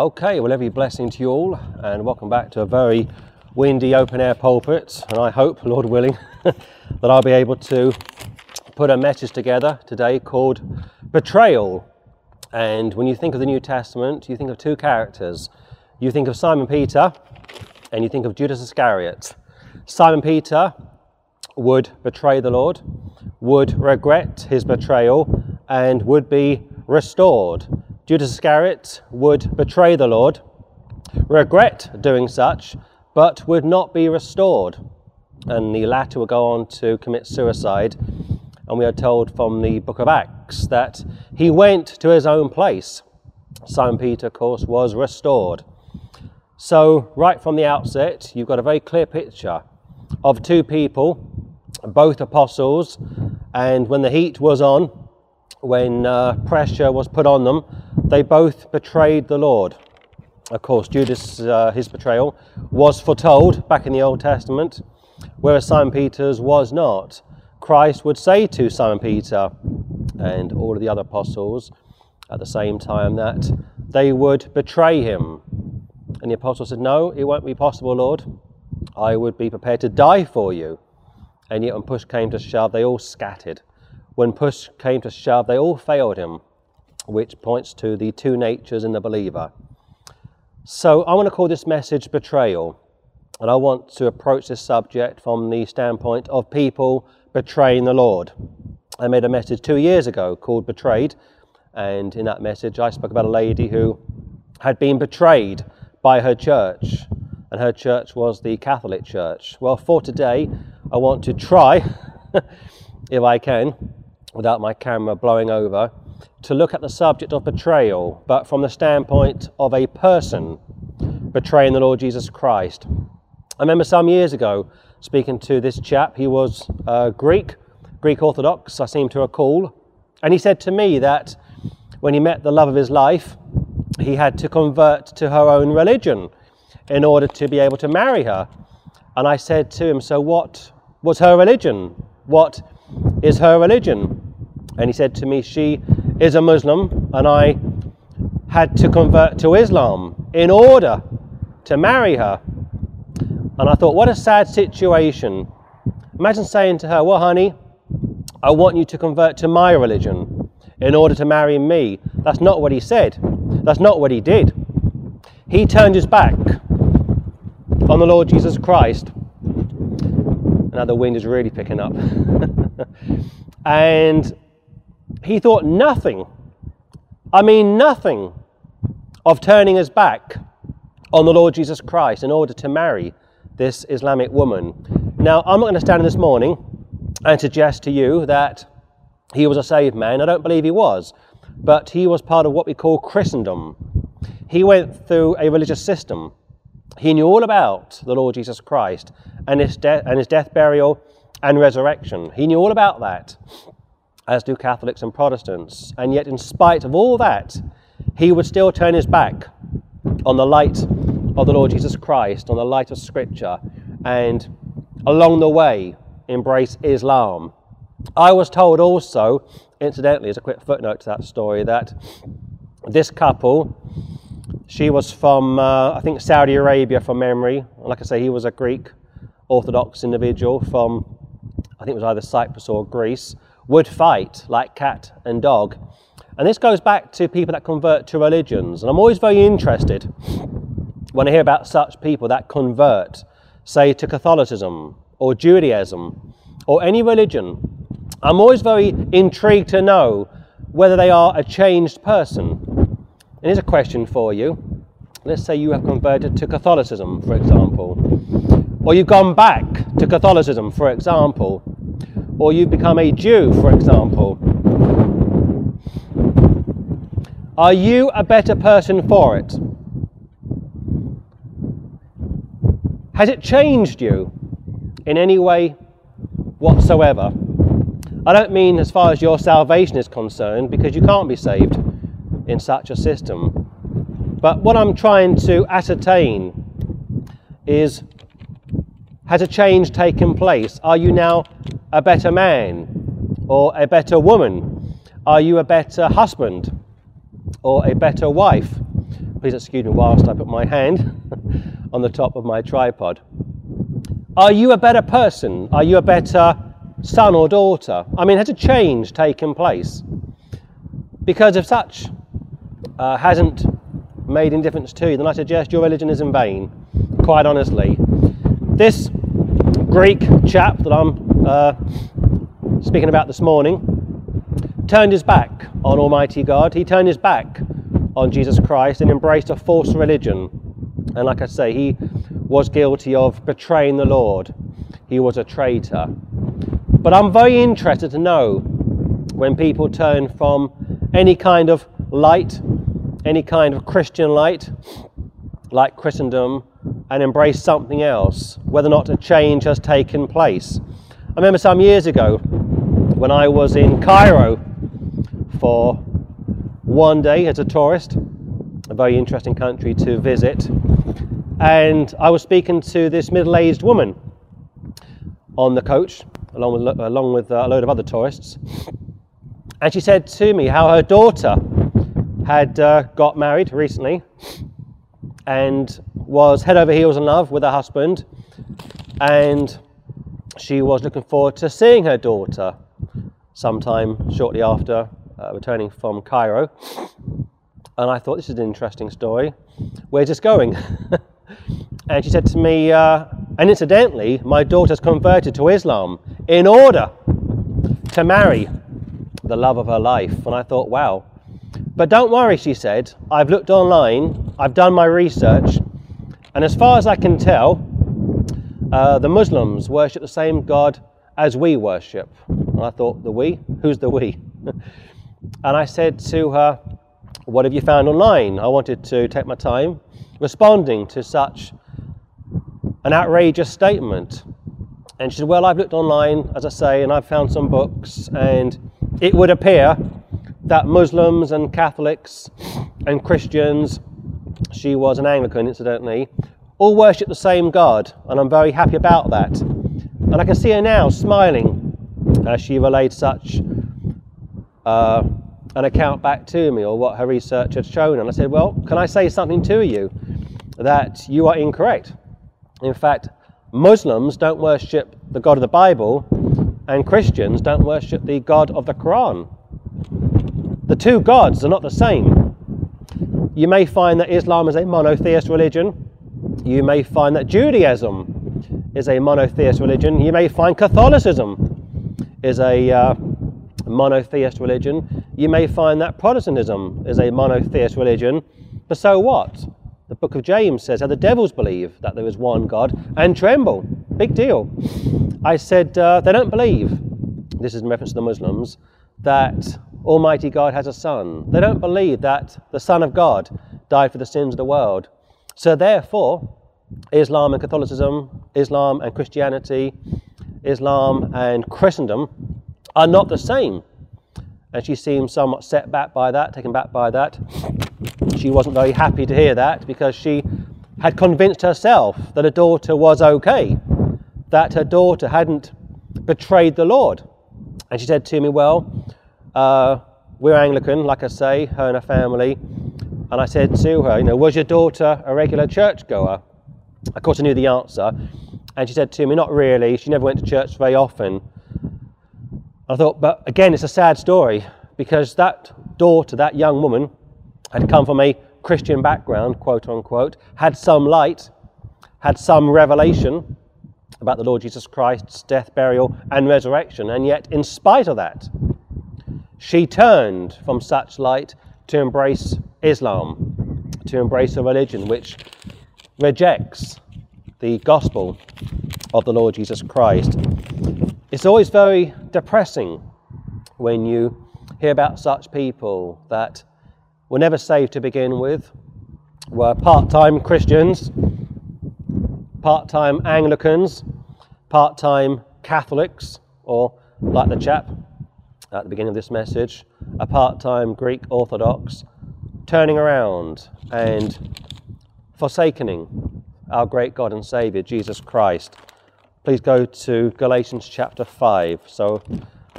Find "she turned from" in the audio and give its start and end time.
549.58-550.80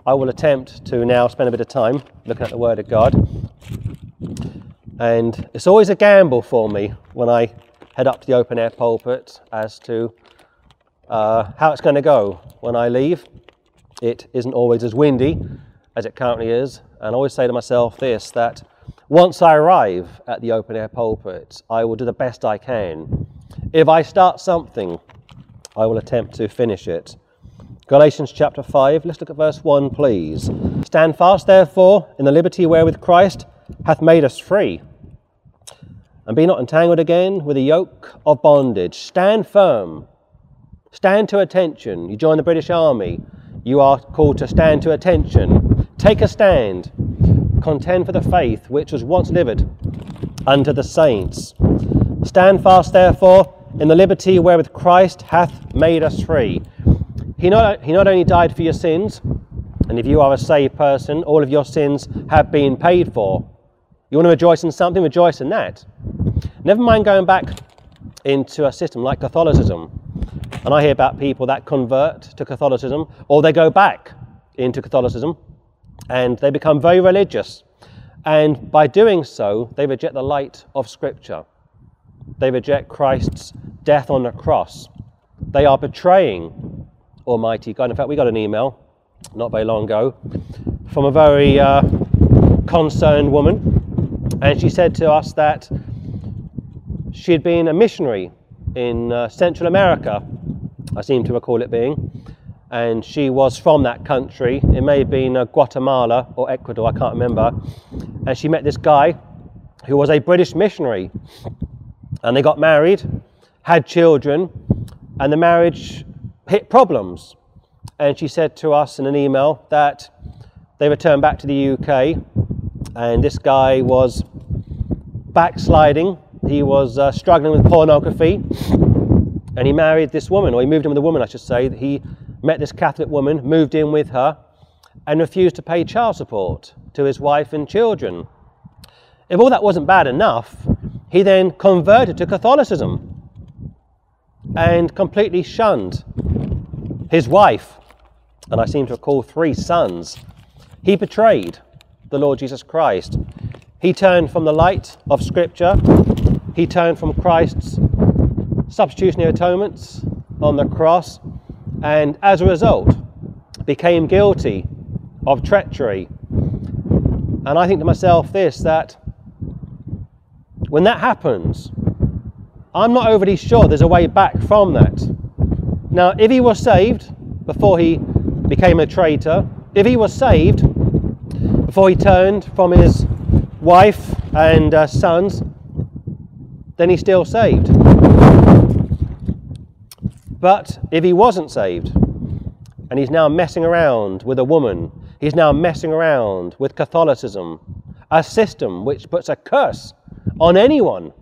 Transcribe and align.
I 0.06 0.14
will 0.14 0.30
attempt 0.30 0.86
to 0.86 1.06
now 1.06 1.28
spend 1.28 1.48
a 1.48 1.52
bit 1.52 1.62
of 1.62 1.68
time 1.68 2.04
looking 2.26 2.44
at 2.44 2.52
the 2.52 2.58
Word 2.58 2.80
of 2.80 2.88
God 2.88 3.14
And 5.02 5.50
it's 5.56 5.66
always 5.66 5.90
a 5.90 5.96
gamble 5.96 6.44
for 6.44 6.70
me 6.70 6.94
when 7.14 7.28
I 7.28 7.52
head 7.96 8.06
up 8.06 8.22
to 8.22 8.28
the 8.28 8.34
open 8.34 8.60
air 8.60 8.70
pulpit 8.70 9.42
as 9.52 9.80
to 9.80 10.14
uh, 11.10 11.52
how 11.58 11.72
it's 11.72 11.82
going 11.82 11.96
to 11.96 12.04
go 12.04 12.40
when 12.60 12.76
I 12.76 12.88
leave. 12.88 13.26
It 14.00 14.30
isn't 14.32 14.54
always 14.54 14.84
as 14.84 14.94
windy 14.94 15.40
as 15.96 16.06
it 16.06 16.16
currently 16.16 16.50
is. 16.50 16.82
And 17.00 17.14
I 17.14 17.16
always 17.16 17.34
say 17.34 17.48
to 17.48 17.54
myself 17.54 17.98
this 17.98 18.32
that 18.32 18.64
once 19.10 19.42
I 19.42 19.56
arrive 19.56 20.22
at 20.28 20.42
the 20.42 20.54
open 20.54 20.76
air 20.76 20.88
pulpit, 20.88 21.62
I 21.70 21.84
will 21.84 21.96
do 21.96 22.06
the 22.06 22.14
best 22.14 22.46
I 22.46 22.58
can. 22.58 23.28
If 23.74 23.90
I 23.90 24.02
start 24.02 24.40
something, 24.40 25.00
I 25.76 25.86
will 25.86 25.98
attempt 25.98 26.36
to 26.36 26.48
finish 26.48 26.88
it. 26.88 27.16
Galatians 27.88 28.32
chapter 28.32 28.64
5, 28.64 29.04
let's 29.04 29.20
look 29.20 29.30
at 29.30 29.36
verse 29.36 29.64
1, 29.64 29.90
please. 29.90 30.50
Stand 30.86 31.18
fast, 31.18 31.46
therefore, 31.46 32.08
in 32.18 32.26
the 32.26 32.32
liberty 32.32 32.66
wherewith 32.66 33.02
Christ 33.02 33.46
hath 33.86 34.02
made 34.02 34.24
us 34.24 34.38
free. 34.38 34.82
And 36.26 36.36
be 36.36 36.46
not 36.46 36.60
entangled 36.60 37.00
again 37.00 37.44
with 37.44 37.56
the 37.56 37.64
yoke 37.64 38.18
of 38.26 38.42
bondage. 38.42 38.96
Stand 38.96 39.48
firm. 39.48 40.08
Stand 40.94 41.28
to 41.30 41.40
attention. 41.40 42.10
You 42.10 42.16
join 42.16 42.38
the 42.38 42.44
British 42.44 42.70
Army. 42.70 43.20
You 43.64 43.82
are 43.82 44.00
called 44.00 44.38
to 44.38 44.48
stand 44.48 44.82
to 44.84 44.92
attention. 44.92 45.71
Take 46.02 46.22
a 46.22 46.28
stand. 46.28 46.92
Contend 47.62 48.08
for 48.08 48.12
the 48.12 48.24
faith 48.24 48.72
which 48.72 48.92
was 48.92 49.04
once 49.04 49.28
delivered 49.28 49.70
unto 50.48 50.74
the 50.74 50.84
saints. 50.84 51.54
Stand 52.24 52.64
fast, 52.64 52.92
therefore, 52.92 53.54
in 53.80 53.88
the 53.88 53.94
liberty 53.94 54.40
wherewith 54.40 54.74
Christ 54.74 55.22
hath 55.22 55.76
made 55.76 56.02
us 56.02 56.20
free. 56.24 56.64
He 57.38 57.52
not, 57.52 57.84
he 57.84 57.92
not 57.92 58.08
only 58.08 58.24
died 58.24 58.56
for 58.56 58.64
your 58.64 58.74
sins, 58.74 59.22
and 59.90 60.00
if 60.00 60.08
you 60.08 60.22
are 60.22 60.34
a 60.34 60.40
saved 60.40 60.76
person, 60.76 61.22
all 61.22 61.44
of 61.44 61.52
your 61.52 61.64
sins 61.64 62.08
have 62.32 62.52
been 62.52 62.78
paid 62.78 63.14
for. 63.14 63.48
You 64.10 64.18
want 64.18 64.26
to 64.26 64.32
rejoice 64.32 64.64
in 64.64 64.72
something, 64.72 65.04
rejoice 65.04 65.40
in 65.40 65.50
that. 65.50 65.86
Never 66.64 66.82
mind 66.82 67.06
going 67.06 67.28
back 67.28 67.60
into 68.26 68.66
a 68.66 68.72
system 68.72 69.04
like 69.04 69.20
Catholicism. 69.20 69.92
And 70.66 70.74
I 70.74 70.82
hear 70.82 70.94
about 70.94 71.20
people 71.20 71.46
that 71.46 71.66
convert 71.66 72.24
to 72.24 72.44
Catholicism 72.44 73.06
or 73.28 73.44
they 73.44 73.52
go 73.52 73.70
back 73.70 74.14
into 74.58 74.82
Catholicism 74.82 75.38
and 76.10 76.38
they 76.40 76.50
become 76.50 76.82
very 76.82 77.00
religious. 77.00 77.64
And 78.26 78.72
by 78.72 78.88
doing 78.88 79.24
so, 79.24 79.74
they 79.76 79.88
reject 79.88 80.14
the 80.14 80.24
light 80.24 80.66
of 80.76 80.90
Scripture. 80.90 81.46
They 82.38 82.52
reject 82.52 82.88
Christ's 82.88 83.54
death 83.84 84.10
on 84.10 84.24
the 84.24 84.32
cross. 84.32 84.88
They 85.52 85.66
are 85.66 85.78
betraying 85.78 86.88
Almighty 87.26 87.74
God. 87.74 87.90
In 87.90 87.96
fact, 87.96 88.10
we 88.10 88.16
got 88.16 88.28
an 88.28 88.38
email 88.38 88.80
not 89.36 89.52
very 89.52 89.64
long 89.64 89.86
ago 89.86 90.16
from 90.92 91.06
a 91.06 91.12
very 91.12 91.60
uh, 91.60 91.82
concerned 92.68 93.32
woman, 93.32 94.30
and 94.42 94.60
she 94.60 94.70
said 94.70 94.94
to 94.96 95.12
us 95.12 95.34
that 95.34 95.70
she 97.14 97.32
had 97.32 97.44
been 97.44 97.68
a 97.68 97.74
missionary 97.74 98.32
in 98.76 99.12
uh, 99.12 99.30
Central 99.30 99.68
America, 99.68 100.26
I 100.96 101.02
seem 101.02 101.24
to 101.26 101.34
recall 101.34 101.62
it 101.62 101.72
being, 101.72 102.31
and 102.72 103.04
she 103.04 103.30
was 103.30 103.58
from 103.58 103.84
that 103.84 104.06
country. 104.06 104.62
It 104.74 104.82
may 104.82 105.00
have 105.00 105.10
been 105.10 105.36
uh, 105.36 105.44
Guatemala 105.46 106.28
or 106.38 106.50
Ecuador, 106.50 106.88
I 106.88 106.98
can't 106.98 107.14
remember. 107.14 107.52
And 108.26 108.38
she 108.38 108.48
met 108.48 108.64
this 108.64 108.78
guy 108.78 109.18
who 109.86 109.98
was 109.98 110.10
a 110.10 110.20
British 110.20 110.56
missionary 110.56 111.12
and 112.24 112.36
they 112.36 112.42
got 112.42 112.60
married, 112.60 113.04
had 113.64 113.86
children, 113.86 114.50
and 115.20 115.34
the 115.34 115.38
marriage 115.38 116.06
hit 116.48 116.70
problems. 116.70 117.36
And 118.00 118.18
she 118.18 118.28
said 118.28 118.56
to 118.58 118.72
us 118.72 119.00
in 119.00 119.06
an 119.06 119.16
email 119.18 119.66
that 119.70 120.10
they 120.80 120.88
returned 120.88 121.22
back 121.22 121.40
to 121.40 121.48
the 121.48 121.72
UK, 121.72 122.24
and 122.96 123.24
this 123.24 123.38
guy 123.38 123.82
was 123.82 124.24
backsliding. 125.30 126.18
He 126.48 126.64
was 126.64 126.98
uh, 126.98 127.12
struggling 127.12 127.52
with 127.52 127.70
pornography, 127.70 128.36
and 129.56 129.68
he 129.68 129.74
married 129.74 130.12
this 130.12 130.30
woman, 130.30 130.54
or 130.54 130.62
he 130.62 130.68
moved 130.68 130.86
in 130.86 130.90
with 130.90 130.98
a 130.98 131.02
woman, 131.02 131.22
I 131.22 131.26
should 131.26 131.42
say. 131.42 131.68
that 131.68 131.78
He 131.78 132.02
met 132.44 132.60
this 132.60 132.72
Catholic 132.72 133.10
woman, 133.10 133.44
moved 133.44 133.76
in 133.76 133.92
with 133.92 134.10
her, 134.10 134.38
and 135.08 135.20
refused 135.20 135.56
to 135.56 135.62
pay 135.62 135.84
child 135.84 136.16
support 136.16 136.74
to 136.94 137.04
his 137.04 137.20
wife 137.20 137.54
and 137.54 137.68
children. 137.68 138.28
If 139.30 139.40
all 139.40 139.50
that 139.50 139.64
wasn't 139.64 139.88
bad 139.88 140.08
enough, 140.08 140.68
he 141.10 141.24
then 141.24 141.52
converted 141.52 142.18
to 142.18 142.26
Catholicism 142.26 143.30
and 144.56 144.94
completely 144.96 145.44
shunned 145.44 146.04
his 147.10 147.28
wife, 147.28 147.78
and 148.50 148.60
I 148.60 148.66
seem 148.66 148.88
to 148.88 148.94
recall 148.94 149.22
three 149.22 149.54
sons. 149.54 150.18
He 150.84 150.96
betrayed 150.96 151.60
the 152.10 152.20
Lord 152.20 152.40
Jesus 152.40 152.64
Christ. 152.64 153.18
He 153.80 153.94
turned 153.94 154.32
from 154.32 154.46
the 154.46 154.54
light 154.54 154.98
of 155.10 155.24
Scripture, 155.24 155.76
he 156.56 156.68
turned 156.68 157.00
from 157.00 157.14
Christ's 157.14 157.80
substitutionary 158.70 159.30
atonements 159.30 160.06
on 160.42 160.56
the 160.56 160.66
cross, 160.66 161.20
and 161.84 162.18
as 162.22 162.42
a 162.42 162.46
result, 162.46 162.96
became 163.66 164.08
guilty 164.08 164.68
of 165.26 165.44
treachery. 165.44 166.08
And 166.30 167.50
I 167.58 167.68
think 167.68 167.80
to 167.80 167.86
myself 167.86 168.32
this 168.32 168.60
that 168.60 168.98
when 170.70 170.84
that 170.84 171.00
happens, 171.00 171.72
I'm 172.74 172.94
not 172.94 173.08
overly 173.08 173.36
sure 173.36 173.68
there's 173.68 173.82
a 173.82 173.88
way 173.88 174.08
back 174.08 174.40
from 174.44 174.74
that. 174.74 175.02
Now, 175.90 176.14
if 176.18 176.32
he 176.32 176.40
was 176.40 176.60
saved 176.60 177.14
before 177.46 177.78
he 177.80 177.98
became 178.48 178.80
a 178.80 178.86
traitor, 178.86 179.48
if 179.76 179.86
he 179.86 179.98
was 179.98 180.14
saved 180.14 180.62
before 181.66 181.90
he 181.90 181.96
turned 181.96 182.46
from 182.56 182.72
his 182.72 183.06
wife 183.60 184.16
and 184.34 184.74
uh, 184.74 184.88
sons, 184.88 185.44
then 186.78 186.90
he's 186.90 187.02
still 187.02 187.26
saved. 187.26 187.68
But 190.42 190.80
if 190.90 191.04
he 191.04 191.14
wasn't 191.14 191.52
saved 191.52 191.96
and 192.90 192.98
he's 192.98 193.12
now 193.12 193.30
messing 193.30 193.64
around 193.64 194.24
with 194.24 194.40
a 194.40 194.44
woman, 194.44 194.92
he's 195.20 195.36
now 195.36 195.54
messing 195.54 195.94
around 195.94 196.56
with 196.58 196.76
Catholicism, 196.76 197.60
a 198.10 198.24
system 198.24 198.84
which 198.84 199.10
puts 199.10 199.30
a 199.30 199.36
curse 199.36 199.94
on 200.40 200.58
anyone 200.58 201.14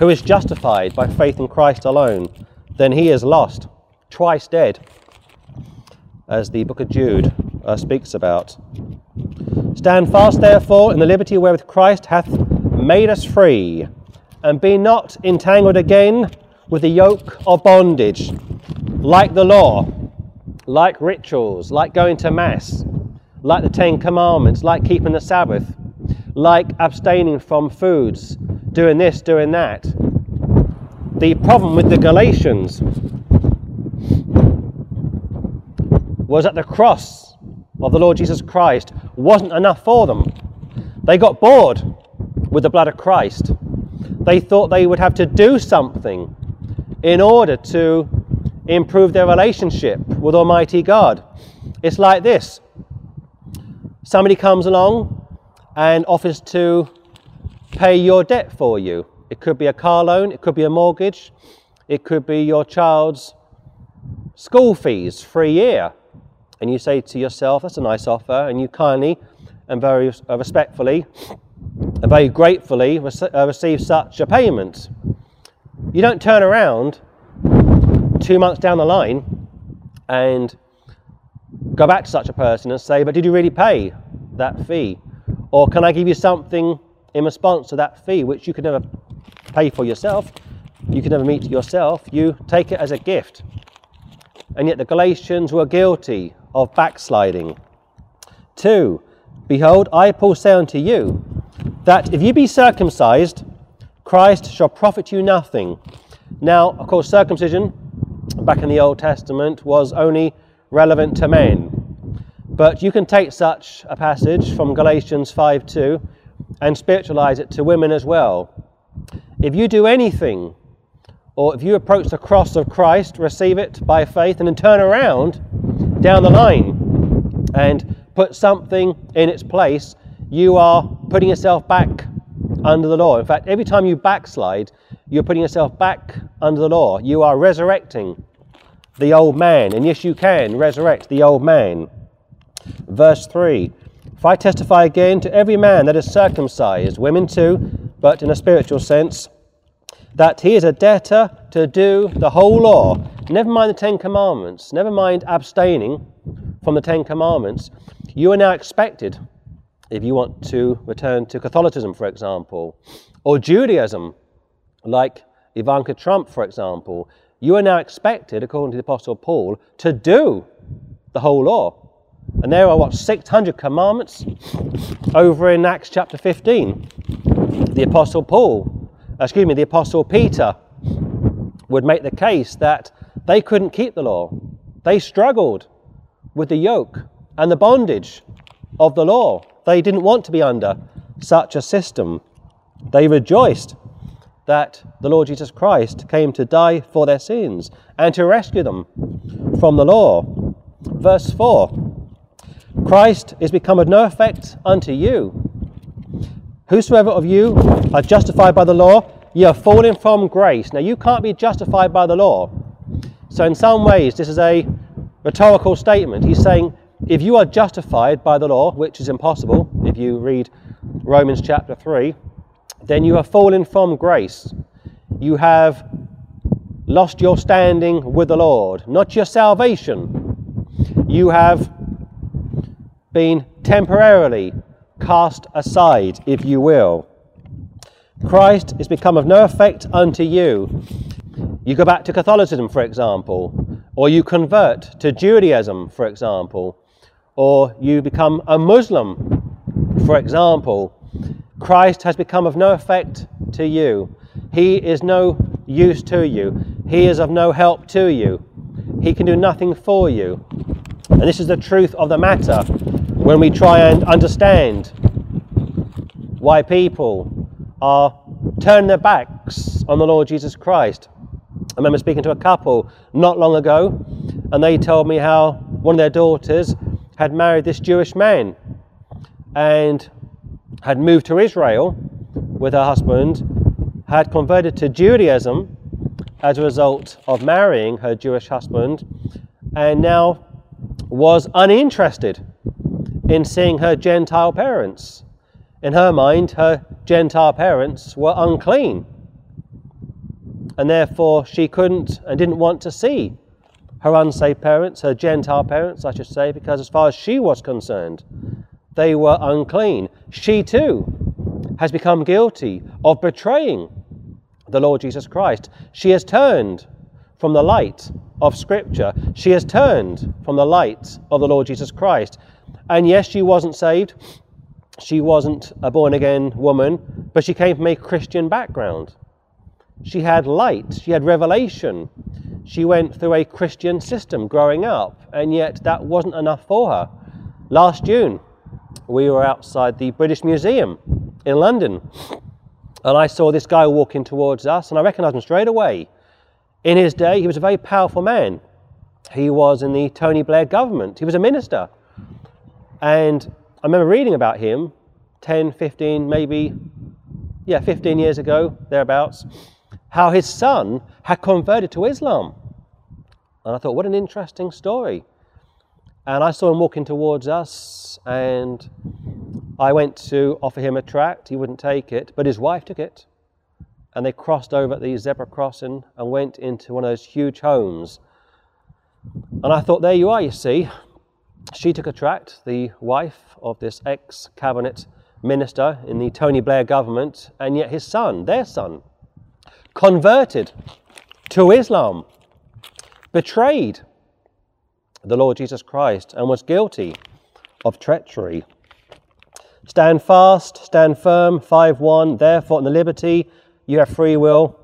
who 0.00 0.08
is 0.08 0.20
justified 0.20 0.96
by 0.96 1.06
faith 1.06 1.38
in 1.38 1.46
Christ 1.46 1.84
alone, 1.84 2.28
then 2.76 2.90
he 2.90 3.10
is 3.10 3.22
lost, 3.22 3.68
twice 4.10 4.48
dead, 4.48 4.80
as 6.28 6.50
the 6.50 6.64
book 6.64 6.80
of 6.80 6.88
Jude 6.88 7.32
uh, 7.64 7.76
speaks 7.76 8.14
about. 8.14 8.56
Stand 9.76 10.10
fast, 10.10 10.40
therefore, 10.40 10.92
in 10.92 10.98
the 10.98 11.06
liberty 11.06 11.38
wherewith 11.38 11.68
Christ 11.68 12.06
hath 12.06 12.28
made 12.72 13.10
us 13.10 13.24
free, 13.24 13.86
and 14.42 14.60
be 14.60 14.76
not 14.76 15.16
entangled 15.24 15.76
again 15.76 16.28
with 16.72 16.80
the 16.80 16.88
yoke 16.88 17.36
of 17.46 17.62
bondage, 17.62 18.32
like 19.02 19.34
the 19.34 19.44
law, 19.44 19.86
like 20.64 20.98
rituals, 21.02 21.70
like 21.70 21.92
going 21.92 22.16
to 22.16 22.30
Mass, 22.30 22.86
like 23.42 23.62
the 23.62 23.68
Ten 23.68 24.00
Commandments, 24.00 24.64
like 24.64 24.82
keeping 24.82 25.12
the 25.12 25.20
Sabbath 25.20 25.76
like 26.34 26.66
abstaining 26.80 27.38
from 27.38 27.68
foods, 27.68 28.36
doing 28.72 28.96
this, 28.96 29.20
doing 29.20 29.50
that. 29.50 29.82
The 31.18 31.34
problem 31.44 31.76
with 31.76 31.90
the 31.90 31.98
Galatians 31.98 32.80
was 36.26 36.44
that 36.44 36.54
the 36.54 36.64
cross 36.64 37.34
of 37.82 37.92
the 37.92 37.98
Lord 37.98 38.16
Jesus 38.16 38.40
Christ 38.40 38.94
wasn't 39.16 39.52
enough 39.52 39.84
for 39.84 40.06
them. 40.06 40.24
They 41.04 41.18
got 41.18 41.38
bored 41.38 41.82
with 42.50 42.62
the 42.62 42.70
blood 42.70 42.88
of 42.88 42.96
Christ. 42.96 43.52
They 44.24 44.40
thought 44.40 44.68
they 44.68 44.86
would 44.86 44.98
have 44.98 45.14
to 45.16 45.26
do 45.26 45.58
something 45.58 46.34
in 47.02 47.20
order 47.20 47.56
to 47.56 48.08
improve 48.66 49.12
their 49.12 49.26
relationship 49.26 49.98
with 50.06 50.34
Almighty 50.34 50.82
God. 50.82 51.22
It's 51.82 51.98
like 51.98 52.22
this 52.22 52.60
somebody 54.04 54.34
comes 54.34 54.66
along 54.66 55.18
and 55.76 56.04
offers 56.06 56.40
to 56.40 56.88
pay 57.70 57.96
your 57.96 58.24
debt 58.24 58.52
for 58.52 58.78
you. 58.78 59.06
It 59.30 59.40
could 59.40 59.58
be 59.58 59.66
a 59.66 59.72
car 59.72 60.04
loan, 60.04 60.32
it 60.32 60.40
could 60.40 60.54
be 60.54 60.64
a 60.64 60.70
mortgage, 60.70 61.32
it 61.88 62.04
could 62.04 62.26
be 62.26 62.42
your 62.42 62.64
child's 62.64 63.34
school 64.34 64.74
fees 64.74 65.22
for 65.22 65.42
a 65.42 65.48
year. 65.48 65.92
And 66.60 66.70
you 66.70 66.78
say 66.78 67.00
to 67.00 67.18
yourself, 67.18 67.62
that's 67.62 67.78
a 67.78 67.80
nice 67.80 68.06
offer, 68.06 68.46
and 68.48 68.60
you 68.60 68.68
kindly 68.68 69.18
and 69.68 69.80
very 69.80 70.12
respectfully 70.28 71.06
and 71.80 72.08
very 72.08 72.28
gratefully 72.28 72.98
uh, 72.98 73.46
receive 73.46 73.80
such 73.80 74.20
a 74.20 74.26
payment. 74.26 74.90
You 75.90 76.00
don't 76.00 76.22
turn 76.22 76.42
around 76.42 77.00
two 78.20 78.38
months 78.38 78.60
down 78.60 78.78
the 78.78 78.84
line 78.84 79.48
and 80.08 80.54
go 81.74 81.86
back 81.86 82.04
to 82.04 82.10
such 82.10 82.28
a 82.28 82.32
person 82.32 82.70
and 82.70 82.80
say, 82.80 83.02
But 83.02 83.14
did 83.14 83.24
you 83.24 83.32
really 83.32 83.50
pay 83.50 83.92
that 84.36 84.66
fee? 84.66 84.98
Or 85.50 85.66
can 85.68 85.84
I 85.84 85.92
give 85.92 86.08
you 86.08 86.14
something 86.14 86.78
in 87.14 87.24
response 87.24 87.68
to 87.68 87.76
that 87.76 88.06
fee, 88.06 88.24
which 88.24 88.46
you 88.46 88.54
could 88.54 88.64
never 88.64 88.80
pay 89.52 89.68
for 89.68 89.84
yourself? 89.84 90.32
You 90.88 91.02
can 91.02 91.10
never 91.10 91.24
meet 91.24 91.50
yourself. 91.50 92.08
You 92.10 92.36
take 92.46 92.72
it 92.72 92.80
as 92.80 92.90
a 92.90 92.98
gift. 92.98 93.42
And 94.56 94.68
yet 94.68 94.78
the 94.78 94.84
Galatians 94.84 95.52
were 95.52 95.66
guilty 95.66 96.34
of 96.54 96.74
backsliding. 96.74 97.58
Two, 98.56 99.02
behold, 99.46 99.88
I, 99.92 100.12
Paul, 100.12 100.34
say 100.34 100.52
unto 100.52 100.78
you, 100.78 101.24
that 101.84 102.14
if 102.14 102.22
you 102.22 102.32
be 102.32 102.46
circumcised, 102.46 103.44
Christ 104.04 104.52
shall 104.52 104.68
profit 104.68 105.12
you 105.12 105.22
nothing. 105.22 105.78
Now, 106.40 106.70
of 106.72 106.86
course, 106.88 107.08
circumcision 107.08 107.72
back 108.42 108.58
in 108.58 108.68
the 108.68 108.80
Old 108.80 108.98
Testament 108.98 109.64
was 109.64 109.92
only 109.92 110.34
relevant 110.70 111.16
to 111.18 111.28
men. 111.28 111.70
But 112.48 112.82
you 112.82 112.90
can 112.92 113.06
take 113.06 113.32
such 113.32 113.84
a 113.88 113.96
passage 113.96 114.54
from 114.54 114.74
Galatians 114.74 115.30
5 115.30 115.66
2 115.66 116.08
and 116.60 116.76
spiritualize 116.76 117.38
it 117.38 117.50
to 117.52 117.64
women 117.64 117.92
as 117.92 118.04
well. 118.04 118.50
If 119.42 119.54
you 119.54 119.68
do 119.68 119.86
anything, 119.86 120.54
or 121.36 121.54
if 121.54 121.62
you 121.62 121.74
approach 121.76 122.08
the 122.08 122.18
cross 122.18 122.56
of 122.56 122.68
Christ, 122.68 123.18
receive 123.18 123.56
it 123.56 123.84
by 123.86 124.04
faith, 124.04 124.40
and 124.40 124.48
then 124.48 124.54
turn 124.54 124.80
around 124.80 125.40
down 126.02 126.22
the 126.22 126.30
line 126.30 127.46
and 127.54 127.96
put 128.14 128.34
something 128.34 128.94
in 129.14 129.28
its 129.28 129.42
place, 129.42 129.94
you 130.28 130.56
are 130.56 130.98
putting 131.08 131.28
yourself 131.28 131.66
back 131.68 132.06
under 132.64 132.88
the 132.88 132.96
law. 132.96 133.18
In 133.18 133.26
fact, 133.26 133.48
every 133.48 133.64
time 133.64 133.86
you 133.86 133.96
backslide, 133.96 134.72
you're 135.08 135.22
putting 135.22 135.42
yourself 135.42 135.78
back 135.78 136.16
under 136.40 136.60
the 136.60 136.68
law. 136.68 136.98
You 136.98 137.22
are 137.22 137.36
resurrecting 137.38 138.22
the 138.98 139.12
old 139.12 139.36
man. 139.36 139.74
And 139.74 139.84
yes, 139.84 140.04
you 140.04 140.14
can 140.14 140.56
resurrect 140.56 141.08
the 141.08 141.22
old 141.22 141.42
man. 141.42 141.88
Verse 142.88 143.26
3 143.26 143.72
If 144.16 144.24
I 144.24 144.36
testify 144.36 144.84
again 144.84 145.20
to 145.20 145.34
every 145.34 145.56
man 145.56 145.86
that 145.86 145.96
is 145.96 146.10
circumcised, 146.10 146.98
women 146.98 147.26
too, 147.26 147.56
but 148.00 148.22
in 148.22 148.30
a 148.30 148.36
spiritual 148.36 148.78
sense, 148.78 149.28
that 150.14 150.40
he 150.40 150.54
is 150.54 150.64
a 150.64 150.72
debtor 150.72 151.30
to 151.50 151.66
do 151.66 152.10
the 152.16 152.30
whole 152.30 152.58
law, 152.58 152.96
never 153.30 153.50
mind 153.50 153.70
the 153.70 153.74
Ten 153.74 153.98
Commandments, 153.98 154.72
never 154.72 154.90
mind 154.90 155.24
abstaining 155.26 156.06
from 156.62 156.74
the 156.74 156.80
Ten 156.80 157.02
Commandments, 157.02 157.70
you 158.14 158.30
are 158.32 158.36
now 158.36 158.52
expected, 158.52 159.18
if 159.92 160.02
you 160.02 160.14
want 160.14 160.42
to 160.48 160.78
return 160.86 161.26
to 161.26 161.38
Catholicism, 161.38 161.92
for 161.92 162.06
example, 162.06 162.78
or 163.24 163.38
Judaism, 163.38 164.14
like 164.84 165.22
Ivanka 165.54 165.92
Trump, 165.92 166.30
for 166.30 166.44
example, 166.44 167.10
you 167.40 167.56
are 167.56 167.62
now 167.62 167.76
expected, 167.76 168.42
according 168.42 168.72
to 168.72 168.76
the 168.76 168.80
Apostle 168.80 169.14
Paul, 169.14 169.60
to 169.76 169.92
do 169.92 170.46
the 171.12 171.20
whole 171.20 171.44
law. 171.44 171.90
And 172.42 172.50
there 172.50 172.68
are, 172.68 172.78
what, 172.78 172.94
600 172.94 173.58
commandments 173.58 174.24
over 175.14 175.50
in 175.50 175.66
Acts 175.66 175.90
chapter 175.90 176.16
15. 176.16 176.88
The 177.72 177.82
Apostle 177.82 178.22
Paul, 178.22 178.90
uh, 179.20 179.24
excuse 179.24 179.44
me, 179.44 179.52
the 179.52 179.62
Apostle 179.62 180.04
Peter 180.04 180.56
would 181.68 181.84
make 181.84 182.02
the 182.02 182.16
case 182.16 182.56
that 182.56 182.90
they 183.26 183.42
couldn't 183.42 183.70
keep 183.70 183.94
the 183.94 184.02
law. 184.02 184.32
They 184.84 184.98
struggled 184.98 185.66
with 186.34 186.48
the 186.48 186.56
yoke 186.56 186.98
and 187.36 187.50
the 187.52 187.56
bondage 187.56 188.22
of 188.80 188.94
the 188.94 189.04
law. 189.04 189.42
They 189.64 189.82
didn't 189.82 190.02
want 190.02 190.24
to 190.26 190.32
be 190.32 190.42
under 190.42 190.76
such 191.20 191.56
a 191.56 191.62
system. 191.62 192.20
They 192.92 193.08
rejoiced 193.08 193.76
that 194.46 194.82
the 195.00 195.08
Lord 195.08 195.28
Jesus 195.28 195.50
Christ 195.50 196.08
came 196.08 196.32
to 196.32 196.44
die 196.44 196.80
for 196.80 197.06
their 197.06 197.18
sins 197.18 197.70
and 197.98 198.14
to 198.14 198.24
rescue 198.24 198.62
them 198.62 198.86
from 199.60 199.76
the 199.76 199.84
law. 199.84 200.54
Verse 200.82 201.30
4 201.30 201.92
Christ 202.86 203.34
is 203.38 203.50
become 203.50 203.78
of 203.78 203.88
no 203.88 204.04
effect 204.04 204.56
unto 204.64 204.92
you. 204.92 205.50
Whosoever 206.68 207.10
of 207.10 207.24
you 207.24 207.54
are 207.92 208.02
justified 208.02 208.54
by 208.54 208.64
the 208.64 208.74
law, 208.74 209.10
ye 209.34 209.44
are 209.44 209.54
fallen 209.54 209.94
from 209.94 210.26
grace. 210.26 210.72
Now, 210.72 210.80
you 210.80 210.96
can't 210.96 211.22
be 211.22 211.32
justified 211.32 211.92
by 211.92 212.06
the 212.06 212.16
law. 212.16 212.50
So, 213.28 213.44
in 213.44 213.54
some 213.54 213.84
ways, 213.84 214.14
this 214.14 214.28
is 214.28 214.38
a 214.38 214.66
rhetorical 215.22 215.76
statement. 215.76 216.24
He's 216.24 216.42
saying, 216.42 216.76
if 217.08 217.20
you 217.20 217.36
are 217.36 217.44
justified 217.44 218.22
by 218.22 218.38
the 218.38 218.48
law, 218.48 218.72
which 218.72 219.00
is 219.00 219.08
impossible 219.08 219.68
if 219.84 219.96
you 219.96 220.18
read 220.18 220.50
Romans 221.02 221.40
chapter 221.40 221.74
3, 221.74 222.14
then 222.84 223.04
you 223.04 223.14
have 223.14 223.26
fallen 223.26 223.64
from 223.64 223.96
grace. 223.96 224.52
You 225.18 225.36
have 225.36 225.88
lost 226.86 227.20
your 227.20 227.36
standing 227.36 228.12
with 228.12 228.28
the 228.28 228.36
Lord, 228.36 228.86
not 228.86 229.16
your 229.16 229.24
salvation. 229.24 230.66
You 231.08 231.30
have 231.30 231.72
been 233.12 233.46
temporarily 233.62 234.52
cast 235.00 235.46
aside, 235.54 236.20
if 236.26 236.44
you 236.44 236.60
will. 236.60 237.08
Christ 238.26 238.74
is 238.78 238.86
become 238.88 239.16
of 239.16 239.26
no 239.26 239.44
effect 239.44 239.86
unto 239.92 240.22
you. 240.22 240.84
You 241.64 241.74
go 241.74 241.84
back 241.84 242.04
to 242.04 242.12
Catholicism, 242.12 242.68
for 242.68 242.82
example, 242.82 243.82
or 243.96 244.08
you 244.08 244.22
convert 244.22 245.00
to 245.00 245.12
Judaism, 245.12 245.88
for 245.88 246.06
example, 246.06 246.78
or 247.36 247.74
you 247.80 248.02
become 248.02 248.42
a 248.46 248.58
Muslim, 248.58 249.56
for 250.06 250.18
example. 250.18 250.98
Christ 251.58 252.02
has 252.02 252.16
become 252.16 252.46
of 252.46 252.56
no 252.56 252.72
effect 252.72 253.26
to 253.52 253.66
you. 253.66 254.14
He 254.52 254.76
is 254.76 255.02
no 255.02 255.36
use 255.66 256.02
to 256.04 256.26
you. 256.26 256.64
He 256.88 257.06
is 257.06 257.20
of 257.20 257.30
no 257.30 257.52
help 257.52 257.86
to 257.88 258.12
you. 258.12 258.44
He 259.02 259.14
can 259.14 259.26
do 259.26 259.36
nothing 259.36 259.74
for 259.74 260.10
you. 260.10 260.44
And 261.08 261.22
this 261.22 261.40
is 261.40 261.46
the 261.46 261.56
truth 261.56 261.94
of 261.94 262.08
the 262.08 262.18
matter 262.18 262.62
when 263.14 263.38
we 263.38 263.50
try 263.50 263.80
and 263.80 264.04
understand 264.04 264.92
why 266.38 266.62
people 266.62 267.48
are 267.80 268.18
turning 268.60 268.88
their 268.88 268.98
backs 268.98 269.84
on 269.88 269.98
the 269.98 270.06
Lord 270.06 270.28
Jesus 270.28 270.56
Christ. 270.56 271.08
I 271.72 271.74
remember 271.76 271.98
speaking 271.98 272.22
to 272.24 272.30
a 272.30 272.36
couple 272.36 272.90
not 273.12 273.38
long 273.38 273.54
ago, 273.56 274.04
and 274.52 274.62
they 274.62 274.76
told 274.76 275.06
me 275.06 275.16
how 275.16 275.52
one 275.52 275.94
of 275.94 275.98
their 275.98 276.10
daughters 276.10 276.74
had 277.16 277.32
married 277.32 277.64
this 277.64 277.80
Jewish 277.80 278.14
man. 278.14 278.56
And 279.54 280.08
had 280.82 280.98
moved 280.98 281.26
to 281.26 281.38
Israel 281.38 281.96
with 282.34 282.72
her 282.72 282.84
husband, 282.84 284.04
had 284.08 284.30
converted 284.30 284.76
to 284.78 284.88
Judaism 284.88 285.76
as 286.42 286.58
a 286.58 286.62
result 286.62 287.18
of 287.28 287.42
marrying 287.42 287.98
her 287.98 288.14
Jewish 288.14 288.48
husband, 288.48 289.04
and 289.76 290.00
now 290.00 290.44
was 291.08 291.48
uninterested 291.54 292.44
in 293.28 293.44
seeing 293.44 293.78
her 293.78 293.94
Gentile 293.94 294.52
parents. 294.52 295.24
In 295.82 295.92
her 295.92 296.12
mind, 296.12 296.52
her 296.52 296.84
Gentile 297.04 297.52
parents 297.52 298.16
were 298.16 298.34
unclean, 298.36 299.06
and 300.78 300.88
therefore 300.88 301.44
she 301.44 301.68
couldn't 301.68 302.20
and 302.26 302.38
didn't 302.38 302.58
want 302.58 302.80
to 302.82 302.90
see 302.90 303.36
her 304.02 304.14
unsaved 304.14 304.60
parents, 304.60 305.00
her 305.00 305.14
Gentile 305.14 305.64
parents, 305.64 306.04
I 306.04 306.12
should 306.12 306.26
say, 306.26 306.52
because 306.52 306.80
as 306.80 306.88
far 306.88 307.08
as 307.08 307.14
she 307.14 307.38
was 307.38 307.62
concerned, 307.62 308.24
they 308.94 309.14
were 309.14 309.38
unclean. 309.40 310.08
She 310.30 310.62
too 310.62 311.06
has 311.78 311.92
become 311.92 312.24
guilty 312.24 312.82
of 313.04 313.20
betraying 313.20 313.88
the 314.68 314.80
Lord 314.80 315.00
Jesus 315.00 315.26
Christ. 315.26 315.70
She 315.92 316.10
has 316.10 316.24
turned 316.24 316.86
from 317.38 317.52
the 317.52 317.62
light 317.62 318.10
of 318.40 318.56
Scripture. 318.56 319.12
She 319.34 319.50
has 319.50 319.64
turned 319.64 320.34
from 320.44 320.56
the 320.56 320.66
light 320.66 321.18
of 321.30 321.40
the 321.40 321.48
Lord 321.48 321.66
Jesus 321.68 321.90
Christ. 321.90 322.38
And 322.90 323.08
yes, 323.08 323.28
she 323.28 323.42
wasn't 323.42 323.76
saved. 323.76 324.14
She 324.98 325.20
wasn't 325.20 325.72
a 325.82 325.90
born 325.90 326.14
again 326.14 326.52
woman, 326.54 327.30
but 327.32 327.44
she 327.44 327.54
came 327.54 327.76
from 327.76 327.86
a 327.86 327.96
Christian 327.96 328.48
background. 328.48 329.14
She 330.04 330.20
had 330.20 330.46
light, 330.46 330.94
she 330.94 331.12
had 331.12 331.24
revelation. 331.24 332.08
She 332.64 332.84
went 332.84 333.18
through 333.18 333.34
a 333.34 333.44
Christian 333.44 334.00
system 334.00 334.48
growing 334.48 334.84
up, 334.84 335.20
and 335.32 335.54
yet 335.54 335.82
that 335.84 336.04
wasn't 336.04 336.34
enough 336.34 336.66
for 336.66 336.90
her. 336.90 337.08
Last 337.70 338.04
June, 338.04 338.40
we 339.06 339.30
were 339.30 339.44
outside 339.44 339.98
the 339.98 340.10
British 340.10 340.44
Museum 340.44 340.98
in 341.44 341.56
London. 341.56 342.00
And 343.04 343.18
I 343.18 343.26
saw 343.26 343.50
this 343.50 343.66
guy 343.66 343.86
walking 343.86 344.24
towards 344.24 344.66
us, 344.66 344.90
and 344.90 344.98
I 344.98 345.02
recognized 345.02 345.34
him 345.34 345.40
straight 345.40 345.68
away. 345.68 346.08
In 346.84 346.96
his 346.96 347.14
day, 347.14 347.40
he 347.40 347.46
was 347.46 347.56
a 347.56 347.60
very 347.60 347.76
powerful 347.76 348.22
man. 348.22 348.60
He 349.32 349.50
was 349.50 349.82
in 349.82 349.92
the 349.92 350.10
Tony 350.10 350.42
Blair 350.42 350.64
government, 350.64 351.18
he 351.18 351.24
was 351.24 351.34
a 351.34 351.38
minister. 351.38 351.88
And 353.00 353.52
I 353.82 353.86
remember 353.86 354.06
reading 354.06 354.34
about 354.34 354.58
him 354.58 354.92
10, 355.40 355.72
15, 355.72 356.28
maybe, 356.28 356.72
yeah, 357.66 357.80
15 357.80 358.18
years 358.18 358.38
ago, 358.38 358.76
thereabouts, 358.90 359.44
how 360.12 360.30
his 360.30 360.46
son 360.46 361.00
had 361.22 361.40
converted 361.40 361.90
to 361.90 362.04
Islam. 362.04 362.54
And 363.64 363.74
I 363.74 363.78
thought, 363.78 363.94
what 363.94 364.04
an 364.04 364.14
interesting 364.14 364.70
story. 364.70 365.24
And 366.26 366.44
I 366.44 366.50
saw 366.50 366.70
him 366.70 366.80
walking 366.80 367.06
towards 367.06 367.48
us, 367.48 368.18
and 368.26 368.90
I 369.78 369.94
went 369.94 370.16
to 370.28 370.58
offer 370.60 370.82
him 370.82 370.98
a 370.98 371.02
tract. 371.02 371.48
He 371.48 371.56
wouldn't 371.56 371.80
take 371.80 372.12
it, 372.12 372.32
but 372.36 372.44
his 372.44 372.58
wife 372.58 372.84
took 372.84 372.98
it. 372.98 373.24
And 374.14 374.26
they 374.26 374.32
crossed 374.32 374.74
over 374.74 374.92
at 374.92 375.00
the 375.00 375.16
zebra 375.16 375.46
crossing 375.46 376.04
and 376.18 376.30
went 376.30 376.58
into 376.58 376.92
one 376.92 377.04
of 377.04 377.10
those 377.10 377.24
huge 377.24 377.60
homes. 377.60 378.20
And 379.64 379.72
I 379.72 379.80
thought, 379.80 380.02
there 380.02 380.12
you 380.12 380.28
are, 380.28 380.42
you 380.42 380.50
see. 380.50 380.90
She 381.72 381.94
took 381.94 382.06
a 382.06 382.12
tract, 382.12 382.60
the 382.66 382.90
wife 383.00 383.56
of 383.62 383.78
this 383.78 384.02
ex 384.04 384.50
cabinet 384.56 385.06
minister 385.42 385.98
in 386.06 386.18
the 386.18 386.28
Tony 386.28 386.60
Blair 386.60 386.84
government, 386.84 387.48
and 387.58 387.78
yet 387.78 387.88
his 387.88 388.04
son, 388.04 388.44
their 388.44 388.66
son, 388.66 389.00
converted 389.94 390.72
to 391.50 391.70
Islam, 391.70 392.24
betrayed 393.32 394.00
the 395.24 395.36
Lord 395.36 395.56
Jesus 395.56 395.82
Christ 395.82 396.34
and 396.34 396.48
was 396.48 396.62
guilty 396.62 397.14
of 397.84 397.98
treachery. 397.98 398.64
Stand 399.86 400.22
fast, 400.22 400.78
stand 400.78 401.18
firm, 401.18 401.60
5 401.60 402.00
1. 402.00 402.36
Therefore, 402.36 402.78
in 402.78 402.84
the 402.84 402.90
liberty 402.90 403.50
you 403.86 403.98
have 403.98 404.08
free 404.08 404.36
will, 404.36 404.78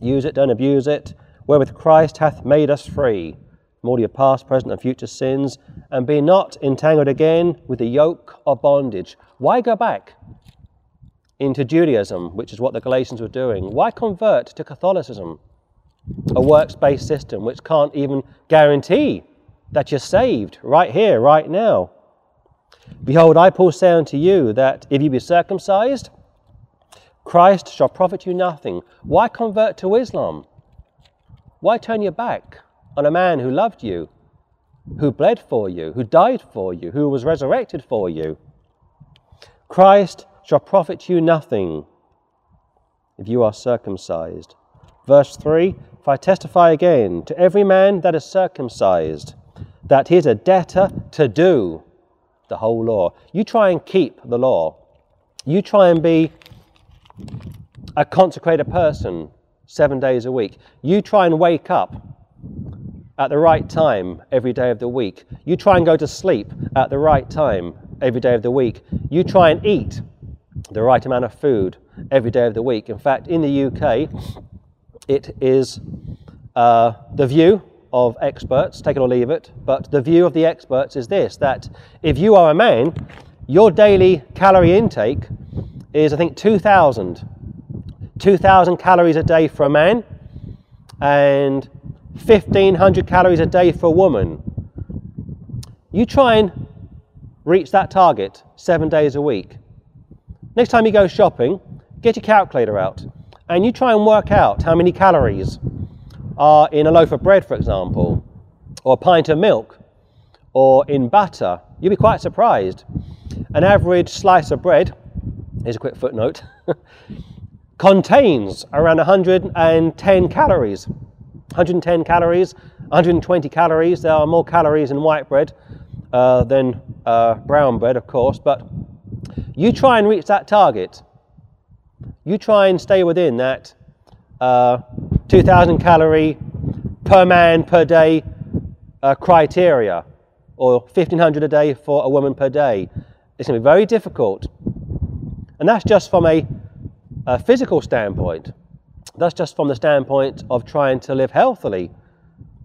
use 0.00 0.24
it, 0.24 0.34
don't 0.34 0.50
abuse 0.50 0.86
it, 0.86 1.14
wherewith 1.46 1.74
Christ 1.74 2.18
hath 2.18 2.44
made 2.44 2.70
us 2.70 2.86
free 2.86 3.36
from 3.80 3.90
all 3.90 3.98
your 3.98 4.08
past, 4.08 4.46
present, 4.46 4.72
and 4.72 4.80
future 4.80 5.06
sins, 5.06 5.58
and 5.90 6.06
be 6.06 6.20
not 6.20 6.56
entangled 6.62 7.08
again 7.08 7.60
with 7.66 7.78
the 7.78 7.86
yoke 7.86 8.40
of 8.46 8.62
bondage. 8.62 9.16
Why 9.38 9.60
go 9.60 9.76
back 9.76 10.14
into 11.38 11.64
Judaism, 11.64 12.34
which 12.34 12.52
is 12.52 12.60
what 12.60 12.72
the 12.72 12.80
Galatians 12.80 13.20
were 13.20 13.28
doing? 13.28 13.70
Why 13.70 13.90
convert 13.90 14.46
to 14.48 14.64
Catholicism, 14.64 15.38
a 16.34 16.40
works 16.40 16.74
based 16.74 17.06
system 17.06 17.44
which 17.44 17.62
can't 17.62 17.94
even 17.94 18.22
guarantee 18.48 19.22
that 19.72 19.90
you're 19.90 20.00
saved 20.00 20.58
right 20.62 20.90
here, 20.90 21.20
right 21.20 21.48
now? 21.48 21.90
Behold, 23.04 23.36
I, 23.36 23.50
Paul, 23.50 23.72
say 23.72 23.90
unto 23.90 24.16
you 24.16 24.52
that 24.52 24.86
if 24.90 25.02
you 25.02 25.10
be 25.10 25.18
circumcised, 25.18 26.10
Christ 27.24 27.72
shall 27.72 27.88
profit 27.88 28.24
you 28.24 28.32
nothing. 28.32 28.82
Why 29.02 29.28
convert 29.28 29.76
to 29.78 29.96
Islam? 29.96 30.46
Why 31.60 31.78
turn 31.78 32.02
your 32.02 32.12
back 32.12 32.58
on 32.96 33.04
a 33.04 33.10
man 33.10 33.40
who 33.40 33.50
loved 33.50 33.82
you, 33.82 34.08
who 35.00 35.10
bled 35.10 35.40
for 35.48 35.68
you, 35.68 35.92
who 35.92 36.04
died 36.04 36.42
for 36.52 36.72
you, 36.72 36.92
who 36.92 37.08
was 37.08 37.24
resurrected 37.24 37.82
for 37.82 38.08
you? 38.08 38.38
Christ 39.68 40.26
shall 40.46 40.60
profit 40.60 41.08
you 41.08 41.20
nothing 41.20 41.84
if 43.18 43.26
you 43.26 43.42
are 43.42 43.52
circumcised. 43.52 44.54
Verse 45.06 45.36
3 45.36 45.74
If 46.00 46.06
I 46.06 46.16
testify 46.16 46.70
again 46.70 47.24
to 47.24 47.36
every 47.36 47.64
man 47.64 48.00
that 48.02 48.14
is 48.14 48.24
circumcised, 48.24 49.34
that 49.84 50.08
he 50.08 50.16
is 50.16 50.26
a 50.26 50.34
debtor 50.36 50.90
to 51.12 51.26
do 51.26 51.82
the 52.48 52.58
whole 52.58 52.84
law. 52.84 53.12
You 53.32 53.42
try 53.42 53.70
and 53.70 53.84
keep 53.84 54.20
the 54.24 54.38
law. 54.38 54.76
You 55.44 55.62
try 55.62 55.88
and 55.88 56.00
be 56.00 56.30
a 57.96 58.04
consecrated 58.04 58.70
person 58.70 59.30
seven 59.66 59.98
days 59.98 60.26
a 60.26 60.32
week. 60.32 60.58
You 60.82 61.02
try 61.02 61.26
and 61.26 61.40
wake 61.40 61.70
up 61.70 61.96
at 63.18 63.28
the 63.30 63.38
right 63.38 63.68
time 63.68 64.22
every 64.30 64.52
day 64.52 64.70
of 64.70 64.78
the 64.78 64.88
week. 64.88 65.24
You 65.44 65.56
try 65.56 65.76
and 65.76 65.84
go 65.84 65.96
to 65.96 66.06
sleep 66.06 66.52
at 66.76 66.90
the 66.90 66.98
right 66.98 67.28
time 67.28 67.74
every 68.00 68.20
day 68.20 68.34
of 68.34 68.42
the 68.42 68.50
week. 68.50 68.82
You 69.10 69.24
try 69.24 69.50
and 69.50 69.64
eat 69.66 70.00
the 70.70 70.82
right 70.82 71.04
amount 71.04 71.24
of 71.24 71.34
food 71.34 71.76
every 72.10 72.30
day 72.30 72.46
of 72.46 72.54
the 72.54 72.62
week. 72.62 72.88
In 72.88 72.98
fact, 72.98 73.28
in 73.28 73.42
the 73.42 73.64
UK, 73.64 74.08
it 75.08 75.36
is 75.40 75.80
uh, 76.54 76.92
the 77.14 77.26
view 77.26 77.62
of 77.92 78.16
experts, 78.20 78.80
take 78.80 78.96
it 78.96 79.00
or 79.00 79.08
leave 79.08 79.30
it, 79.30 79.50
but 79.64 79.90
the 79.90 80.02
view 80.02 80.26
of 80.26 80.32
the 80.32 80.44
experts 80.44 80.96
is 80.96 81.08
this 81.08 81.36
that 81.36 81.68
if 82.02 82.18
you 82.18 82.34
are 82.34 82.50
a 82.50 82.54
man, 82.54 82.94
your 83.46 83.70
daily 83.70 84.22
calorie 84.34 84.72
intake 84.72 85.24
is, 85.94 86.12
I 86.12 86.16
think, 86.16 86.36
2,000. 86.36 87.28
2,000 88.18 88.76
calories 88.78 89.16
a 89.16 89.22
day 89.22 89.46
for 89.46 89.64
a 89.66 89.70
man 89.70 90.02
and 91.00 91.68
1,500 92.24 93.06
calories 93.06 93.40
a 93.40 93.46
day 93.46 93.72
for 93.72 93.86
a 93.86 93.90
woman. 93.90 94.42
You 95.92 96.06
try 96.06 96.36
and 96.36 96.66
reach 97.44 97.70
that 97.70 97.90
target 97.90 98.42
seven 98.56 98.88
days 98.88 99.14
a 99.14 99.20
week. 99.20 99.56
Next 100.56 100.70
time 100.70 100.86
you 100.86 100.92
go 100.92 101.06
shopping, 101.06 101.60
get 102.00 102.16
your 102.16 102.22
calculator 102.22 102.78
out 102.78 103.04
and 103.50 103.64
you 103.64 103.70
try 103.70 103.92
and 103.92 104.06
work 104.06 104.30
out 104.30 104.62
how 104.62 104.74
many 104.74 104.90
calories 104.90 105.58
are 106.38 106.66
in 106.72 106.86
a 106.86 106.90
loaf 106.90 107.12
of 107.12 107.22
bread, 107.22 107.44
for 107.44 107.54
example, 107.54 108.24
or 108.82 108.94
a 108.94 108.96
pint 108.96 109.28
of 109.28 109.36
milk, 109.36 109.78
or 110.54 110.86
in 110.88 111.10
butter, 111.10 111.60
you'll 111.78 111.90
be 111.90 111.96
quite 111.96 112.22
surprised. 112.22 112.84
An 113.54 113.64
average 113.64 114.08
slice 114.08 114.50
of 114.50 114.62
bread, 114.62 114.96
here's 115.62 115.76
a 115.76 115.78
quick 115.78 115.94
footnote, 115.94 116.42
contains 117.78 118.64
around 118.72 118.96
110 118.96 120.28
calories. 120.30 120.88
110 120.88 122.04
calories, 122.04 122.54
120 122.88 123.48
calories. 123.50 124.00
There 124.00 124.12
are 124.12 124.26
more 124.26 124.44
calories 124.44 124.90
in 124.90 125.02
white 125.02 125.28
bread 125.28 125.52
uh, 126.14 126.44
than 126.44 126.80
uh, 127.04 127.34
brown 127.34 127.78
bread, 127.78 127.96
of 127.96 128.06
course, 128.06 128.38
but 128.38 128.66
you 129.54 129.72
try 129.72 129.98
and 129.98 130.08
reach 130.08 130.26
that 130.26 130.46
target. 130.48 131.02
You 132.24 132.38
try 132.38 132.68
and 132.68 132.80
stay 132.80 133.04
within 133.04 133.36
that 133.38 133.74
uh, 134.40 134.78
2000 135.28 135.78
calorie 135.78 136.36
per 137.04 137.24
man 137.24 137.64
per 137.64 137.84
day 137.84 138.22
uh, 139.02 139.14
criteria, 139.14 140.04
or 140.56 140.80
1500 140.80 141.42
a 141.42 141.48
day 141.48 141.74
for 141.74 142.04
a 142.04 142.08
woman 142.08 142.34
per 142.34 142.48
day. 142.48 142.88
It's 143.38 143.48
going 143.48 143.56
to 143.56 143.60
be 143.60 143.64
very 143.64 143.86
difficult. 143.86 144.46
And 145.58 145.68
that's 145.68 145.84
just 145.84 146.10
from 146.10 146.26
a, 146.26 146.46
a 147.26 147.38
physical 147.38 147.80
standpoint. 147.80 148.52
That's 149.16 149.34
just 149.34 149.56
from 149.56 149.68
the 149.68 149.76
standpoint 149.76 150.44
of 150.50 150.66
trying 150.66 151.00
to 151.00 151.14
live 151.14 151.30
healthily 151.30 151.90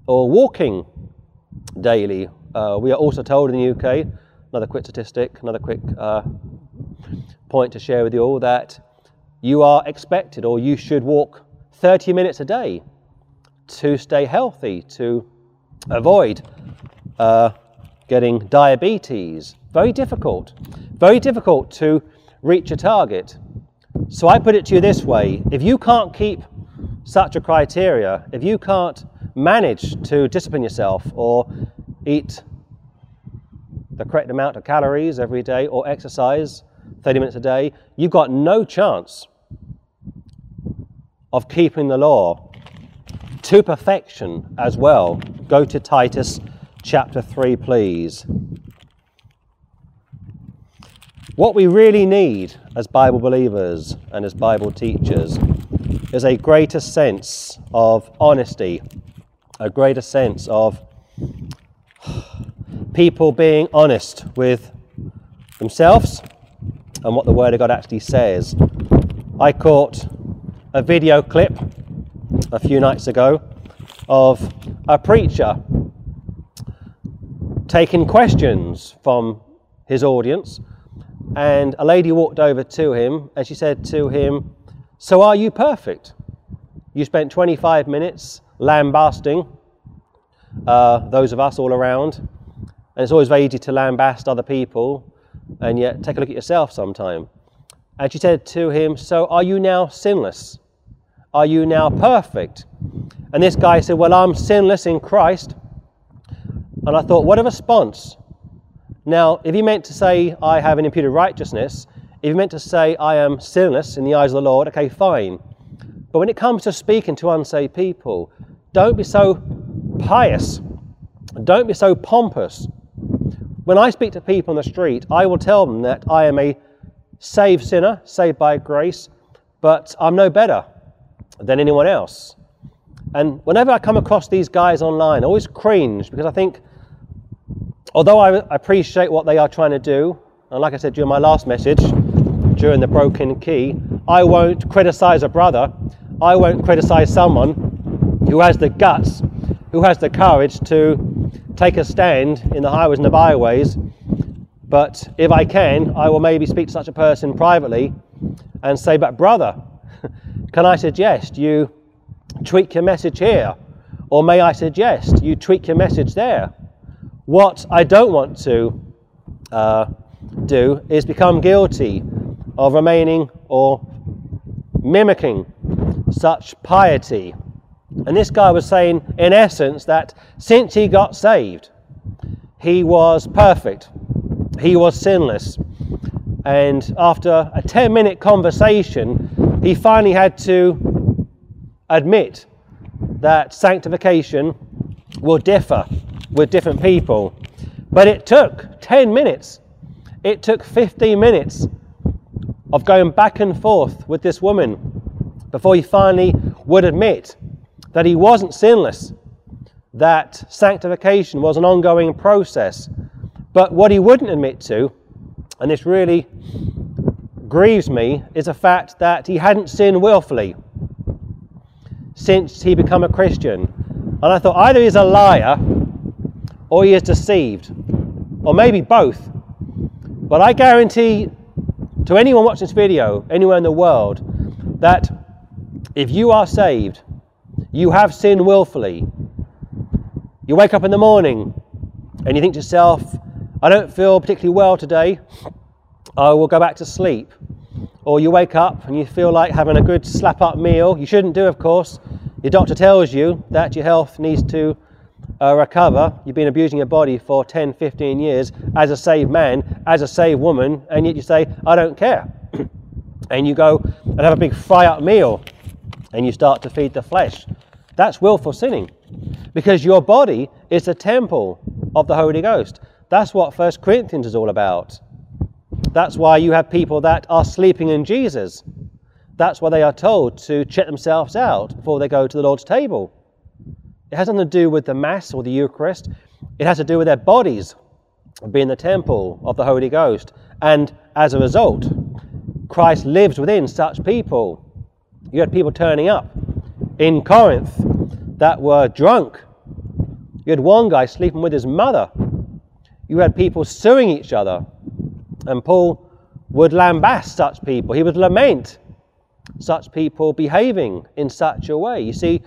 or 0.07 0.29
walking 0.29 0.86
daily. 1.79 2.29
Uh, 2.53 2.77
we 2.81 2.91
are 2.91 2.97
also 2.97 3.23
told 3.23 3.51
in 3.51 3.57
the 3.57 3.71
UK, 3.71 4.07
another 4.51 4.67
quick 4.67 4.84
statistic, 4.84 5.41
another 5.41 5.60
quick 5.60 5.79
uh, 5.97 6.23
point 7.49 7.73
to 7.73 7.79
share 7.79 8.03
with 8.03 8.13
you 8.13 8.21
all, 8.21 8.39
that 8.39 8.79
you 9.41 9.61
are 9.61 9.83
expected 9.85 10.45
or 10.45 10.59
you 10.59 10.77
should 10.77 11.03
walk 11.03 11.45
30 11.73 12.13
minutes 12.13 12.39
a 12.39 12.45
day 12.45 12.81
to 13.67 13.97
stay 13.97 14.25
healthy, 14.25 14.81
to 14.83 15.27
avoid 15.89 16.41
uh, 17.19 17.51
getting 18.07 18.39
diabetes. 18.47 19.55
Very 19.71 19.91
difficult. 19.91 20.53
Very 20.93 21.19
difficult 21.19 21.71
to 21.71 22.03
reach 22.41 22.71
a 22.71 22.75
target. 22.75 23.37
So 24.09 24.27
I 24.27 24.39
put 24.39 24.55
it 24.55 24.65
to 24.67 24.75
you 24.75 24.81
this 24.81 25.03
way 25.03 25.41
if 25.51 25.61
you 25.61 25.77
can't 25.77 26.13
keep 26.13 26.41
such 27.03 27.35
a 27.35 27.41
criteria, 27.41 28.25
if 28.31 28.43
you 28.43 28.57
can't 28.57 29.05
manage 29.35 30.01
to 30.09 30.27
discipline 30.27 30.61
yourself 30.61 31.03
or 31.15 31.51
eat 32.05 32.43
the 33.91 34.05
correct 34.05 34.29
amount 34.29 34.57
of 34.57 34.63
calories 34.63 35.19
every 35.19 35.43
day 35.43 35.67
or 35.67 35.87
exercise 35.87 36.63
30 37.04 37.20
minutes 37.20 37.36
a 37.36 37.39
day, 37.39 37.74
you've 37.96 38.12
got 38.12 38.32
no 38.32 38.63
chance 38.63 39.28
of 41.34 41.48
keeping 41.48 41.88
the 41.88 41.98
law 41.98 42.52
to 43.44 43.63
perfection 43.63 44.54
as 44.58 44.78
well. 44.78 45.15
Go 45.48 45.65
to 45.65 45.80
Titus 45.80 46.39
chapter 46.84 47.22
3, 47.22 47.56
please. 47.56 48.26
What 51.36 51.56
we 51.56 51.67
really 51.67 52.06
need 52.06 52.56
as 52.76 52.88
Bible 52.88 53.20
believers 53.20 53.96
and 54.12 54.26
as 54.26 54.34
Bible 54.34 54.72
teachers 54.72 55.38
is 56.13 56.26
a 56.26 56.36
greater 56.38 56.80
sense 56.80 57.58
of 57.74 58.12
honesty, 58.20 58.82
a 59.60 59.70
greater 59.70 60.02
sense 60.02 60.48
of 60.50 60.82
people 62.94 63.32
being 63.32 63.67
honest 63.74 64.26
with 64.36 64.72
themselves 65.60 66.22
and 67.03 67.15
what 67.15 67.25
the 67.25 67.31
Word 67.31 67.53
of 67.53 67.59
God 67.59 67.71
actually 67.71 67.99
says. 67.99 68.55
I 69.39 69.51
caught 69.51 70.05
a 70.73 70.81
video 70.81 71.21
clip 71.21 71.57
a 72.51 72.59
few 72.59 72.79
nights 72.79 73.07
ago 73.07 73.41
of 74.07 74.53
a 74.87 74.97
preacher 74.97 75.61
taking 77.67 78.05
questions 78.05 78.95
from 79.03 79.39
his 79.87 80.03
audience. 80.03 80.59
And 81.35 81.75
a 81.79 81.85
lady 81.85 82.11
walked 82.11 82.39
over 82.39 82.63
to 82.63 82.93
him 82.93 83.29
and 83.35 83.47
she 83.47 83.55
said 83.55 83.85
to 83.85 84.09
him, 84.09 84.55
So 84.97 85.21
are 85.21 85.35
you 85.35 85.51
perfect? 85.51 86.13
You 86.93 87.05
spent 87.05 87.31
25 87.31 87.87
minutes 87.87 88.41
lambasting 88.59 89.47
uh, 90.67 91.09
those 91.09 91.31
of 91.31 91.39
us 91.39 91.59
all 91.59 91.71
around. 91.71 92.17
And 92.17 93.03
it's 93.03 93.11
always 93.11 93.29
very 93.29 93.45
easy 93.45 93.59
to 93.59 93.71
lambast 93.71 94.27
other 94.27 94.43
people, 94.43 95.11
and 95.59 95.77
yet 95.77 96.03
take 96.03 96.17
a 96.17 96.19
look 96.19 96.29
at 96.29 96.35
yourself 96.35 96.71
sometime. 96.71 97.27
And 97.99 98.11
she 98.11 98.17
said 98.17 98.45
to 98.47 98.69
him, 98.69 98.97
So 98.97 99.27
are 99.27 99.43
you 99.43 99.59
now 99.59 99.87
sinless? 99.87 100.57
Are 101.33 101.45
you 101.45 101.65
now 101.65 101.89
perfect? 101.89 102.65
And 103.33 103.41
this 103.41 103.55
guy 103.55 103.79
said, 103.79 103.93
Well, 103.93 104.13
I'm 104.13 104.33
sinless 104.33 104.85
in 104.85 104.99
Christ. 104.99 105.55
And 106.85 106.97
I 106.97 107.01
thought, 107.03 107.25
what 107.25 107.37
a 107.37 107.43
response. 107.43 108.17
Now, 109.05 109.39
if 109.43 109.53
he 109.53 109.61
meant 109.61 109.85
to 109.85 109.93
say, 109.93 110.35
I 110.41 110.59
have 110.59 110.79
an 110.79 110.85
imputed 110.85 111.11
righteousness, 111.11 111.85
if 112.21 112.29
he 112.29 112.33
meant 112.33 112.51
to 112.51 112.59
say, 112.59 112.95
I 112.95 113.15
am 113.17 113.39
sinless 113.39 113.97
in 113.97 114.03
the 114.03 114.15
eyes 114.15 114.31
of 114.31 114.35
the 114.35 114.41
Lord, 114.41 114.67
okay, 114.69 114.89
fine. 114.89 115.37
But 116.11 116.19
when 116.19 116.29
it 116.29 116.35
comes 116.35 116.63
to 116.63 116.73
speaking 116.73 117.15
to 117.17 117.29
unsaved 117.29 117.73
people, 117.73 118.31
don't 118.73 118.97
be 118.97 119.03
so 119.03 119.41
pious. 119.99 120.59
Don't 121.43 121.67
be 121.67 121.73
so 121.73 121.95
pompous. 121.95 122.67
When 123.63 123.78
I 123.78 123.91
speak 123.91 124.13
to 124.13 124.21
people 124.21 124.54
on 124.54 124.56
the 124.56 124.63
street, 124.63 125.06
I 125.12 125.28
will 125.28 125.38
tell 125.38 125.67
them 125.67 125.84
that 125.84 126.04
I 126.10 126.26
am 126.26 126.39
a 126.39 126.58
saved 127.19 127.63
sinner, 127.63 128.02
saved 128.06 128.39
by 128.39 128.58
grace, 128.58 129.08
but 129.62 129.93
I'm 130.00 130.15
no 130.15 130.32
better 130.32 130.65
than 131.39 131.60
anyone 131.60 131.86
else. 131.86 132.36
And 133.13 133.39
whenever 133.45 133.69
I 133.69 133.78
come 133.78 133.97
across 133.97 134.28
these 134.28 134.50
guys 134.50 134.82
online, 134.82 135.24
I 135.24 135.28
always 135.28 135.45
cringe 135.45 136.10
because 136.10 136.26
I 136.26 136.32
think, 136.32 136.60
although 137.93 138.17
I 138.17 138.41
appreciate 138.50 139.12
what 139.12 139.28
they 139.28 139.38
are 139.38 139.47
trying 139.47 139.71
to 139.71 139.80
do, 139.80 140.17
and 140.50 140.60
like 140.60 140.74
I 140.74 140.78
said 140.78 140.93
during 140.93 141.10
my 141.10 141.19
last 141.19 141.45
message, 141.45 141.82
during 142.56 142.80
the 142.80 142.88
broken 142.88 143.39
key, 143.39 143.76
I 144.08 144.24
won't 144.24 144.67
criticize 144.71 145.21
a 145.21 145.30
brother. 145.30 145.71
I 146.19 146.36
won't 146.36 146.65
criticize 146.65 147.13
someone 147.13 147.54
who 148.28 148.39
has 148.39 148.58
the 148.58 148.69
guts, 148.69 149.21
who 149.71 149.84
has 149.84 150.00
the 150.00 150.10
courage 150.10 150.60
to 150.62 151.11
take 151.62 151.78
a 151.78 151.86
stand 151.86 152.41
in 152.56 152.63
the 152.63 152.71
highways 152.71 152.97
and 152.97 153.06
the 153.06 153.10
byways. 153.12 153.78
But 154.67 155.08
if 155.19 155.32
I 155.32 155.45
can, 155.45 155.95
I 155.95 156.10
will 156.10 156.19
maybe 156.19 156.47
speak 156.47 156.67
to 156.67 156.74
such 156.74 156.88
a 156.88 156.91
person 156.91 157.36
privately 157.36 157.93
and 158.63 158.80
say, 158.80 158.97
But 158.97 159.15
brother, 159.15 159.62
can 160.54 160.65
I 160.65 160.76
suggest 160.76 161.38
you 161.38 161.71
tweak 162.45 162.74
your 162.74 162.84
message 162.84 163.19
here? 163.19 163.54
Or 164.10 164.24
may 164.24 164.41
I 164.41 164.54
suggest 164.54 165.21
you 165.21 165.36
tweak 165.36 165.67
your 165.67 165.78
message 165.78 166.15
there? 166.15 166.52
What 167.26 167.67
I 167.69 167.84
don't 167.84 168.12
want 168.12 168.39
to 168.39 168.93
uh, 169.52 169.86
do 170.47 170.84
is 170.89 171.06
become 171.06 171.41
guilty 171.41 172.02
of 172.58 172.74
remaining 172.74 173.30
or 173.50 173.86
mimicking 174.82 175.45
such 176.10 176.56
piety. 176.63 177.36
And 178.06 178.15
this 178.15 178.32
guy 178.32 178.51
was 178.51 178.65
saying, 178.65 179.01
in 179.17 179.34
essence, 179.34 179.86
that 179.86 180.13
since 180.38 180.73
he 180.73 180.88
got 180.88 181.15
saved, 181.15 181.69
he 182.60 182.84
was 182.84 183.27
perfect, 183.27 183.89
he 184.60 184.75
was 184.75 184.99
sinless. 184.99 185.58
And 186.45 186.93
after 186.97 187.51
a 187.54 187.62
10 187.62 187.93
minute 187.93 188.19
conversation, 188.19 189.60
he 189.62 189.75
finally 189.75 190.13
had 190.13 190.38
to 190.39 191.27
admit 191.89 192.45
that 193.19 193.54
sanctification 193.54 194.56
will 195.19 195.38
differ 195.38 195.86
with 196.32 196.49
different 196.49 196.82
people. 196.82 197.36
But 197.91 198.08
it 198.08 198.25
took 198.25 198.65
10 198.82 199.13
minutes, 199.13 199.60
it 200.23 200.41
took 200.41 200.63
15 200.63 201.19
minutes 201.19 201.67
of 202.73 202.86
going 202.86 203.12
back 203.12 203.39
and 203.39 203.60
forth 203.62 204.08
with 204.08 204.21
this 204.21 204.41
woman 204.41 205.01
before 205.51 205.75
he 205.75 205.82
finally 205.82 206.34
would 206.65 206.86
admit 206.86 207.36
that 207.93 208.06
he 208.06 208.15
wasn't 208.15 208.54
sinless, 208.54 209.13
that 209.93 210.43
sanctification 210.49 211.41
was 211.41 211.58
an 211.58 211.65
ongoing 211.65 212.13
process. 212.13 212.89
But 213.54 213.73
what 213.73 213.91
he 213.91 213.99
wouldn't 213.99 214.30
admit 214.30 214.60
to, 214.62 214.91
and 215.60 215.69
this 215.69 215.86
really 215.86 216.27
grieves 217.47 217.89
me, 217.89 218.23
is 218.34 218.45
the 218.45 218.54
fact 218.54 218.97
that 218.99 219.27
he 219.27 219.38
hadn't 219.38 219.69
sinned 219.69 220.01
willfully 220.01 220.56
since 222.15 222.62
he 222.62 222.75
became 222.75 223.04
a 223.04 223.10
Christian. 223.10 223.71
And 224.23 224.25
I 224.25 224.39
thought 224.39 224.56
either 224.56 224.82
he's 224.82 224.95
a 224.95 225.04
liar 225.04 225.60
or 226.69 226.86
he 226.86 226.93
is 226.93 227.01
deceived, 227.01 227.71
or 228.43 228.54
maybe 228.54 228.80
both. 228.80 229.30
But 230.06 230.39
I 230.39 230.54
guarantee 230.54 231.30
to 232.06 232.17
anyone 232.17 232.45
watching 232.45 232.65
this 232.65 232.71
video, 232.71 233.25
anywhere 233.30 233.58
in 233.58 233.63
the 233.63 233.71
world, 233.71 234.21
that 234.80 235.10
if 235.95 236.10
you 236.10 236.32
are 236.32 236.47
saved, 236.47 237.01
you 237.71 237.91
have 237.91 238.13
sinned 238.13 238.45
willfully. 238.45 239.05
You 240.45 240.55
wake 240.55 240.73
up 240.73 240.84
in 240.84 240.91
the 240.91 240.97
morning 240.97 241.53
and 242.25 242.36
you 242.36 242.41
think 242.41 242.53
to 242.53 242.60
yourself, 242.60 243.15
I 243.62 243.69
don't 243.69 243.93
feel 243.93 244.19
particularly 244.19 244.53
well 244.53 244.75
today, 244.75 245.19
I 246.17 246.34
will 246.34 246.47
go 246.47 246.60
back 246.60 246.75
to 246.77 246.86
sleep. 246.86 247.31
Or 248.03 248.19
you 248.19 248.29
wake 248.31 248.55
up 248.55 248.88
and 248.88 248.97
you 248.97 249.05
feel 249.05 249.31
like 249.31 249.51
having 249.51 249.77
a 249.77 249.81
good 249.81 250.05
slap 250.05 250.41
up 250.41 250.57
meal. 250.57 250.97
You 250.97 251.05
shouldn't 251.05 251.34
do, 251.34 251.45
of 251.45 251.60
course. 251.60 251.99
Your 252.43 252.51
doctor 252.51 252.75
tells 252.75 253.13
you 253.13 253.43
that 253.51 253.75
your 253.75 253.86
health 253.86 254.19
needs 254.19 254.43
to 254.51 254.75
uh, 255.39 255.55
recover. 255.55 256.13
You've 256.25 256.36
been 256.36 256.47
abusing 256.47 256.77
your 256.77 256.88
body 256.88 257.17
for 257.17 257.45
10, 257.45 257.73
15 257.75 258.19
years 258.19 258.51
as 258.75 258.91
a 258.91 258.97
saved 258.97 259.31
man, 259.31 259.84
as 259.88 260.01
a 260.01 260.07
saved 260.07 260.41
woman, 260.41 260.81
and 260.89 261.05
yet 261.05 261.15
you 261.15 261.21
say, 261.21 261.47
I 261.65 261.75
don't 261.75 261.95
care. 261.95 262.34
and 263.29 263.47
you 263.47 263.53
go 263.53 263.77
and 264.03 264.19
have 264.19 264.34
a 264.34 264.38
big 264.38 264.53
fry 264.53 264.88
up 264.88 265.01
meal 265.01 265.41
and 266.13 266.26
you 266.26 266.32
start 266.32 266.62
to 266.62 266.69
feed 266.69 266.93
the 266.93 267.02
flesh. 267.02 267.45
That's 267.95 268.21
willful 268.21 268.54
sinning 268.54 268.89
because 269.54 269.84
your 269.84 270.02
body 270.02 270.50
is 270.69 270.86
the 270.86 270.95
temple 270.95 271.60
of 271.95 272.08
the 272.08 272.15
Holy 272.15 272.41
Ghost. 272.41 272.80
That's 273.10 273.34
what 273.34 273.54
First 273.54 273.82
Corinthians 273.82 274.26
is 274.26 274.36
all 274.36 274.50
about. 274.50 275.00
That's 275.91 276.17
why 276.17 276.38
you 276.38 276.52
have 276.54 276.69
people 276.69 277.02
that 277.02 277.26
are 277.30 277.43
sleeping 277.43 277.89
in 277.89 278.06
Jesus. 278.06 278.63
That's 279.36 279.62
why 279.62 279.69
they 279.69 279.84
are 279.84 279.93
told 279.93 280.38
to 280.39 280.63
check 280.65 280.86
themselves 280.86 281.36
out 281.36 281.76
before 281.76 282.00
they 282.00 282.08
go 282.08 282.28
to 282.28 282.38
the 282.38 282.43
Lord's 282.43 282.63
table. 282.63 283.12
It 284.12 284.17
has 284.17 284.28
nothing 284.28 284.39
to 284.39 284.45
do 284.45 284.69
with 284.69 284.86
the 284.86 284.93
Mass 284.93 285.34
or 285.34 285.43
the 285.43 285.52
Eucharist. 285.52 286.10
It 286.60 286.65
has 286.65 286.78
to 286.78 286.84
do 286.84 286.97
with 286.97 287.08
their 287.08 287.17
bodies 287.17 287.76
being 288.52 288.67
the 288.67 288.76
temple 288.76 289.39
of 289.43 289.58
the 289.58 289.65
Holy 289.65 289.89
Ghost. 289.89 290.34
And 290.62 290.93
as 291.15 291.34
a 291.34 291.39
result, 291.39 291.86
Christ 292.69 293.06
lives 293.06 293.39
within 293.39 293.67
such 293.67 294.04
people. 294.04 294.65
You 295.31 295.39
had 295.39 295.51
people 295.51 295.71
turning 295.71 296.10
up 296.10 296.29
in 296.99 297.21
Corinth 297.21 297.73
that 298.38 298.60
were 298.62 298.88
drunk. 298.88 299.39
You 300.45 300.51
had 300.51 300.60
one 300.60 300.89
guy 300.89 301.05
sleeping 301.05 301.41
with 301.41 301.53
his 301.53 301.65
mother. 301.65 302.10
You 303.07 303.19
had 303.19 303.36
people 303.36 303.63
suing 303.63 304.10
each 304.10 304.34
other. 304.34 304.65
And 305.47 305.63
Paul 305.63 306.10
would 306.49 306.71
lambast 306.71 307.36
such 307.36 307.63
people. 307.63 307.93
He 307.93 308.03
would 308.03 308.17
lament 308.17 308.79
such 309.60 309.91
people 309.91 310.34
behaving 310.34 311.05
in 311.17 311.29
such 311.29 311.69
a 311.69 311.77
way. 311.77 312.01
You 312.01 312.13
see, 312.13 312.41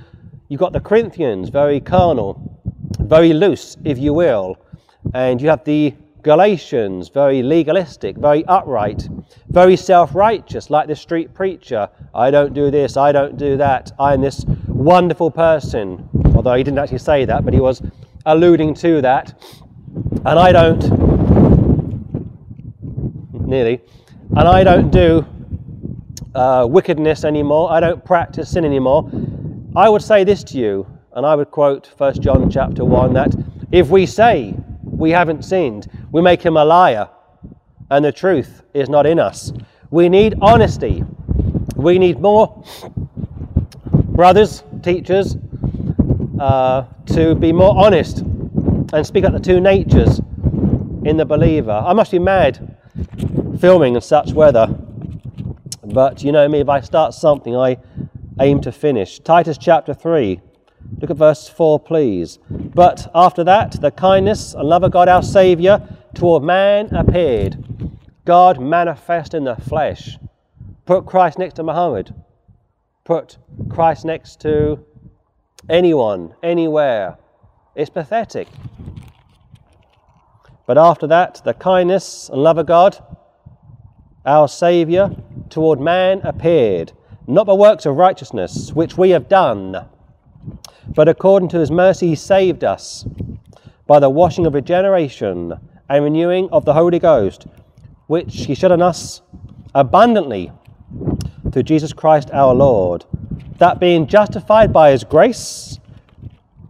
You've 0.49 0.61
got 0.61 0.73
the 0.73 0.81
Corinthians, 0.81 1.49
very 1.49 1.81
carnal, 1.81 2.61
very 3.01 3.33
loose, 3.33 3.77
if 3.85 3.99
you 3.99 4.13
will. 4.13 4.57
And 5.15 5.41
you 5.41 5.49
have 5.49 5.65
the 5.65 5.95
Galatians, 6.25 7.11
very 7.11 7.43
legalistic, 7.43 8.17
very 8.17 8.47
upright, 8.47 9.07
very 9.49 9.77
self 9.77 10.15
righteous, 10.15 10.71
like 10.71 10.89
the 10.89 10.97
street 10.97 11.35
preacher. 11.35 11.87
I 12.15 12.31
don't 12.31 12.55
do 12.55 12.71
this, 12.71 12.97
I 12.97 13.13
don't 13.13 13.37
do 13.37 13.59
that, 13.59 13.93
I'm 13.99 14.23
this 14.23 14.43
wonderful 14.67 15.31
person. 15.31 16.09
Although 16.35 16.55
he 16.55 16.65
didn't 16.65 16.79
actually 16.79 16.99
say 16.99 17.27
that, 17.27 17.45
but 17.45 17.53
he 17.53 17.61
was 17.61 17.83
alluding 18.25 18.73
to 18.77 19.03
that. 19.03 19.35
And 20.25 20.39
I 20.39 20.51
don't, 20.51 20.83
nearly, 23.47 23.83
and 24.31 24.49
I 24.49 24.65
don't 24.65 24.91
do 24.91 25.27
uh, 26.35 26.67
wickedness 26.69 27.25
anymore, 27.25 27.71
I 27.71 27.81
don't 27.81 28.03
practice 28.03 28.51
sin 28.51 28.65
anymore. 28.65 29.11
I 29.77 29.91
would 29.91 30.03
say 30.03 30.25
this 30.25 30.43
to 30.45 30.57
you, 30.57 30.87
and 31.13 31.27
I 31.27 31.35
would 31.35 31.51
quote 31.51 31.91
1 31.99 32.23
John 32.23 32.49
chapter 32.51 32.83
1 32.83 33.13
that 33.13 33.35
if 33.73 33.91
we 33.91 34.07
say 34.07 34.55
we 34.83 35.11
haven't 35.11 35.45
sinned, 35.45 35.89
we 36.15 36.23
make 36.23 36.41
him 36.41 36.57
a 36.57 36.65
liar, 36.65 37.09
and 37.91 38.05
the 38.05 38.13
truth 38.13 38.63
is 38.73 38.89
not 38.89 39.05
in 39.05 39.19
us. 39.19 39.53
We 39.91 40.09
need 40.09 40.37
honesty. 40.41 41.03
We 41.75 41.99
need 41.99 42.21
more 42.21 42.65
brothers, 44.15 44.63
teachers, 44.81 45.37
uh, 46.39 46.85
to 47.07 47.35
be 47.35 47.53
more 47.53 47.77
honest 47.77 48.21
and 48.93 49.05
speak 49.05 49.25
up 49.25 49.33
the 49.33 49.41
two 49.41 49.59
natures 49.59 50.21
in 51.05 51.17
the 51.17 51.25
believer. 51.25 51.83
I 51.85 51.93
must 51.95 52.13
be 52.13 52.21
mad 52.21 52.77
filming 53.59 53.97
in 53.97 54.01
such 54.01 54.33
weather, 54.35 54.69
but 55.83 56.23
you 56.23 56.31
know 56.31 56.47
me, 56.49 56.61
if 56.61 56.69
I 56.69 56.79
start 56.79 57.13
something, 57.15 57.57
I 57.57 57.77
aim 58.39 58.61
to 58.61 58.71
finish. 58.71 59.19
Titus 59.19 59.59
chapter 59.59 59.93
3. 59.93 60.41
Look 61.01 61.11
at 61.11 61.17
verse 61.17 61.49
4, 61.49 61.81
please. 61.81 62.39
But 62.49 63.11
after 63.17 63.43
that, 63.43 63.81
the 63.81 63.91
kindness 63.91 64.55
and 64.55 64.69
love 64.69 64.85
of 64.85 64.93
God 64.93 65.09
our 65.09 65.23
Saviour 65.23 65.81
toward 66.15 66.43
man 66.43 66.95
appeared. 66.95 67.63
God 68.25 68.61
manifest 68.61 69.35
in 69.35 69.45
the 69.45 69.57
flesh. 69.57 70.17
Put 70.87 71.07
Christ 71.07 71.39
next 71.39 71.55
to 71.55 71.63
Muhammad. 71.63 72.15
Put 73.05 73.39
Christ 73.69 74.05
next 74.05 74.41
to 74.43 74.85
anyone, 75.69 76.35
anywhere. 76.43 77.19
It's 77.75 77.91
pathetic. 77.91 78.49
But 80.67 80.79
after 80.79 81.07
that, 81.09 81.43
the 81.45 81.55
kindness 81.55 82.31
and 82.31 82.43
love 82.43 82.59
of 82.59 82.67
God, 82.67 83.03
our 84.25 84.49
Saviour, 84.49 85.11
toward 85.51 85.81
man 85.81 86.21
appeared 86.23 86.93
not 87.27 87.47
by 87.47 87.53
works 87.55 87.87
of 87.87 87.97
righteousness, 87.97 88.73
which 88.73 88.99
we 88.99 89.11
have 89.11 89.29
done, 89.29 89.87
but 90.89 91.09
according 91.09 91.49
to 91.49 91.59
his 91.59 91.71
mercy 91.71 92.09
he 92.09 92.15
saved 92.15 92.63
us 92.65 93.07
by 93.87 93.99
the 93.99 94.11
washing 94.11 94.47
of 94.47 94.55
regeneration 94.55 95.59
and 95.89 96.05
renewing 96.05 96.49
of 96.51 96.65
the 96.65 96.73
Holy 96.73 96.99
Ghost, 96.99 97.47
which 98.07 98.47
he 98.47 98.55
shed 98.55 98.73
on 98.73 98.83
us 98.83 99.23
abundantly 99.75 100.53
through 101.53 101.63
Jesus 101.63 101.93
Christ 101.93 102.31
our 102.33 102.55
Lord, 102.55 103.05
that 103.59 103.81
being 103.81 104.07
justified 104.07 104.73
by 104.73 104.91
his 104.91 105.05
grace, 105.05 105.79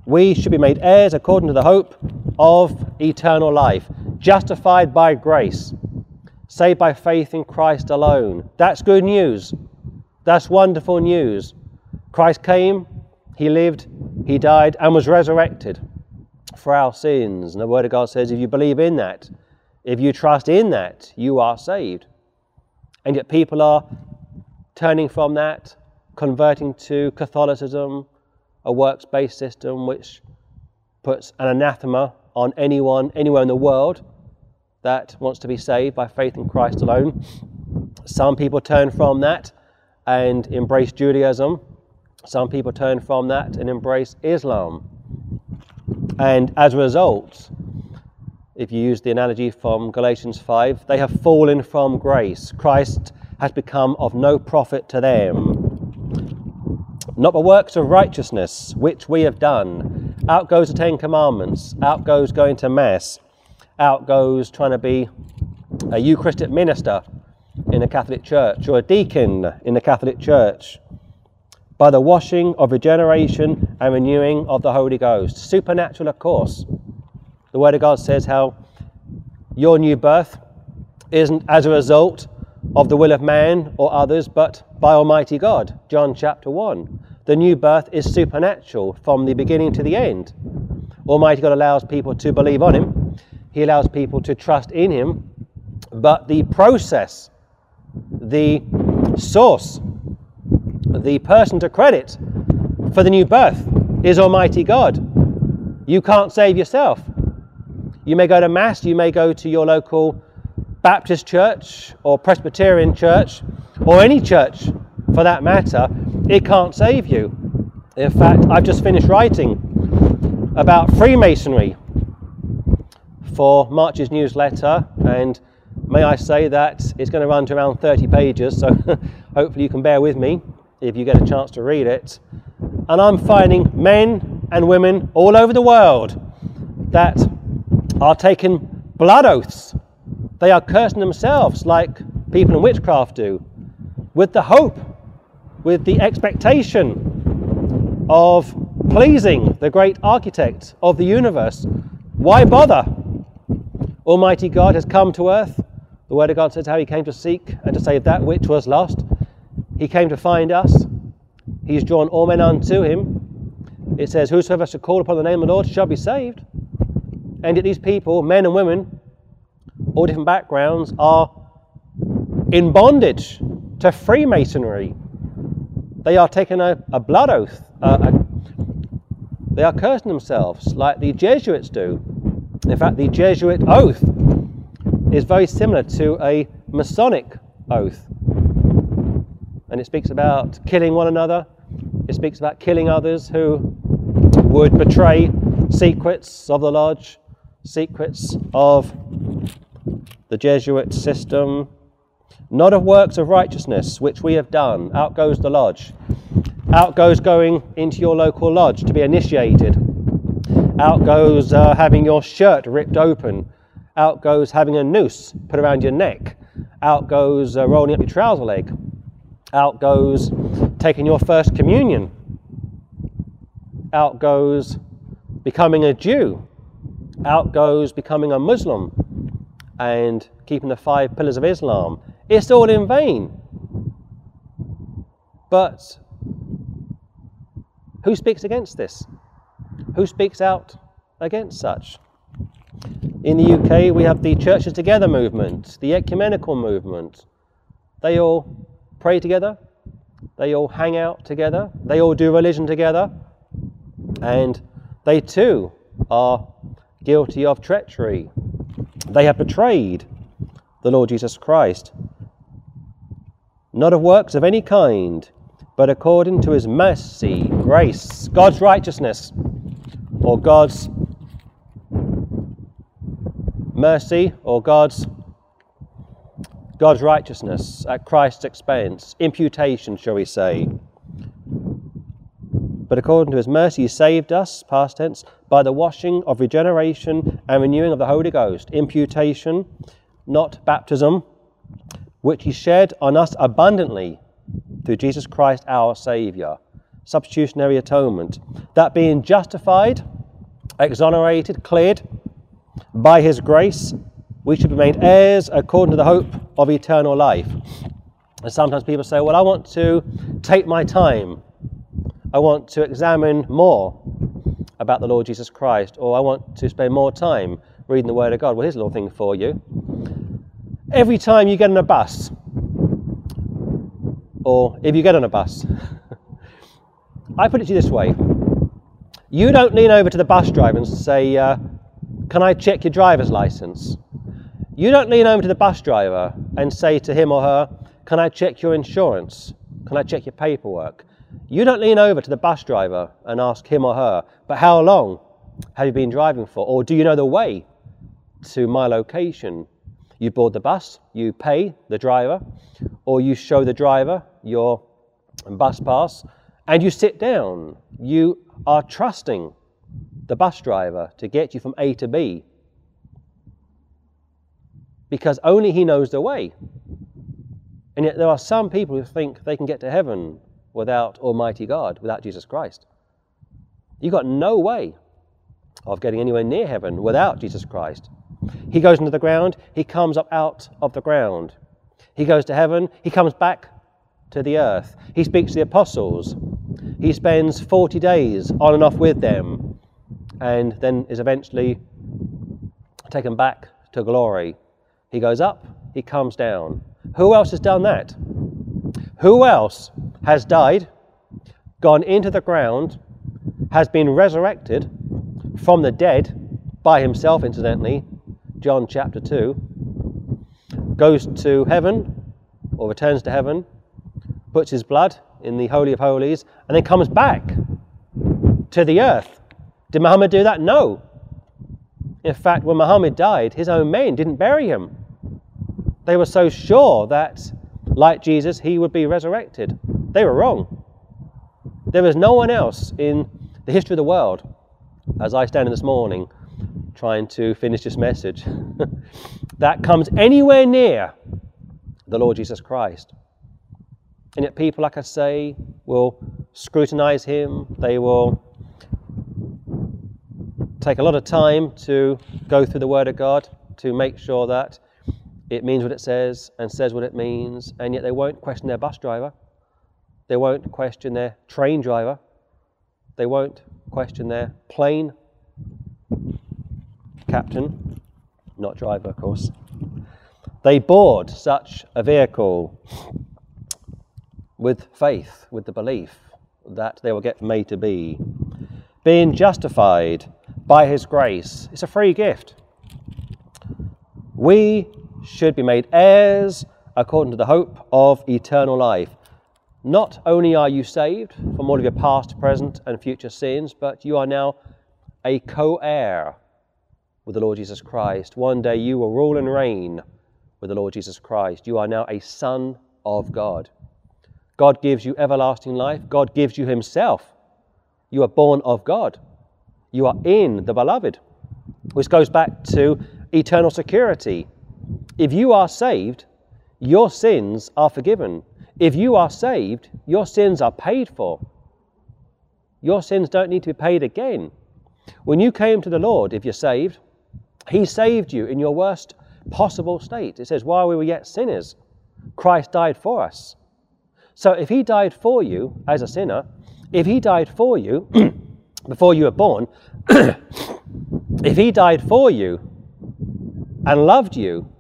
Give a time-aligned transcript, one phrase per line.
[0.06, 1.96] we should be made heirs according to the hope
[2.38, 3.86] of eternal life.
[4.18, 5.74] Justified by grace,
[6.48, 8.48] saved by faith in Christ alone.
[8.56, 9.52] That's good news.
[10.24, 11.54] That's wonderful news.
[12.12, 12.86] Christ came,
[13.36, 13.86] He lived,
[14.26, 15.80] He died, and was resurrected
[16.58, 17.54] for our sins.
[17.54, 19.30] And the Word of God says if you believe in that,
[19.84, 22.06] If you trust in that, you are saved.
[23.04, 23.84] And yet people are
[24.74, 25.76] turning from that,
[26.16, 28.06] converting to Catholicism,
[28.64, 30.22] a works based system which
[31.02, 34.02] puts an anathema on anyone, anywhere in the world
[34.80, 37.22] that wants to be saved by faith in Christ alone.
[38.06, 39.52] Some people turn from that
[40.06, 41.60] and embrace Judaism.
[42.24, 44.88] Some people turn from that and embrace Islam.
[46.18, 47.50] And as a result,
[48.54, 52.52] if you use the analogy from Galatians 5, they have fallen from grace.
[52.52, 55.60] Christ has become of no profit to them.
[57.16, 60.14] Not the works of righteousness which we have done.
[60.28, 63.18] Out goes the Ten Commandments, out goes going to Mass,
[63.80, 65.08] out goes trying to be
[65.90, 67.02] a Eucharistic minister
[67.72, 70.78] in the Catholic Church or a deacon in the Catholic Church
[71.76, 75.36] by the washing of regeneration and renewing of the Holy Ghost.
[75.36, 76.64] Supernatural, of course.
[77.52, 78.56] The Word of God says how
[79.56, 80.38] your new birth
[81.10, 82.26] isn't as a result
[82.76, 85.78] of the will of man or others, but by Almighty God.
[85.88, 87.00] John chapter 1.
[87.26, 90.32] The new birth is supernatural from the beginning to the end.
[91.06, 93.16] Almighty God allows people to believe on Him,
[93.52, 95.30] He allows people to trust in Him,
[95.92, 97.30] but the process,
[98.10, 98.62] the
[99.16, 99.80] source,
[101.02, 102.16] the person to credit
[102.94, 103.66] for the new birth
[104.04, 104.98] is Almighty God.
[105.86, 107.02] You can't save yourself.
[108.04, 110.22] You may go to Mass, you may go to your local
[110.82, 113.42] Baptist church or Presbyterian church
[113.86, 114.68] or any church
[115.14, 115.88] for that matter,
[116.28, 117.34] it can't save you.
[117.96, 121.76] In fact, I've just finished writing about Freemasonry
[123.34, 125.40] for March's newsletter, and
[125.88, 128.68] may I say that it's going to run to around 30 pages, so
[129.34, 130.40] hopefully you can bear with me
[130.88, 132.18] if you get a chance to read it.
[132.88, 136.20] And I'm finding men and women all over the world
[136.90, 137.18] that
[138.00, 138.58] are taking
[138.96, 139.74] blood oaths
[140.44, 141.98] they are cursing themselves like
[142.30, 143.42] people in witchcraft do,
[144.14, 144.78] with the hope,
[145.62, 148.54] with the expectation of
[148.90, 151.66] pleasing the great architect of the universe.
[152.12, 152.84] Why bother?
[154.04, 155.60] Almighty God has come to earth.
[156.08, 158.46] The Word of God says how He came to seek and to save that which
[158.46, 159.04] was lost.
[159.78, 160.86] He came to find us.
[161.66, 163.20] He's drawn all men unto Him.
[163.98, 166.40] It says, Whosoever shall call upon the name of the Lord shall be saved.
[167.42, 169.00] And yet, these people, men and women,
[169.94, 171.30] all different backgrounds, are
[172.52, 173.40] in bondage
[173.80, 174.94] to Freemasonry.
[176.04, 177.70] They are taking a, a blood oath.
[177.82, 178.24] Uh, a,
[179.52, 182.02] they are cursing themselves like the Jesuits do.
[182.68, 184.02] In fact, the Jesuit oath
[185.12, 187.36] is very similar to a Masonic
[187.70, 188.06] oath.
[189.74, 191.44] And it speaks about killing one another,
[192.06, 193.56] it speaks about killing others who
[194.44, 195.32] would betray
[195.68, 197.18] secrets of the lodge,
[197.64, 198.96] secrets of
[200.28, 201.66] the Jesuit system.
[202.52, 204.94] Not of works of righteousness which we have done.
[204.94, 205.92] Out goes the lodge.
[206.72, 209.76] Out goes going into your local lodge to be initiated.
[210.78, 213.52] Out goes uh, having your shirt ripped open.
[213.96, 216.36] Out goes having a noose put around your neck.
[216.80, 218.72] Out goes uh, rolling up your trouser leg.
[219.54, 220.32] Out goes
[220.80, 222.10] taking your first communion.
[223.92, 224.78] Out goes
[225.44, 226.48] becoming a Jew.
[227.24, 228.90] Out goes becoming a Muslim
[229.78, 232.00] and keeping the five pillars of Islam.
[232.28, 233.40] It's all in vain.
[235.50, 236.00] But
[238.02, 239.06] who speaks against this?
[239.94, 240.74] Who speaks out
[241.20, 241.98] against such?
[243.22, 247.26] In the UK, we have the Churches Together movement, the ecumenical movement.
[248.02, 248.66] They all
[249.04, 249.58] pray together,
[250.38, 253.10] they all hang out together, they all do religion together,
[254.22, 254.62] and
[255.04, 255.70] they too
[256.10, 256.48] are
[257.02, 258.30] guilty of treachery,
[259.10, 260.06] they have betrayed
[260.82, 261.92] the Lord Jesus Christ,
[263.74, 265.28] not of works of any kind,
[265.76, 269.34] but according to his mercy, grace, God's righteousness,
[270.22, 270.88] or God's
[273.74, 275.06] mercy, or God's
[276.78, 280.68] God's righteousness at Christ's expense, imputation, shall we say.
[281.46, 287.40] But according to his mercy, he saved us, past tense, by the washing of regeneration
[287.48, 288.70] and renewing of the Holy Ghost.
[288.72, 289.64] Imputation,
[290.26, 291.22] not baptism,
[292.20, 294.18] which he shed on us abundantly
[294.84, 296.58] through Jesus Christ our Saviour.
[297.04, 298.38] Substitutionary atonement.
[298.74, 300.02] That being justified,
[300.78, 302.02] exonerated, cleared
[302.92, 303.94] by his grace,
[304.44, 306.26] we should be made heirs according to the hope
[306.56, 307.48] of eternal life.
[308.42, 310.02] And sometimes people say, Well, I want to
[310.42, 311.42] take my time
[312.34, 313.96] I want to examine more
[314.80, 318.32] about the Lord Jesus Christ, or I want to spend more time reading the Word
[318.32, 318.56] of God.
[318.56, 319.62] Well, here's a little thing for you.
[320.92, 322.32] Every time you get on a bus,
[324.44, 325.64] or if you get on a bus,
[327.38, 328.16] I put it to you this way
[329.30, 331.56] you don't lean over to the bus driver and say, uh,
[332.30, 333.96] Can I check your driver's license?
[334.76, 337.68] You don't lean over to the bus driver and say to him or her,
[338.06, 339.54] Can I check your insurance?
[339.86, 341.04] Can I check your paperwork?
[341.48, 344.80] You don't lean over to the bus driver and ask him or her, But how
[344.80, 345.20] long
[345.74, 346.66] have you been driving for?
[346.66, 347.64] Or do you know the way
[348.50, 349.68] to my location?
[350.18, 352.40] You board the bus, you pay the driver,
[353.04, 354.82] or you show the driver your
[355.46, 356.26] bus pass,
[356.66, 357.76] and you sit down.
[358.00, 359.52] You are trusting
[360.26, 362.42] the bus driver to get you from A to B
[365.14, 366.52] because only he knows the way.
[367.96, 370.40] And yet there are some people who think they can get to heaven
[370.72, 372.84] without Almighty God, without Jesus Christ.
[374.00, 374.96] You've got no way
[375.86, 378.10] of getting anywhere near heaven without Jesus Christ.
[378.72, 381.54] He goes into the ground, he comes up out of the ground.
[382.16, 383.68] He goes to heaven, he comes back
[384.32, 384.96] to the earth.
[385.14, 386.34] He speaks to the apostles.
[387.00, 389.78] He spends 40 days on and off with them
[390.40, 391.78] and then is eventually
[393.12, 394.56] taken back to glory.
[395.14, 396.82] He goes up, he comes down.
[397.16, 398.16] Who else has done that?
[399.20, 399.92] Who else
[400.24, 400.88] has died,
[401.80, 402.98] gone into the ground,
[403.70, 404.90] has been resurrected
[405.56, 406.34] from the dead
[406.82, 408.02] by himself, incidentally,
[408.58, 409.54] John chapter 2,
[410.96, 412.34] goes to heaven
[412.76, 413.64] or returns to heaven,
[414.52, 417.54] puts his blood in the Holy of Holies, and then comes back
[418.72, 419.38] to the earth.
[419.92, 420.60] Did Muhammad do that?
[420.60, 421.02] No.
[422.24, 424.96] In fact, when Muhammad died, his own men didn't bury him.
[426.04, 427.40] They were so sure that,
[427.86, 429.78] like Jesus, he would be resurrected.
[430.12, 430.84] They were wrong.
[431.86, 433.28] There is no one else in
[433.66, 434.42] the history of the world,
[435.20, 436.28] as I stand in this morning
[436.94, 438.44] trying to finish this message,
[439.58, 441.12] that comes anywhere near
[442.06, 443.12] the Lord Jesus Christ.
[444.36, 446.18] And yet, people, like I say, will
[446.52, 447.66] scrutinize him.
[447.78, 448.42] They will
[450.80, 453.48] take a lot of time to go through the Word of God
[453.78, 454.78] to make sure that
[455.54, 458.68] it means what it says and says what it means, and yet they won't question
[458.68, 459.32] their bus driver.
[460.28, 462.18] They won't question their train driver.
[463.16, 465.12] They won't question their plane
[467.28, 468.00] captain,
[468.58, 469.50] not driver, of course.
[470.62, 472.80] They board such a vehicle
[474.56, 476.18] with faith, with the belief
[476.66, 478.18] that they will get made to be.
[479.04, 480.32] Being justified
[480.66, 481.68] by His grace.
[481.72, 482.54] It's a free gift.
[484.34, 484.88] We
[485.24, 486.64] should be made heirs
[486.96, 489.10] according to the hope of eternal life.
[489.82, 494.04] Not only are you saved from all of your past, present, and future sins, but
[494.04, 494.56] you are now
[495.24, 496.36] a co heir
[497.24, 498.36] with the Lord Jesus Christ.
[498.36, 500.02] One day you will rule and reign
[500.60, 501.66] with the Lord Jesus Christ.
[501.66, 503.68] You are now a son of God.
[504.56, 506.00] God gives you everlasting life.
[506.08, 507.22] God gives you Himself.
[508.10, 509.18] You are born of God.
[509.90, 511.18] You are in the beloved,
[511.92, 512.98] which goes back to
[513.32, 514.46] eternal security.
[515.18, 516.24] If you are saved,
[516.80, 518.42] your sins are forgiven.
[518.78, 521.40] If you are saved, your sins are paid for.
[522.80, 524.50] Your sins don't need to be paid again.
[525.24, 526.98] When you came to the Lord, if you're saved,
[527.70, 529.14] He saved you in your worst
[529.50, 530.40] possible state.
[530.40, 531.76] It says, while we were yet sinners,
[532.36, 533.56] Christ died for us.
[534.34, 536.44] So if he died for you as a sinner,
[536.92, 538.08] if he died for you
[538.88, 539.68] before you were born,
[540.08, 542.58] if he died for you
[543.86, 544.73] and loved you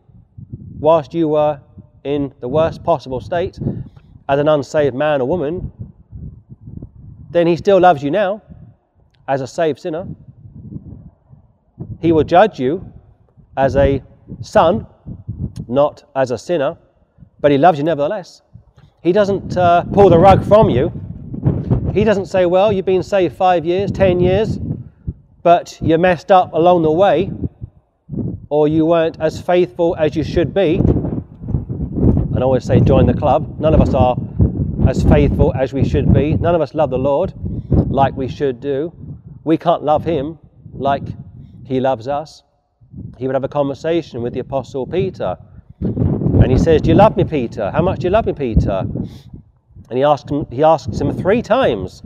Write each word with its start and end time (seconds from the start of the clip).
whilst 0.84 1.14
you 1.14 1.26
were 1.28 1.58
in 2.04 2.32
the 2.40 2.48
worst 2.48 2.84
possible 2.84 3.20
state 3.20 3.58
as 4.28 4.38
an 4.38 4.48
unsaved 4.48 4.94
man 4.94 5.20
or 5.22 5.26
woman, 5.26 5.72
then 7.30 7.46
he 7.46 7.56
still 7.56 7.80
loves 7.80 8.02
you 8.02 8.10
now 8.10 8.42
as 9.26 9.40
a 9.40 9.46
saved 9.46 9.80
sinner. 9.80 10.06
He 12.00 12.12
will 12.12 12.22
judge 12.22 12.60
you 12.60 12.92
as 13.56 13.76
a 13.76 14.02
son, 14.42 14.86
not 15.68 16.04
as 16.14 16.30
a 16.30 16.38
sinner, 16.38 16.76
but 17.40 17.50
he 17.50 17.56
loves 17.56 17.78
you 17.78 17.84
nevertheless. 17.84 18.42
He 19.02 19.12
doesn't 19.12 19.56
uh, 19.56 19.84
pull 19.84 20.10
the 20.10 20.18
rug 20.18 20.46
from 20.46 20.68
you. 20.68 20.92
He 21.94 22.04
doesn't 22.04 22.26
say, 22.26 22.44
Well, 22.44 22.72
you've 22.72 22.84
been 22.84 23.02
saved 23.02 23.36
five 23.36 23.64
years, 23.64 23.90
ten 23.90 24.20
years, 24.20 24.58
but 25.42 25.78
you 25.80 25.96
messed 25.96 26.30
up 26.30 26.52
along 26.52 26.82
the 26.82 26.90
way, 26.90 27.30
or 28.54 28.68
you 28.68 28.86
weren't 28.86 29.16
as 29.18 29.40
faithful 29.40 29.96
as 29.98 30.14
you 30.14 30.22
should 30.22 30.54
be. 30.54 30.76
And 30.76 32.38
I 32.38 32.42
always 32.42 32.62
say, 32.62 32.78
Join 32.78 33.06
the 33.06 33.14
club. 33.14 33.58
None 33.58 33.74
of 33.74 33.80
us 33.80 33.94
are 33.94 34.16
as 34.88 35.02
faithful 35.02 35.52
as 35.54 35.72
we 35.72 35.84
should 35.84 36.14
be. 36.14 36.34
None 36.34 36.54
of 36.54 36.60
us 36.60 36.72
love 36.72 36.90
the 36.90 36.98
Lord 37.10 37.32
like 37.90 38.16
we 38.16 38.28
should 38.28 38.60
do. 38.60 38.92
We 39.42 39.56
can't 39.58 39.82
love 39.82 40.04
Him 40.04 40.38
like 40.72 41.02
He 41.66 41.80
loves 41.80 42.06
us. 42.06 42.44
He 43.18 43.26
would 43.26 43.34
have 43.34 43.42
a 43.42 43.48
conversation 43.48 44.22
with 44.22 44.34
the 44.34 44.40
Apostle 44.40 44.86
Peter 44.86 45.36
and 46.44 46.52
he 46.52 46.56
says, 46.56 46.82
Do 46.82 46.90
you 46.90 46.94
love 46.94 47.16
me, 47.16 47.24
Peter? 47.24 47.72
How 47.72 47.82
much 47.82 48.00
do 48.00 48.06
you 48.06 48.10
love 48.10 48.26
me, 48.26 48.34
Peter? 48.34 48.86
And 49.88 49.98
he 49.98 50.04
asks 50.04 50.30
him, 50.30 50.46
he 50.52 50.62
asks 50.62 51.00
him 51.00 51.12
three 51.12 51.42
times. 51.42 52.02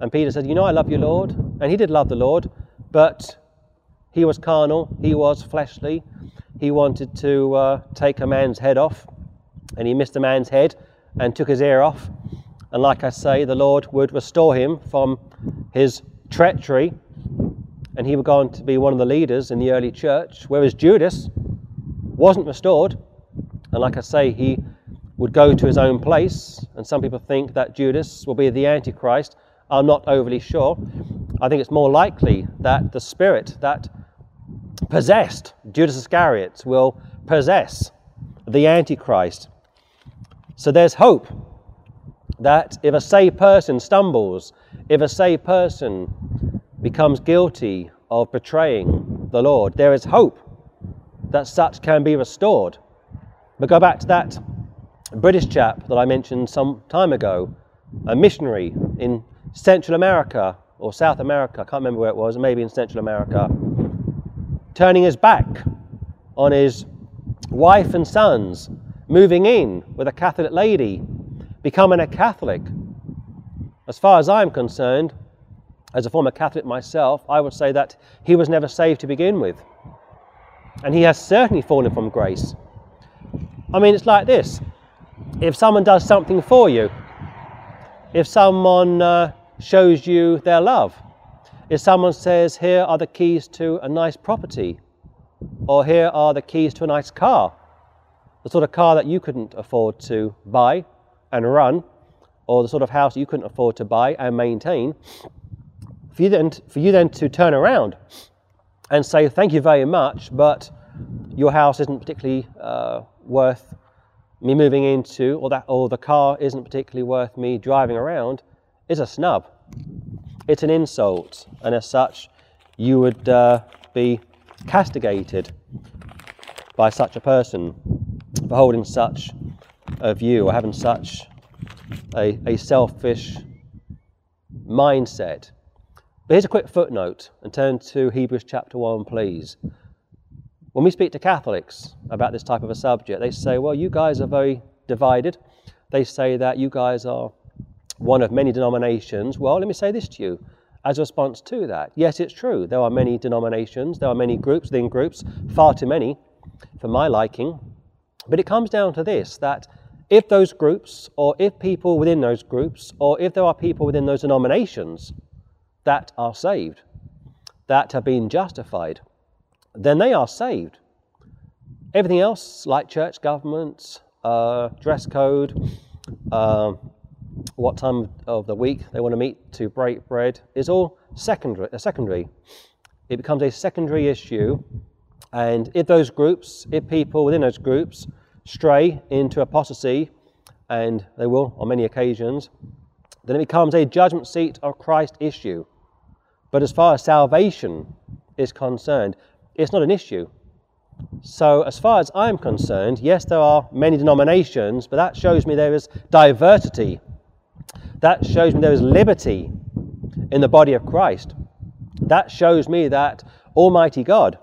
And 0.00 0.12
Peter 0.12 0.30
said, 0.30 0.46
You 0.46 0.54
know, 0.54 0.64
I 0.64 0.70
love 0.70 0.88
you, 0.92 0.98
Lord. 0.98 1.30
And 1.60 1.70
he 1.70 1.76
did 1.76 1.90
love 1.90 2.08
the 2.08 2.14
Lord, 2.14 2.48
but 2.92 3.36
he 4.16 4.24
was 4.24 4.38
carnal, 4.38 4.88
he 5.02 5.14
was 5.14 5.42
fleshly. 5.42 6.02
He 6.58 6.70
wanted 6.70 7.14
to 7.18 7.54
uh, 7.54 7.80
take 7.94 8.20
a 8.20 8.26
man's 8.26 8.58
head 8.58 8.78
off, 8.78 9.06
and 9.76 9.86
he 9.86 9.92
missed 9.92 10.16
a 10.16 10.20
man's 10.20 10.48
head 10.48 10.74
and 11.20 11.36
took 11.36 11.48
his 11.48 11.60
ear 11.60 11.82
off. 11.82 12.08
And 12.72 12.82
like 12.82 13.04
I 13.04 13.10
say, 13.10 13.44
the 13.44 13.54
Lord 13.54 13.86
would 13.92 14.14
restore 14.14 14.56
him 14.56 14.80
from 14.90 15.18
his 15.74 16.00
treachery 16.30 16.94
and 17.96 18.06
he 18.06 18.16
would 18.16 18.24
go 18.24 18.40
on 18.40 18.50
to 18.52 18.62
be 18.62 18.78
one 18.78 18.92
of 18.92 18.98
the 18.98 19.06
leaders 19.06 19.50
in 19.50 19.58
the 19.58 19.70
early 19.70 19.90
church, 19.90 20.44
whereas 20.48 20.74
Judas 20.74 21.28
wasn't 21.34 22.46
restored. 22.46 22.96
And 23.72 23.80
like 23.80 23.96
I 23.96 24.00
say, 24.00 24.32
he 24.32 24.58
would 25.18 25.32
go 25.32 25.54
to 25.54 25.66
his 25.66 25.78
own 25.78 25.98
place, 25.98 26.64
and 26.76 26.86
some 26.86 27.00
people 27.00 27.18
think 27.18 27.54
that 27.54 27.74
Judas 27.74 28.26
will 28.26 28.34
be 28.34 28.50
the 28.50 28.66
Antichrist. 28.66 29.36
I'm 29.70 29.86
not 29.86 30.04
overly 30.06 30.38
sure. 30.38 30.78
I 31.40 31.48
think 31.48 31.60
it's 31.60 31.70
more 31.70 31.90
likely 31.90 32.46
that 32.60 32.92
the 32.92 33.00
spirit 33.00 33.56
that 33.60 33.88
possessed 34.90 35.54
Judas 35.72 35.96
Iscariot 35.96 36.62
will 36.64 37.00
possess 37.26 37.90
the 38.48 38.66
Antichrist. 38.66 39.48
So 40.56 40.70
there's 40.70 40.94
hope 40.94 41.26
that 42.38 42.78
if 42.82 42.94
a 42.94 43.00
saved 43.00 43.38
person 43.38 43.80
stumbles, 43.80 44.52
if 44.88 45.00
a 45.00 45.08
saved 45.08 45.44
person 45.44 46.60
becomes 46.82 47.20
guilty 47.20 47.90
of 48.10 48.30
betraying 48.30 49.28
the 49.32 49.42
Lord, 49.42 49.74
there 49.74 49.92
is 49.92 50.04
hope 50.04 50.38
that 51.30 51.46
such 51.46 51.82
can 51.82 52.04
be 52.04 52.16
restored. 52.16 52.78
But 53.58 53.68
go 53.68 53.80
back 53.80 53.98
to 54.00 54.06
that 54.06 54.38
British 55.12 55.46
chap 55.46 55.86
that 55.88 55.96
I 55.96 56.04
mentioned 56.04 56.48
some 56.48 56.82
time 56.88 57.12
ago, 57.12 57.54
a 58.06 58.14
missionary 58.14 58.74
in 58.98 59.24
Central 59.52 59.94
America 59.94 60.56
or 60.78 60.92
South 60.92 61.20
America, 61.20 61.62
I 61.62 61.64
can't 61.64 61.80
remember 61.80 62.00
where 62.00 62.10
it 62.10 62.16
was, 62.16 62.36
maybe 62.36 62.62
in 62.62 62.68
Central 62.68 62.98
America, 62.98 63.48
turning 64.76 65.02
his 65.02 65.16
back 65.16 65.46
on 66.36 66.52
his 66.52 66.84
wife 67.48 67.94
and 67.94 68.06
sons, 68.06 68.68
moving 69.08 69.46
in 69.46 69.82
with 69.96 70.06
a 70.06 70.12
Catholic 70.12 70.52
lady, 70.52 71.02
becoming 71.62 72.00
a 72.00 72.06
Catholic. 72.06 72.60
As 73.88 73.98
far 73.98 74.18
as 74.18 74.28
I'm 74.28 74.50
concerned, 74.50 75.14
as 75.94 76.04
a 76.04 76.10
former 76.10 76.30
Catholic 76.30 76.66
myself, 76.66 77.24
I 77.26 77.40
would 77.40 77.54
say 77.54 77.72
that 77.72 77.96
he 78.22 78.36
was 78.36 78.50
never 78.50 78.68
saved 78.68 79.00
to 79.00 79.06
begin 79.06 79.40
with. 79.40 79.56
And 80.84 80.94
he 80.94 81.00
has 81.02 81.18
certainly 81.18 81.62
fallen 81.62 81.94
from 81.94 82.10
grace. 82.10 82.54
I 83.72 83.78
mean, 83.78 83.94
it's 83.94 84.04
like 84.04 84.26
this 84.26 84.60
if 85.40 85.56
someone 85.56 85.84
does 85.84 86.04
something 86.04 86.42
for 86.42 86.68
you, 86.68 86.90
if 88.12 88.26
someone 88.26 89.00
uh, 89.00 89.32
shows 89.58 90.06
you 90.06 90.36
their 90.40 90.60
love, 90.60 90.94
if 91.68 91.80
someone 91.80 92.12
says, 92.12 92.56
Here 92.56 92.82
are 92.82 92.98
the 92.98 93.06
keys 93.06 93.48
to 93.48 93.78
a 93.78 93.88
nice 93.88 94.16
property, 94.16 94.78
or 95.66 95.84
here 95.84 96.10
are 96.12 96.32
the 96.32 96.42
keys 96.42 96.72
to 96.74 96.84
a 96.84 96.86
nice 96.86 97.10
car, 97.10 97.52
the 98.44 98.50
sort 98.50 98.62
of 98.62 98.72
car 98.72 98.94
that 98.94 99.06
you 99.06 99.18
couldn't 99.18 99.54
afford 99.54 99.98
to 100.00 100.34
buy 100.46 100.84
and 101.32 101.50
run, 101.52 101.82
or 102.46 102.62
the 102.62 102.68
sort 102.68 102.82
of 102.82 102.90
house 102.90 103.16
you 103.16 103.26
couldn't 103.26 103.46
afford 103.46 103.76
to 103.76 103.84
buy 103.84 104.14
and 104.18 104.36
maintain, 104.36 104.94
for 106.14 106.22
you 106.22 106.28
then, 106.28 106.50
for 106.68 106.78
you 106.78 106.92
then 106.92 107.08
to 107.10 107.28
turn 107.28 107.52
around 107.52 107.96
and 108.90 109.04
say, 109.04 109.28
Thank 109.28 109.52
you 109.52 109.60
very 109.60 109.84
much, 109.84 110.34
but 110.34 110.70
your 111.34 111.50
house 111.50 111.80
isn't 111.80 111.98
particularly 111.98 112.46
uh, 112.60 113.02
worth 113.24 113.74
me 114.40 114.54
moving 114.54 114.84
into, 114.84 115.38
or, 115.40 115.50
that, 115.50 115.64
or 115.66 115.88
the 115.88 115.98
car 115.98 116.38
isn't 116.40 116.62
particularly 116.62 117.02
worth 117.02 117.36
me 117.36 117.58
driving 117.58 117.96
around, 117.96 118.42
is 118.88 119.00
a 119.00 119.06
snub. 119.06 119.48
It's 120.48 120.62
an 120.62 120.70
insult, 120.70 121.48
and 121.62 121.74
as 121.74 121.86
such, 121.86 122.28
you 122.76 123.00
would 123.00 123.28
uh, 123.28 123.62
be 123.94 124.20
castigated 124.68 125.50
by 126.76 126.88
such 126.88 127.16
a 127.16 127.20
person 127.20 127.74
for 128.48 128.54
holding 128.54 128.84
such 128.84 129.30
a 129.98 130.14
view 130.14 130.46
or 130.46 130.52
having 130.52 130.72
such 130.72 131.24
a, 132.14 132.38
a 132.46 132.56
selfish 132.56 133.36
mindset. 134.64 135.50
But 136.28 136.34
here's 136.34 136.44
a 136.44 136.48
quick 136.48 136.68
footnote 136.68 137.30
and 137.42 137.52
turn 137.52 137.80
to 137.80 138.10
Hebrews 138.10 138.44
chapter 138.44 138.78
1, 138.78 139.04
please. 139.04 139.56
When 140.72 140.84
we 140.84 140.92
speak 140.92 141.10
to 141.12 141.18
Catholics 141.18 141.96
about 142.10 142.30
this 142.30 142.44
type 142.44 142.62
of 142.62 142.70
a 142.70 142.74
subject, 142.76 143.18
they 143.18 143.32
say, 143.32 143.58
well, 143.58 143.74
you 143.74 143.90
guys 143.90 144.20
are 144.20 144.28
very 144.28 144.62
divided. 144.86 145.38
They 145.90 146.04
say 146.04 146.36
that 146.36 146.56
you 146.56 146.70
guys 146.70 147.04
are 147.04 147.32
one 147.98 148.22
of 148.22 148.30
many 148.30 148.52
denominations. 148.52 149.38
Well, 149.38 149.58
let 149.58 149.68
me 149.68 149.74
say 149.74 149.92
this 149.92 150.08
to 150.08 150.22
you 150.22 150.44
as 150.84 150.98
a 150.98 151.02
response 151.02 151.40
to 151.42 151.66
that. 151.66 151.92
Yes, 151.94 152.20
it's 152.20 152.32
true. 152.32 152.66
There 152.66 152.80
are 152.80 152.90
many 152.90 153.18
denominations, 153.18 153.98
there 153.98 154.08
are 154.08 154.14
many 154.14 154.36
groups 154.36 154.70
within 154.70 154.88
groups, 154.88 155.24
far 155.54 155.74
too 155.74 155.86
many 155.86 156.18
for 156.80 156.88
my 156.88 157.08
liking. 157.08 157.58
But 158.28 158.40
it 158.40 158.46
comes 158.46 158.70
down 158.70 158.94
to 158.94 159.04
this 159.04 159.38
that 159.38 159.66
if 160.08 160.28
those 160.28 160.52
groups, 160.52 161.10
or 161.16 161.34
if 161.38 161.58
people 161.58 161.98
within 161.98 162.20
those 162.20 162.42
groups, 162.42 162.92
or 162.98 163.20
if 163.20 163.34
there 163.34 163.44
are 163.44 163.54
people 163.54 163.86
within 163.86 164.06
those 164.06 164.20
denominations 164.20 165.12
that 165.84 166.12
are 166.16 166.34
saved, 166.34 166.82
that 167.66 167.92
have 167.92 168.04
been 168.04 168.28
justified, 168.28 169.00
then 169.74 169.98
they 169.98 170.12
are 170.12 170.28
saved. 170.28 170.78
Everything 171.94 172.20
else, 172.20 172.66
like 172.66 172.88
church 172.88 173.20
government, 173.20 174.02
uh, 174.22 174.68
dress 174.80 175.06
code, 175.06 175.70
uh, 176.30 176.72
what 177.56 177.76
time 177.76 178.08
of 178.26 178.46
the 178.46 178.54
week 178.54 178.80
they 178.92 179.00
want 179.00 179.12
to 179.12 179.16
meet 179.16 179.52
to 179.52 179.68
break 179.68 180.06
bread 180.08 180.40
is 180.54 180.68
all 180.68 180.98
secondary. 181.14 181.68
Uh, 181.72 181.78
secondary. 181.78 182.28
It 183.08 183.16
becomes 183.18 183.42
a 183.42 183.50
secondary 183.50 184.08
issue, 184.08 184.62
and 185.32 185.70
if 185.74 185.86
those 185.86 186.10
groups, 186.10 186.66
if 186.72 186.88
people 186.88 187.24
within 187.24 187.42
those 187.42 187.58
groups 187.58 188.06
stray 188.44 189.00
into 189.10 189.40
apostasy, 189.40 190.10
and 190.68 191.06
they 191.16 191.26
will 191.26 191.54
on 191.58 191.68
many 191.68 191.84
occasions, 191.84 192.50
then 193.24 193.36
it 193.36 193.40
becomes 193.40 193.74
a 193.74 193.84
judgment 193.84 194.26
seat 194.26 194.58
of 194.62 194.78
Christ 194.78 195.16
issue. 195.20 195.64
But 196.50 196.62
as 196.62 196.72
far 196.72 196.94
as 196.94 197.04
salvation 197.04 197.94
is 198.36 198.52
concerned, 198.52 199.16
it's 199.54 199.72
not 199.72 199.82
an 199.82 199.90
issue. 199.90 200.28
So, 201.20 201.62
as 201.62 201.78
far 201.78 202.00
as 202.00 202.10
I'm 202.14 202.38
concerned, 202.38 202.98
yes, 203.00 203.24
there 203.24 203.38
are 203.38 203.68
many 203.70 203.96
denominations, 203.96 204.86
but 204.86 204.96
that 204.96 205.16
shows 205.16 205.46
me 205.46 205.54
there 205.54 205.74
is 205.74 205.88
diversity 206.10 207.00
that 208.00 208.24
shows 208.24 208.54
me 208.54 208.60
there 208.60 208.72
is 208.72 208.82
liberty 208.82 209.50
in 210.30 210.40
the 210.40 210.48
body 210.48 210.74
of 210.74 210.84
Christ. 210.84 211.34
That 212.00 212.30
shows 212.30 212.68
me 212.68 212.88
that 212.88 213.22
Almighty 213.54 214.04
God 214.04 214.38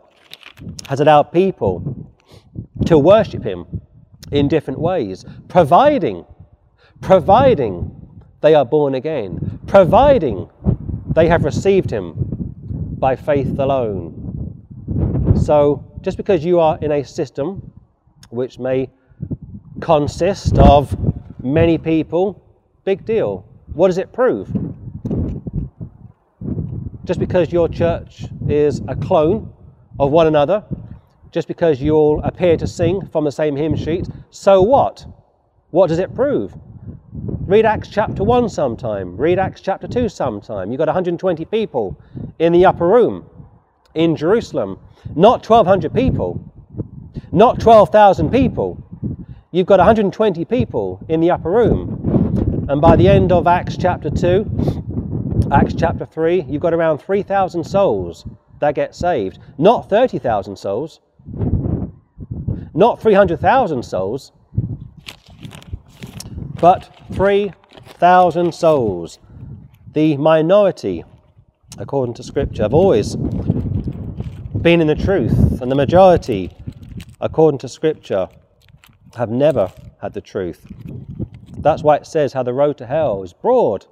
has 0.88 1.00
allowed 1.00 1.32
people 1.32 2.12
to 2.86 2.98
worship 2.98 3.44
Him 3.44 3.82
in 4.32 4.48
different 4.48 4.80
ways, 4.80 5.26
providing, 5.48 6.26
providing 7.02 7.92
they 8.42 8.56
are 8.56 8.66
born 8.66 8.96
again, 8.96 9.60
providing 9.68 10.50
they 11.14 11.28
have 11.28 11.44
received 11.44 11.92
Him 11.92 12.14
by 12.98 13.16
faith 13.16 13.60
alone. 13.60 14.20
So, 15.40 15.84
just 16.02 16.18
because 16.18 16.44
you 16.44 16.60
are 16.60 16.78
in 16.82 16.92
a 16.92 17.04
system 17.04 17.72
which 18.30 18.60
may 18.60 18.90
consist 19.80 20.58
of 20.58 20.96
many 21.44 21.78
people 21.78 22.43
Big 22.86 23.06
deal. 23.06 23.46
What 23.74 23.88
does 23.88 23.98
it 23.98 24.12
prove? 24.12 24.50
Just 27.06 27.18
because 27.18 27.50
your 27.52 27.70
church 27.70 28.26
is 28.50 28.82
a 28.90 28.96
clone 28.96 29.54
of 30.00 30.12
one 30.12 30.28
another, 30.28 30.66
just 31.32 31.48
because 31.48 31.82
you 31.82 31.94
all 31.96 32.22
appear 32.24 32.58
to 32.58 32.68
sing 32.68 33.08
from 33.08 33.24
the 33.24 33.32
same 33.32 33.56
hymn 33.56 33.78
sheet, 33.78 34.10
so 34.32 34.62
what? 34.62 35.06
What 35.72 35.88
does 35.88 36.00
it 36.00 36.14
prove? 36.14 36.54
Read 37.48 37.66
Acts 37.66 37.88
chapter 37.88 38.22
1 38.22 38.50
sometime, 38.50 39.16
read 39.16 39.40
Acts 39.40 39.62
chapter 39.62 39.88
2 39.88 40.10
sometime. 40.10 40.70
You've 40.70 40.80
got 40.80 40.90
120 40.90 41.46
people 41.46 41.98
in 42.40 42.52
the 42.52 42.66
upper 42.66 42.88
room 42.88 43.26
in 43.96 44.14
Jerusalem, 44.16 44.78
not 45.16 45.48
1,200 45.48 45.94
people, 45.94 46.44
not 47.32 47.62
12,000 47.62 48.30
people. 48.30 48.78
You've 49.52 49.68
got 49.68 49.80
120 49.80 50.44
people 50.46 51.00
in 51.08 51.22
the 51.22 51.32
upper 51.32 51.50
room. 51.50 52.23
And 52.70 52.80
by 52.80 52.96
the 52.96 53.10
end 53.10 53.34
of 53.34 53.46
Acts 53.46 53.76
chapter 53.76 54.10
2, 54.10 55.50
Acts 55.52 55.74
chapter 55.74 56.06
3, 56.06 56.46
you've 56.48 56.62
got 56.62 56.74
around 56.74 57.00
3,000 57.00 57.62
souls 57.62 58.26
that 58.60 58.74
get 58.74 58.96
saved. 58.96 59.38
Not 59.58 59.90
30,000 59.90 60.56
souls, 60.56 61.02
not 62.74 63.02
300,000 63.02 63.84
souls, 63.84 64.32
but 66.62 66.90
3,000 67.12 68.56
souls. 68.56 69.20
The 69.92 70.16
minority, 70.16 71.04
according 71.78 72.16
to 72.16 72.24
Scripture, 72.24 72.64
have 72.64 72.74
always 72.74 73.18
been 73.18 74.80
in 74.80 74.88
the 74.88 74.96
truth, 74.96 75.62
and 75.62 75.70
the 75.70 75.76
majority, 75.76 76.56
according 77.20 77.58
to 77.60 77.68
Scripture, 77.68 78.30
have 79.16 79.30
never 79.30 79.70
had 80.02 80.14
the 80.14 80.22
truth. 80.22 80.66
That's 81.64 81.82
why 81.82 81.96
it 81.96 82.06
says 82.06 82.34
how 82.34 82.44
the 82.44 82.54
road 82.54 82.78
to 82.80 82.86
hell 82.86 83.24
is 83.24 83.32
broad, 83.32 83.86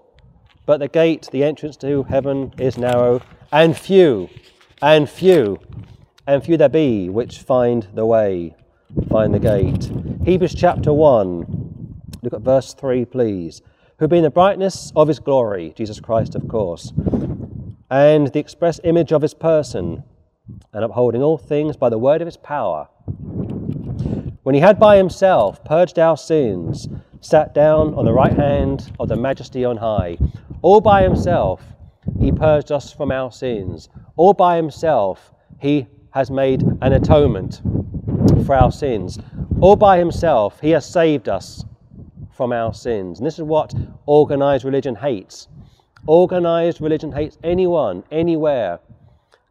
but 0.65 0.81
the 0.81 0.89
gate, 0.89 1.29
the 1.31 1.45
entrance 1.45 1.77
to 1.77 2.03
heaven 2.03 2.53
is 2.59 2.77
narrow, 2.77 3.21
and 3.49 3.77
few, 3.77 4.29
and 4.81 5.09
few, 5.09 5.57
and 6.27 6.43
few 6.43 6.57
there 6.57 6.67
be 6.67 7.07
which 7.07 7.39
find 7.39 7.87
the 7.93 8.05
way, 8.05 8.57
find 9.07 9.33
the 9.33 9.39
gate. 9.39 9.89
Hebrews 10.25 10.53
chapter 10.53 10.91
1, 10.91 12.01
look 12.21 12.33
at 12.33 12.41
verse 12.41 12.73
3, 12.73 13.05
please. 13.05 13.61
Who 13.99 14.07
being 14.09 14.23
the 14.23 14.29
brightness 14.29 14.91
of 14.93 15.07
his 15.07 15.19
glory, 15.19 15.73
Jesus 15.77 16.01
Christ, 16.01 16.35
of 16.35 16.49
course, 16.49 16.91
and 17.89 18.27
the 18.27 18.39
express 18.39 18.81
image 18.83 19.13
of 19.13 19.21
his 19.21 19.33
person, 19.33 20.03
and 20.73 20.83
upholding 20.83 21.23
all 21.23 21.37
things 21.37 21.77
by 21.77 21.87
the 21.87 21.97
word 21.97 22.21
of 22.21 22.25
his 22.25 22.35
power. 22.35 22.89
When 24.43 24.55
he 24.55 24.61
had 24.61 24.77
by 24.77 24.97
himself 24.97 25.63
purged 25.63 25.97
our 25.97 26.17
sins, 26.17 26.89
sat 27.21 27.53
down 27.53 27.93
on 27.93 28.03
the 28.03 28.11
right 28.11 28.33
hand 28.33 28.91
of 28.99 29.07
the 29.07 29.15
majesty 29.15 29.63
on 29.63 29.77
high. 29.77 30.17
All 30.63 30.81
by 30.81 31.03
himself, 31.03 31.61
he 32.19 32.31
purged 32.31 32.71
us 32.71 32.91
from 32.91 33.11
our 33.11 33.31
sins. 33.31 33.89
All 34.15 34.33
by 34.33 34.55
himself, 34.55 35.31
he 35.59 35.87
has 36.11 36.31
made 36.31 36.63
an 36.81 36.93
atonement 36.93 37.61
for 38.45 38.55
our 38.55 38.71
sins. 38.71 39.19
All 39.59 39.75
by 39.75 39.99
himself, 39.99 40.59
he 40.59 40.71
has 40.71 40.85
saved 40.85 41.29
us 41.29 41.63
from 42.31 42.51
our 42.51 42.73
sins. 42.73 43.19
And 43.19 43.27
this 43.27 43.37
is 43.37 43.43
what 43.43 43.73
organized 44.07 44.65
religion 44.65 44.95
hates. 44.95 45.47
Organized 46.07 46.81
religion 46.81 47.11
hates 47.11 47.37
anyone, 47.43 48.03
anywhere, 48.11 48.79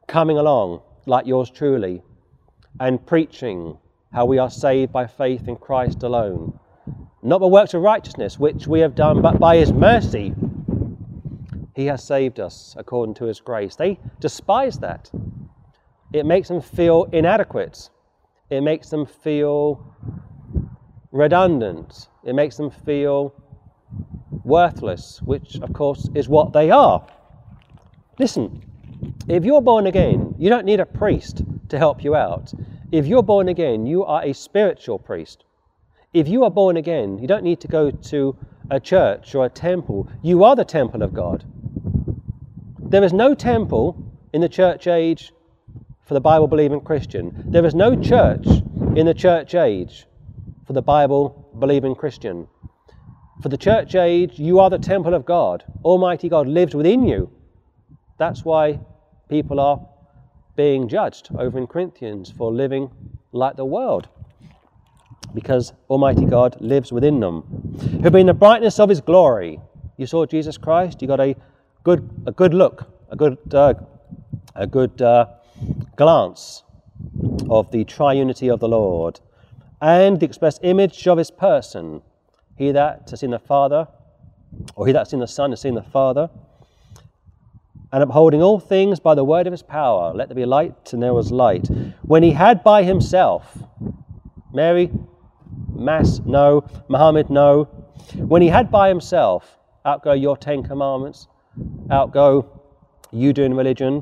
coming 0.08 0.38
along 0.38 0.82
like 1.06 1.24
yours 1.24 1.50
truly 1.50 2.02
and 2.80 3.04
preaching 3.06 3.78
how 4.12 4.24
we 4.24 4.38
are 4.38 4.50
saved 4.50 4.92
by 4.92 5.06
faith 5.06 5.46
in 5.46 5.54
Christ 5.54 6.02
alone 6.02 6.58
not 7.22 7.40
by 7.40 7.46
works 7.46 7.74
of 7.74 7.82
righteousness 7.82 8.38
which 8.38 8.66
we 8.66 8.80
have 8.80 8.94
done, 8.94 9.20
but 9.20 9.38
by 9.38 9.56
his 9.56 9.72
mercy. 9.72 10.34
He 11.74 11.86
has 11.86 12.02
saved 12.02 12.40
us 12.40 12.74
according 12.78 13.14
to 13.16 13.24
his 13.26 13.40
grace. 13.40 13.76
They 13.76 13.98
despise 14.20 14.78
that. 14.78 15.10
It 16.12 16.26
makes 16.26 16.48
them 16.48 16.60
feel 16.60 17.04
inadequate. 17.12 17.90
It 18.50 18.62
makes 18.62 18.90
them 18.90 19.06
feel 19.06 19.84
redundant. 21.12 22.08
It 22.24 22.34
makes 22.34 22.56
them 22.56 22.70
feel 22.70 23.34
worthless, 24.44 25.20
which, 25.22 25.56
of 25.60 25.72
course, 25.72 26.08
is 26.14 26.28
what 26.28 26.52
they 26.52 26.70
are. 26.70 27.06
Listen, 28.18 28.62
if 29.28 29.44
you're 29.44 29.60
born 29.60 29.86
again, 29.86 30.34
you 30.38 30.48
don't 30.48 30.66
need 30.66 30.80
a 30.80 30.86
priest 30.86 31.42
to 31.68 31.78
help 31.78 32.02
you 32.02 32.14
out. 32.14 32.52
If 32.92 33.06
you're 33.06 33.22
born 33.22 33.48
again, 33.48 33.86
you 33.86 34.04
are 34.04 34.22
a 34.24 34.32
spiritual 34.32 34.98
priest. 34.98 35.44
If 36.12 36.26
you 36.26 36.42
are 36.42 36.50
born 36.50 36.76
again, 36.76 37.18
you 37.18 37.28
don't 37.28 37.44
need 37.44 37.60
to 37.60 37.68
go 37.68 37.92
to 37.92 38.36
a 38.68 38.80
church 38.80 39.32
or 39.36 39.46
a 39.46 39.48
temple. 39.48 40.08
You 40.22 40.42
are 40.42 40.56
the 40.56 40.64
temple 40.64 41.02
of 41.02 41.14
God. 41.14 41.44
There 42.80 43.04
is 43.04 43.12
no 43.12 43.32
temple 43.32 43.96
in 44.32 44.40
the 44.40 44.48
church 44.48 44.88
age 44.88 45.32
for 46.04 46.14
the 46.14 46.20
Bible 46.20 46.48
believing 46.48 46.80
Christian. 46.80 47.44
There 47.52 47.64
is 47.64 47.76
no 47.76 47.94
church 47.94 48.44
in 48.96 49.06
the 49.06 49.14
church 49.14 49.54
age 49.54 50.06
for 50.66 50.72
the 50.72 50.82
Bible 50.82 51.48
believing 51.56 51.94
Christian. 51.94 52.48
For 53.40 53.48
the 53.48 53.56
church 53.56 53.94
age, 53.94 54.36
you 54.36 54.58
are 54.58 54.68
the 54.68 54.78
temple 54.78 55.14
of 55.14 55.24
God. 55.24 55.62
Almighty 55.84 56.28
God 56.28 56.48
lives 56.48 56.74
within 56.74 57.04
you. 57.04 57.30
That's 58.18 58.44
why 58.44 58.80
people 59.28 59.60
are 59.60 59.80
being 60.56 60.88
judged 60.88 61.28
over 61.38 61.56
in 61.56 61.68
Corinthians 61.68 62.32
for 62.32 62.50
living 62.50 62.90
like 63.30 63.54
the 63.54 63.64
world 63.64 64.08
because 65.34 65.72
Almighty 65.88 66.24
God 66.24 66.56
lives 66.60 66.92
within 66.92 67.20
them. 67.20 67.42
Who, 68.02 68.10
being 68.10 68.26
the 68.26 68.34
brightness 68.34 68.78
of 68.80 68.88
His 68.88 69.00
glory. 69.00 69.60
You 69.96 70.06
saw 70.06 70.26
Jesus 70.26 70.56
Christ. 70.56 71.02
You 71.02 71.08
got 71.08 71.20
a 71.20 71.36
good, 71.84 72.08
a 72.26 72.32
good 72.32 72.54
look, 72.54 72.86
a 73.10 73.16
good, 73.16 73.38
uh, 73.52 73.74
a 74.54 74.66
good 74.66 75.00
uh, 75.02 75.26
glance 75.96 76.62
of 77.48 77.70
the 77.70 77.84
triunity 77.84 78.52
of 78.52 78.60
the 78.60 78.68
Lord, 78.68 79.20
and 79.80 80.18
the 80.18 80.26
express 80.26 80.58
image 80.62 81.06
of 81.06 81.18
His 81.18 81.30
person. 81.30 82.02
He 82.56 82.72
that 82.72 83.08
has 83.08 83.20
seen 83.20 83.30
the 83.30 83.38
Father, 83.38 83.88
or 84.74 84.86
he 84.86 84.92
that's 84.92 85.10
seen 85.10 85.20
the 85.20 85.26
Son 85.26 85.50
has 85.50 85.60
seen 85.60 85.74
the 85.74 85.82
Father. 85.82 86.28
And 87.92 88.02
upholding 88.02 88.42
all 88.42 88.60
things 88.60 89.00
by 89.00 89.14
the 89.14 89.24
word 89.24 89.46
of 89.46 89.52
his 89.52 89.62
power, 89.62 90.12
let 90.14 90.28
there 90.28 90.36
be 90.36 90.44
light, 90.44 90.92
and 90.92 91.02
there 91.02 91.14
was 91.14 91.32
light. 91.32 91.66
When 92.02 92.22
he 92.22 92.32
had 92.32 92.62
by 92.62 92.84
himself, 92.84 93.58
Mary 94.52 94.90
Mass, 95.74 96.20
no. 96.24 96.64
Muhammad, 96.88 97.30
no. 97.30 97.64
When 98.14 98.42
he 98.42 98.48
had 98.48 98.70
by 98.70 98.88
himself, 98.88 99.58
outgo 99.84 100.12
your 100.12 100.36
Ten 100.36 100.62
Commandments, 100.62 101.28
outgo 101.90 102.60
you 103.10 103.32
doing 103.32 103.54
religion. 103.54 104.00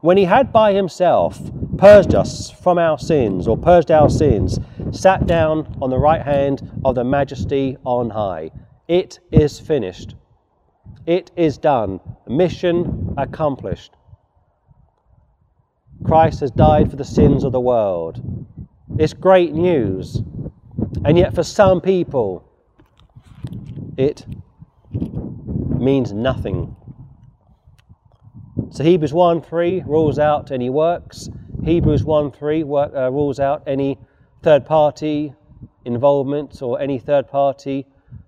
When 0.00 0.16
he 0.16 0.24
had 0.24 0.52
by 0.52 0.72
himself 0.72 1.40
purged 1.78 2.14
us 2.14 2.50
from 2.50 2.78
our 2.78 2.98
sins, 2.98 3.48
or 3.48 3.56
purged 3.56 3.90
our 3.90 4.10
sins, 4.10 4.58
sat 4.90 5.26
down 5.26 5.76
on 5.80 5.90
the 5.90 5.98
right 5.98 6.22
hand 6.22 6.80
of 6.84 6.94
the 6.94 7.04
majesty 7.04 7.76
on 7.84 8.10
high. 8.10 8.50
It 8.88 9.20
is 9.30 9.58
finished. 9.58 10.14
It 11.06 11.30
is 11.36 11.58
done. 11.58 12.00
Mission 12.26 13.14
accomplished. 13.16 13.92
Christ 16.04 16.40
has 16.40 16.50
died 16.50 16.90
for 16.90 16.96
the 16.96 17.04
sins 17.04 17.44
of 17.44 17.52
the 17.52 17.60
world. 17.60 18.20
It's 18.98 19.12
great 19.12 19.54
news. 19.54 20.22
And 21.04 21.18
yet, 21.18 21.34
for 21.34 21.42
some 21.42 21.80
people, 21.80 22.44
it 23.96 24.24
means 25.78 26.12
nothing. 26.12 26.76
So, 28.70 28.84
Hebrews 28.84 29.12
1 29.12 29.42
3 29.42 29.82
rules 29.86 30.18
out 30.18 30.50
any 30.50 30.70
works. 30.70 31.28
Hebrews 31.64 32.04
1 32.04 32.32
3 32.32 32.64
work, 32.64 32.92
uh, 32.94 33.10
rules 33.10 33.40
out 33.40 33.62
any 33.66 33.98
third 34.42 34.64
party 34.64 35.34
involvement 35.84 36.62
or 36.62 36.80
any 36.80 36.98
third 36.98 37.28
party 37.28 37.86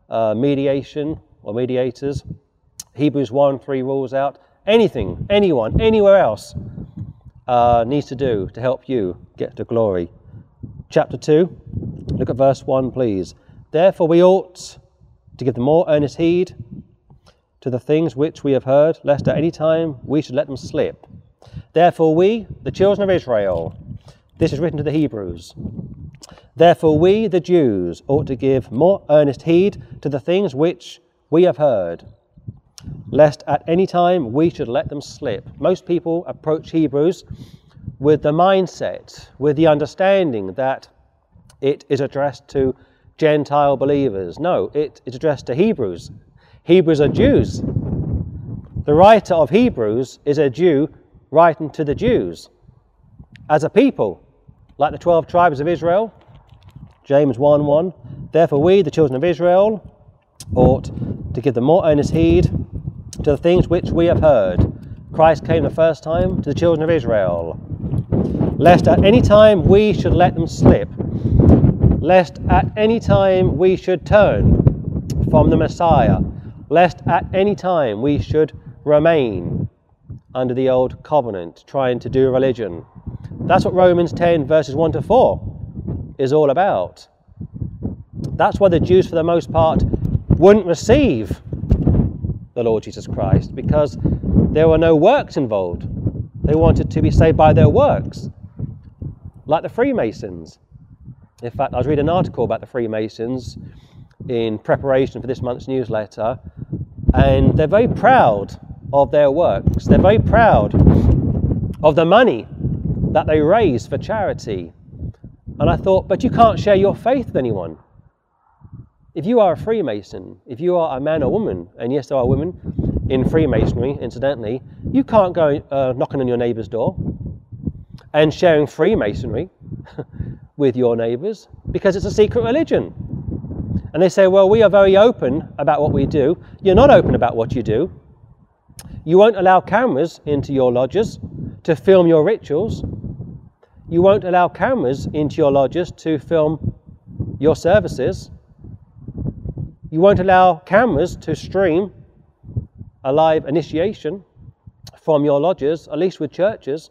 uh, 0.09 0.35
mediation 0.35 1.21
or 1.43 1.55
mediators. 1.55 2.23
Hebrews 2.95 3.31
1 3.31 3.59
3 3.59 3.83
rules 3.83 4.15
out 4.15 4.39
anything, 4.67 5.27
anyone, 5.31 5.81
anywhere 5.81 6.19
else 6.19 6.55
uh, 7.47 7.85
needs 7.87 8.07
to 8.07 8.15
do 8.15 8.49
to 8.55 8.61
help 8.61 8.89
you 8.89 9.17
get 9.37 9.57
to 9.57 9.65
glory. 9.65 10.11
Chapter 10.91 11.17
2 11.17 11.61
Look 12.17 12.31
at 12.31 12.37
verse 12.37 12.63
1, 12.63 12.93
please. 12.93 13.35
Therefore, 13.73 14.07
we 14.07 14.23
ought 14.23 14.79
to 15.37 15.45
give 15.45 15.55
the 15.55 15.61
more 15.61 15.85
earnest 15.89 16.17
heed 16.17 16.55
to 17.61 17.71
the 17.71 17.81
things 17.81 18.15
which 18.15 18.45
we 18.45 18.53
have 18.53 18.63
heard, 18.63 19.01
lest 19.03 19.27
at 19.27 19.37
any 19.37 19.51
time 19.51 19.97
we 20.05 20.23
should 20.23 20.37
let 20.37 20.47
them 20.47 20.57
slip. 20.57 21.09
Therefore, 21.73 22.15
we, 22.15 22.47
the 22.63 22.71
children 22.71 23.03
of 23.09 23.15
Israel, 23.15 23.77
this 24.39 24.53
is 24.53 24.61
written 24.61 24.77
to 24.77 24.85
the 24.85 24.93
Hebrews. 24.93 25.55
Therefore, 26.55 26.97
we, 27.01 27.27
the 27.27 27.41
Jews, 27.41 28.05
ought 28.07 28.29
to 28.29 28.37
give 28.37 28.71
more 28.71 29.03
earnest 29.11 29.43
heed 29.43 29.83
to 30.03 30.09
the 30.09 30.21
things 30.21 30.55
which 30.55 31.01
we 31.31 31.43
have 31.43 31.57
heard, 31.57 32.05
lest 33.11 33.43
at 33.49 33.65
any 33.67 33.89
time 33.89 34.33
we 34.33 34.51
should 34.51 34.69
let 34.69 34.89
them 34.89 35.01
slip. 35.01 35.49
Most 35.59 35.85
people 35.85 36.25
approach 36.29 36.71
Hebrews 36.71 37.25
with 37.99 38.23
the 38.23 38.33
mindset, 38.33 39.29
with 39.39 39.57
the 39.57 39.67
understanding 39.67 40.53
that 40.53 40.87
it 41.61 41.85
is 41.89 42.01
addressed 42.01 42.49
to 42.49 42.75
Gentile 43.17 43.77
believers. 43.77 44.39
No, 44.39 44.71
it 44.75 45.01
is 45.07 45.15
addressed 45.15 45.47
to 45.47 45.55
Hebrews. 45.55 46.11
Hebrews 46.65 47.01
are 47.01 47.09
Jews. 47.09 47.63
The 48.85 48.95
writer 48.95 49.35
of 49.35 49.51
Hebrews 49.51 50.19
is 50.25 50.39
a 50.39 50.51
Jew 50.51 50.89
writing 51.31 51.71
to 51.71 51.85
the 51.85 51.95
Jews 51.95 52.49
as 53.49 53.65
a 53.65 53.71
people, 53.71 54.23
like 54.79 54.93
the 54.93 54.99
12 54.99 55.27
tribes 55.27 55.61
of 55.61 55.69
Israel. 55.69 56.13
James 57.05 57.39
1 57.39 57.65
1. 57.65 57.93
Therefore, 58.33 58.63
we, 58.63 58.83
the 58.83 58.91
children 58.91 59.17
of 59.17 59.25
Israel, 59.25 59.83
ought 60.55 60.91
to 61.35 61.41
give 61.41 61.55
the 61.55 61.61
more 61.61 61.87
earnest 61.87 62.13
heed 62.13 62.45
to 63.23 63.31
the 63.31 63.37
things 63.37 63.69
which 63.69 63.91
we 63.91 64.07
have 64.07 64.21
heard. 64.21 64.73
Christ 65.13 65.47
came 65.47 65.63
the 65.63 65.71
first 65.71 66.03
time 66.03 66.43
to 66.43 66.51
the 66.51 66.55
children 66.55 66.83
of 66.83 66.91
Israel, 66.91 67.59
lest 68.59 68.89
at 68.89 69.05
any 69.05 69.21
time 69.21 69.65
we 69.65 69.93
should 69.93 70.13
let 70.13 70.35
them 70.35 70.47
slip 70.47 70.89
lest 72.05 72.39
at 72.51 72.71
any 72.77 73.01
time 73.01 73.57
we 73.57 73.77
should 73.77 74.05
turn 74.05 74.61
from 75.31 75.49
the 75.49 75.57
Messiah, 75.57 76.19
lest 76.69 76.99
at 77.07 77.25
any 77.33 77.55
time 77.55 78.03
we 78.03 78.21
should 78.21 78.53
remain 78.85 79.67
under 80.35 80.53
the 80.53 80.69
old 80.69 81.03
covenant, 81.03 81.65
trying 81.67 81.99
to 81.99 82.11
do 82.11 82.31
religion. 82.31 82.85
That's 83.47 83.65
what 83.65 83.73
Romans 83.73 84.13
10, 84.13 84.47
verses 84.47 84.75
1 84.75 84.93
to 84.93 85.01
4 85.01 86.15
is 86.19 86.35
all 86.35 86.51
about. 86.51 87.09
That's 88.37 88.61
why 88.61 88.69
the 88.69 88.81
Jews, 88.81 89.09
for 89.09 89.15
the 89.15 89.25
most 89.25 89.51
part, 89.51 89.83
wouldn't 90.29 90.67
receive 90.67 91.41
the 92.53 92.63
Lord 92.63 92.83
Jesus 92.83 93.07
Christ 93.07 93.55
because 93.55 93.97
there 94.53 94.69
were 94.69 94.77
no 94.77 94.95
works 94.95 95.39
involved. 95.39 95.89
They 96.45 96.55
wanted 96.55 96.91
to 96.91 97.01
be 97.01 97.11
saved 97.11 97.39
by 97.39 97.55
their 97.55 97.71
works, 97.71 98.29
like 99.47 99.63
the 99.63 99.71
Freemasons. 99.71 100.59
In 101.45 101.51
fact, 101.51 101.75
I 101.75 101.77
was 101.77 101.87
reading 101.87 102.07
an 102.07 102.09
article 102.09 102.45
about 102.45 102.61
the 102.61 102.67
Freemasons 102.67 103.59
in 104.31 104.59
preparation 104.59 105.21
for 105.21 105.27
this 105.27 105.43
month's 105.43 105.69
newsletter, 105.69 106.39
and 107.13 107.55
they're 107.55 107.67
very 107.67 107.87
proud 107.87 108.59
of 108.95 109.11
their 109.11 109.31
works. 109.31 109.85
They're 109.85 109.99
very 109.99 110.19
proud 110.19 110.75
of 111.85 111.97
the 111.97 112.07
money 112.07 112.49
that 113.13 113.27
they 113.27 113.41
raise 113.41 113.87
for 113.87 113.99
charity. 113.99 114.73
And 115.61 115.69
I 115.69 115.77
thought, 115.77 116.09
but 116.09 116.25
you 116.25 116.31
can't 116.31 116.59
share 116.59 116.77
your 116.77 116.97
faith 116.97 117.27
with 117.27 117.37
anyone. 117.37 117.77
If 119.15 119.27
you 119.27 119.39
are 119.41 119.53
a 119.53 119.57
Freemason, 119.57 120.41
if 120.47 120.61
you 120.61 120.77
are 120.77 120.97
a 120.97 121.01
man 121.01 121.23
or 121.23 121.31
woman, 121.31 121.69
and 121.79 121.93
yes, 121.93 122.07
there 122.09 122.17
are 122.17 122.27
women, 122.27 123.07
in 123.11 123.29
Freemasonry, 123.29 123.99
incidentally, 124.01 124.63
you 124.91 125.05
can't 125.05 125.35
go 125.35 125.63
uh, 125.71 125.93
knocking 125.95 126.23
on 126.23 126.27
your 126.27 126.39
neighbour's 126.39 126.69
door 126.69 126.97
and 128.15 128.33
sharing 128.33 128.67
Freemasonry 128.67 129.51
with 130.57 130.77
your 130.77 130.97
neighbours 130.97 131.49
because 131.71 131.97
it's 131.97 132.05
a 132.05 132.11
secret 132.11 132.43
religion. 132.45 132.95
And 133.93 134.03
they 134.03 134.09
say, 134.09 134.27
well, 134.27 134.49
we 134.49 134.63
are 134.63 134.71
very 134.71 134.97
open 134.97 135.49
about 135.59 135.81
what 135.81 135.93
we 135.93 136.07
do. 136.07 136.37
You're 136.63 136.75
not 136.75 136.91
open 136.91 137.15
about 137.15 137.37
what 137.37 137.55
you 137.55 137.63
do. 137.63 137.93
You 139.05 139.19
won't 139.19 139.37
allow 139.37 139.61
cameras 139.61 140.21
into 140.27 140.53
your 140.53 140.73
lodges 140.73 141.19
to 141.65 141.77
film 141.77 142.07
your 142.07 142.25
rituals. 142.25 142.83
You 143.89 144.03
won't 144.03 144.25
allow 144.25 144.49
cameras 144.49 145.07
into 145.13 145.37
your 145.37 145.53
lodges 145.53 145.93
to 145.99 146.19
film 146.19 146.75
your 147.39 147.55
services. 147.55 148.31
You 149.91 150.01
won't 150.01 150.19
allow 150.19 150.57
cameras 150.57 151.17
to 151.19 151.37
stream 151.37 151.93
a 153.05 153.13
live 153.13 153.47
initiation 153.47 154.25
from 155.03 155.25
your 155.25 155.41
lodges, 155.41 155.87
at 155.89 155.99
least 155.99 156.19
with 156.19 156.33
churches, 156.33 156.91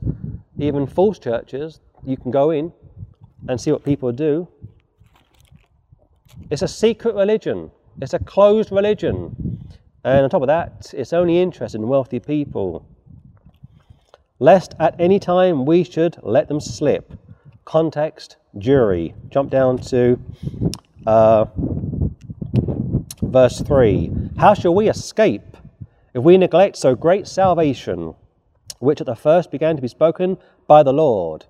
even 0.59 0.85
false 0.85 1.17
churches. 1.17 1.81
You 2.05 2.15
can 2.17 2.31
go 2.31 2.51
in 2.51 2.71
and 3.47 3.59
see 3.59 3.71
what 3.71 3.83
people 3.83 4.11
do. 4.11 4.47
It's 6.49 6.61
a 6.61 6.67
secret 6.67 7.15
religion, 7.15 7.71
it's 8.01 8.13
a 8.13 8.19
closed 8.19 8.71
religion. 8.71 9.59
And 10.05 10.25
on 10.25 10.29
top 10.29 10.41
of 10.41 10.47
that, 10.47 10.93
it's 10.93 11.13
only 11.13 11.39
interested 11.39 11.79
in 11.79 11.87
wealthy 11.87 12.19
people. 12.19 12.85
Lest 14.39 14.75
at 14.79 14.99
any 14.99 15.17
time 15.19 15.65
we 15.65 15.85
should 15.85 16.17
let 16.21 16.49
them 16.49 16.59
slip. 16.59 17.13
Context, 17.63 18.35
jury. 18.57 19.15
Jump 19.29 19.49
down 19.49 19.77
to 19.77 20.19
uh, 21.07 21.45
verse 23.21 23.61
3. 23.61 24.11
How 24.37 24.53
shall 24.53 24.75
we 24.75 24.89
escape 24.89 25.55
if 26.13 26.21
we 26.21 26.37
neglect 26.37 26.75
so 26.75 26.95
great 26.95 27.25
salvation, 27.25 28.13
which 28.79 28.99
at 28.99 29.07
the 29.07 29.15
first 29.15 29.49
began 29.49 29.75
to 29.77 29.81
be 29.81 29.87
spoken 29.87 30.37
by 30.67 30.83
the 30.83 30.93
Lord, 30.93 31.45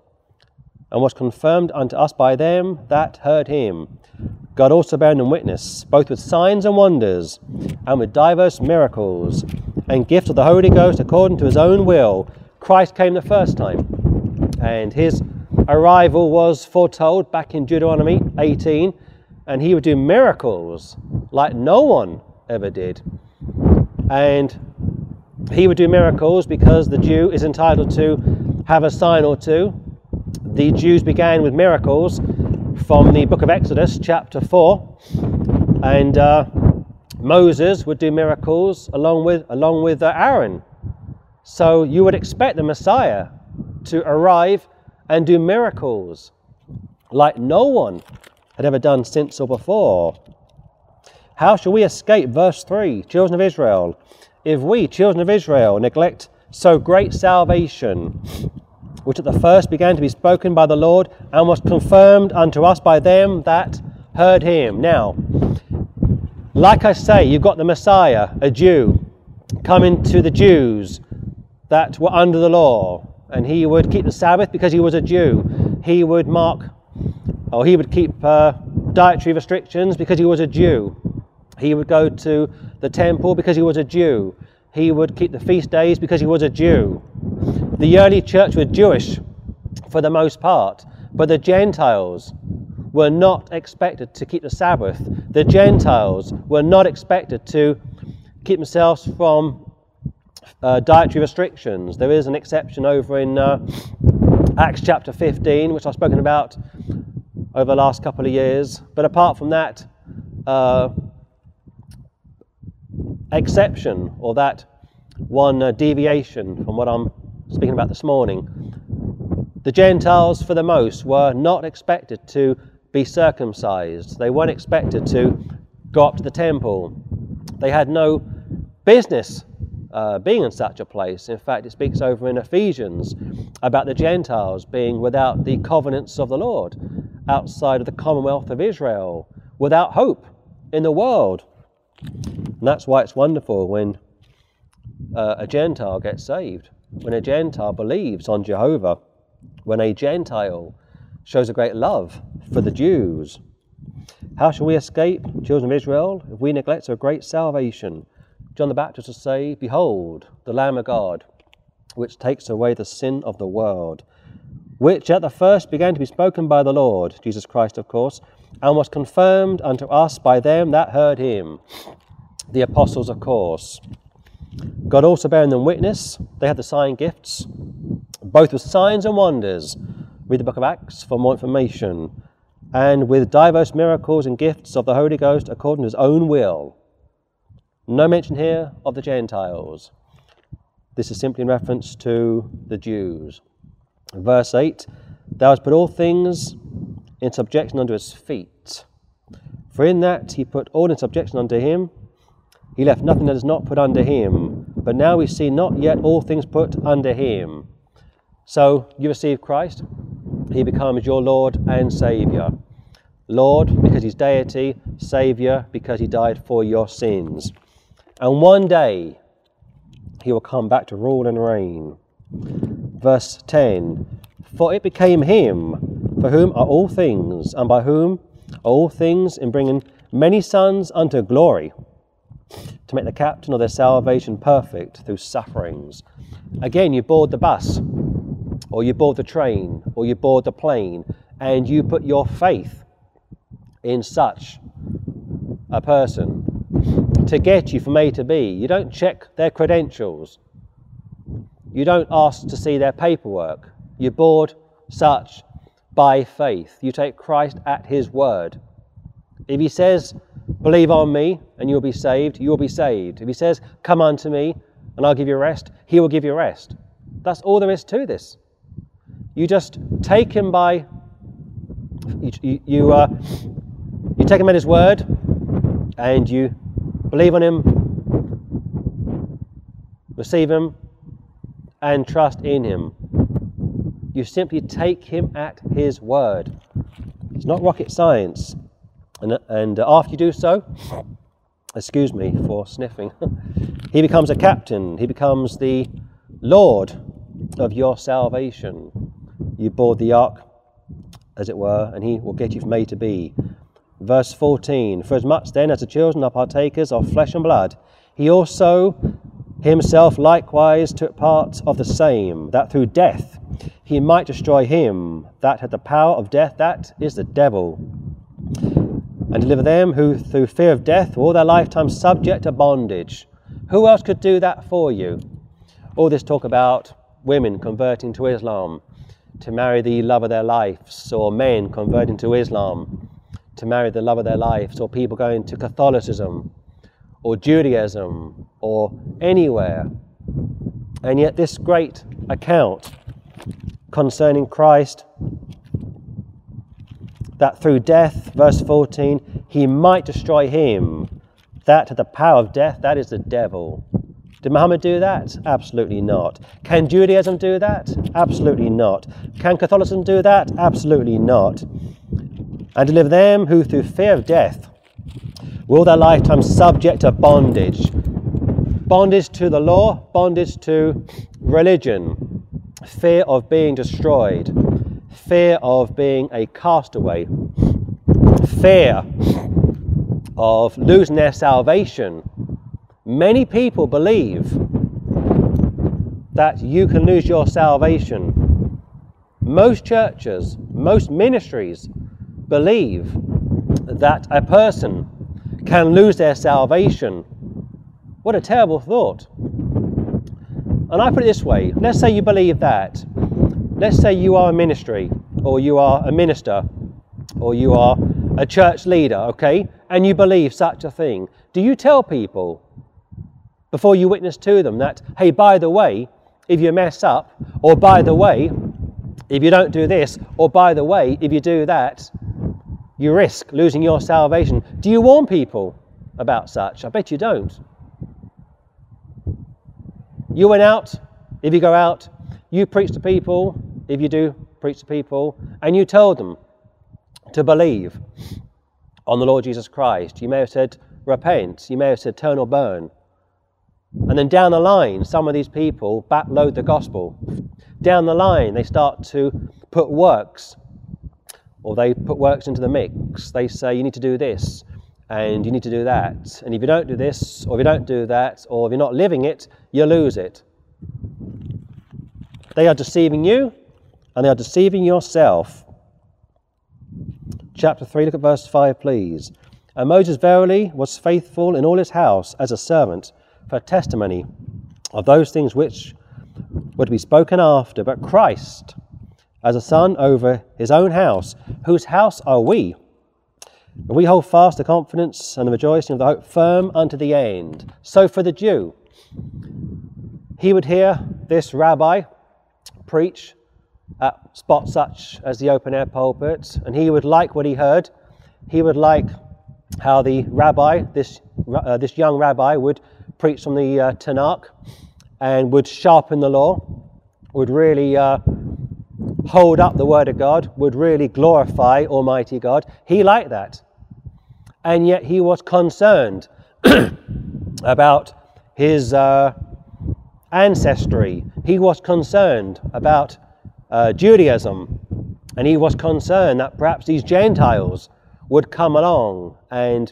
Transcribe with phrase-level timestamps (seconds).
[0.93, 3.99] and was confirmed unto us by them that heard him?
[4.55, 7.39] God also bearing them witness, both with signs and wonders,
[7.87, 9.43] and with diverse miracles,
[9.89, 12.29] and gifts of the Holy Ghost according to his own will.
[12.59, 13.79] Christ came the first time,
[14.61, 15.21] and his
[15.67, 18.93] arrival was foretold back in Deuteronomy 18,
[19.47, 20.95] and he would do miracles
[21.31, 23.01] like no one ever did.
[24.09, 24.57] And
[25.51, 29.73] he would do miracles because the Jew is entitled to have a sign or two.
[30.53, 32.19] The Jews began with miracles
[32.85, 34.99] from the book of Exodus, chapter 4.
[35.81, 36.45] And uh,
[37.19, 40.61] Moses would do miracles along with, along with uh, Aaron.
[41.41, 43.29] So you would expect the Messiah
[43.85, 44.67] to arrive
[45.09, 46.31] and do miracles
[47.09, 48.03] like no one
[48.55, 50.13] had ever done since or before.
[51.35, 52.29] How shall we escape?
[52.29, 53.99] Verse 3 Children of Israel,
[54.45, 58.21] if we, children of Israel, neglect so great salvation,
[59.03, 62.63] which at the first began to be spoken by the Lord and was confirmed unto
[62.63, 63.81] us by them that
[64.15, 64.81] heard him.
[64.81, 65.15] Now,
[66.53, 69.03] like I say, you've got the Messiah, a Jew,
[69.63, 70.99] coming to the Jews
[71.69, 75.01] that were under the law, and he would keep the Sabbath because he was a
[75.01, 75.81] Jew.
[75.83, 76.69] He would mark,
[77.51, 78.51] or he would keep uh,
[78.93, 80.95] dietary restrictions because he was a Jew.
[81.59, 82.49] He would go to
[82.81, 84.35] the temple because he was a Jew.
[84.73, 87.01] He would keep the feast days because he was a Jew.
[87.77, 89.19] The early church was Jewish
[89.89, 92.33] for the most part, but the Gentiles
[92.91, 94.99] were not expected to keep the Sabbath.
[95.29, 97.79] The Gentiles were not expected to
[98.45, 99.71] keep themselves from
[100.63, 101.97] uh, dietary restrictions.
[101.97, 103.59] There is an exception over in uh,
[104.57, 106.57] Acts chapter 15, which I've spoken about
[107.53, 108.81] over the last couple of years.
[108.95, 109.85] But apart from that
[110.47, 110.89] uh,
[113.33, 114.65] exception, or that
[115.27, 117.11] one uh, deviation from what I'm
[117.49, 118.47] speaking about this morning.
[119.63, 122.57] The Gentiles, for the most, were not expected to
[122.91, 124.19] be circumcised.
[124.19, 125.37] They weren't expected to
[125.91, 126.93] go up to the temple.
[127.59, 128.19] They had no
[128.85, 129.45] business
[129.93, 131.29] uh, being in such a place.
[131.29, 133.15] In fact, it speaks over in Ephesians
[133.61, 136.75] about the Gentiles being without the covenants of the Lord,
[137.29, 139.29] outside of the commonwealth of Israel,
[139.59, 140.25] without hope
[140.73, 141.45] in the world.
[142.05, 143.97] And that's why it's wonderful when
[145.15, 146.69] uh, a Gentile gets saved
[147.01, 148.99] when a Gentile believes on Jehovah,
[149.63, 150.75] when a Gentile
[151.23, 152.21] shows a great love
[152.53, 153.39] for the Jews.
[154.37, 158.05] How shall we escape, children of Israel, if we neglect so great salvation?
[158.55, 161.23] John the Baptist will say, Behold, the Lamb of God,
[161.95, 164.03] which takes away the sin of the world,
[164.77, 168.21] which at the first began to be spoken by the Lord, Jesus Christ, of course,
[168.61, 171.59] and was confirmed unto us by them that heard him,
[172.51, 173.79] the apostles, of course.
[174.87, 177.45] God also bearing them witness, they had the sign gifts,
[178.21, 179.75] both with signs and wonders.
[180.27, 182.23] Read the book of Acts for more information.
[182.73, 186.77] And with diverse miracles and gifts of the Holy Ghost according to his own will.
[187.87, 189.91] No mention here of the Gentiles.
[190.95, 193.41] This is simply in reference to the Jews.
[194.13, 194.85] Verse 8
[195.35, 196.55] Thou hast put all things
[197.23, 198.83] in subjection under his feet.
[199.71, 201.89] For in that he put all in subjection unto him,
[202.75, 204.65] he left nothing that is not put under him.
[204.75, 207.69] But now we see not yet all things put under him.
[208.45, 209.83] So you receive Christ,
[210.51, 212.51] he becomes your Lord and Saviour.
[213.29, 217.53] Lord, because he's deity, Saviour, because he died for your sins.
[218.19, 219.17] And one day
[220.23, 221.95] he will come back to rule and reign.
[222.29, 224.05] Verse 10
[224.57, 225.92] For it became him,
[226.23, 228.17] for whom are all things, and by whom
[228.53, 231.73] are all things, in bringing many sons unto glory
[232.87, 236.01] to make the captain of their salvation perfect through sufferings.
[236.61, 237.81] Again, you board the bus,
[238.71, 241.03] or you board the train, or you board the plane,
[241.41, 242.85] and you put your faith
[243.83, 244.59] in such
[245.71, 246.45] a person
[247.27, 248.47] to get you from A to B.
[248.47, 250.39] You don't check their credentials.
[251.73, 253.73] You don't ask to see their paperwork.
[253.97, 254.53] You board
[254.89, 255.43] such
[255.93, 256.77] by faith.
[256.81, 258.59] You take Christ at his word.
[259.47, 260.13] If he says,
[260.61, 263.21] Believe on me and you'll be saved, you'll be saved.
[263.21, 264.55] If he says, Come unto me
[264.97, 266.75] and I'll give you rest, he will give you rest.
[267.21, 268.37] That's all there is to this.
[269.35, 270.85] You just take him by,
[272.41, 273.07] you, you, uh,
[274.17, 275.05] you take him at his word
[275.97, 276.49] and you
[277.09, 279.39] believe on him,
[280.15, 280.75] receive him,
[281.81, 282.93] and trust in him.
[284.13, 286.55] You simply take him at his word.
[287.33, 288.55] It's not rocket science.
[289.21, 290.63] And, and after you do so,
[291.75, 293.11] excuse me for sniffing,
[293.91, 295.89] he becomes a captain, he becomes the
[296.41, 296.93] Lord
[297.57, 299.13] of your salvation.
[299.57, 300.47] You board the ark,
[301.35, 303.33] as it were, and he will get you from A to B.
[303.99, 307.75] Verse 14 For as much then as the children are partakers of flesh and blood,
[308.15, 308.95] he also
[309.63, 313.39] himself likewise took part of the same, that through death
[313.81, 317.79] he might destroy him that had the power of death, that is the devil,
[318.57, 323.25] and deliver them who through fear of death were all their lifetime subject to bondage.
[323.69, 325.21] Who else could do that for you?
[325.95, 326.93] All this talk about
[327.23, 328.81] women converting to Islam
[329.39, 333.09] to marry the love of their lives, or men converting to Islam
[333.55, 336.51] to marry the love of their lives, or people going to Catholicism
[337.23, 339.89] or Judaism or anywhere.
[341.03, 342.91] And yet, this great account
[343.91, 345.05] concerning Christ,
[347.37, 351.21] that through death, verse 14, he might destroy him,
[351.65, 353.85] that the power of death, that is the devil.
[354.41, 355.37] Did Muhammad do that?
[355.45, 356.39] Absolutely not.
[356.63, 357.93] Can Judaism do that?
[358.13, 359.07] Absolutely not.
[359.39, 360.51] Can Catholicism do that?
[360.57, 361.61] Absolutely not.
[362.75, 364.69] And deliver them who through fear of death
[365.67, 367.89] will their lifetime subject to bondage.
[368.87, 371.05] Bondage to the law, bondage to
[371.39, 372.43] religion,
[372.85, 374.51] fear of being destroyed,
[375.11, 377.25] fear of being a castaway,
[378.61, 379.03] fear
[380.37, 382.21] of losing their salvation.
[383.05, 384.49] Many people believe
[386.33, 388.81] that you can lose your salvation.
[389.39, 391.87] Most churches, most ministries
[392.47, 393.11] believe
[393.85, 395.07] that a person
[395.65, 397.23] can lose their salvation.
[398.23, 399.27] What a terrible thought.
[399.37, 403.03] And I put it this way let's say you believe that.
[403.75, 405.09] Let's say you are a ministry,
[405.43, 406.63] or you are a minister,
[407.39, 407.97] or you are
[408.37, 411.27] a church leader, okay, and you believe such a thing.
[411.51, 412.61] Do you tell people
[413.71, 416.07] before you witness to them that, hey, by the way,
[416.47, 418.51] if you mess up, or by the way,
[419.29, 422.09] if you don't do this, or by the way, if you do that,
[422.97, 424.63] you risk losing your salvation.
[424.79, 425.79] Do you warn people
[426.17, 426.85] about such?
[426.85, 427.51] I bet you don't.
[430.33, 430.93] You went out,
[431.41, 432.07] if you go out,
[432.49, 436.37] you preach to people, if you do preach to people, and you told them
[437.33, 437.99] to believe
[439.05, 440.21] on the Lord Jesus Christ.
[440.21, 441.67] You may have said, repent.
[441.69, 442.89] You may have said, turn or burn.
[444.09, 447.17] And then down the line, some of these people backload the gospel.
[447.81, 450.55] Down the line, they start to put works
[451.63, 453.31] or they put works into the mix.
[453.31, 454.63] They say you need to do this
[455.09, 456.41] and you need to do that.
[456.45, 458.77] And if you don't do this, or if you don't do that, or if you're
[458.77, 460.43] not living it, you lose it.
[462.55, 463.53] They are deceiving you
[464.15, 465.65] and they are deceiving yourself.
[467.55, 469.31] Chapter 3, look at verse 5, please.
[469.75, 473.11] And Moses verily was faithful in all his house as a servant
[473.49, 474.25] for testimony
[474.91, 475.95] of those things which
[476.75, 478.75] were to be spoken after, but Christ
[479.43, 481.35] as a son over his own house,
[481.65, 482.75] whose house are we?
[483.75, 487.13] And we hold fast the confidence and the rejoicing of the hope firm unto the
[487.13, 487.73] end.
[487.81, 488.73] So for the Jew,
[490.39, 492.03] he would hear this rabbi
[492.85, 493.33] preach
[493.99, 497.89] at spots such as the open air pulpit, and he would like what he heard.
[498.49, 499.05] He would like
[499.81, 501.21] how the rabbi, this,
[501.53, 502.79] uh, this young rabbi, would
[503.17, 504.45] preach from the uh, Tanakh
[505.19, 506.59] and would sharpen the law,
[507.33, 508.19] would really uh,
[509.27, 512.65] hold up the Word of God, would really glorify Almighty God.
[512.85, 513.61] He liked that.
[514.65, 516.27] And yet he was concerned
[517.63, 518.13] about
[518.55, 519.33] his uh,
[520.31, 521.25] ancestry.
[521.45, 523.17] He was concerned about
[523.71, 524.79] uh, Judaism.
[525.35, 527.89] And he was concerned that perhaps these Gentiles
[528.29, 529.91] would come along and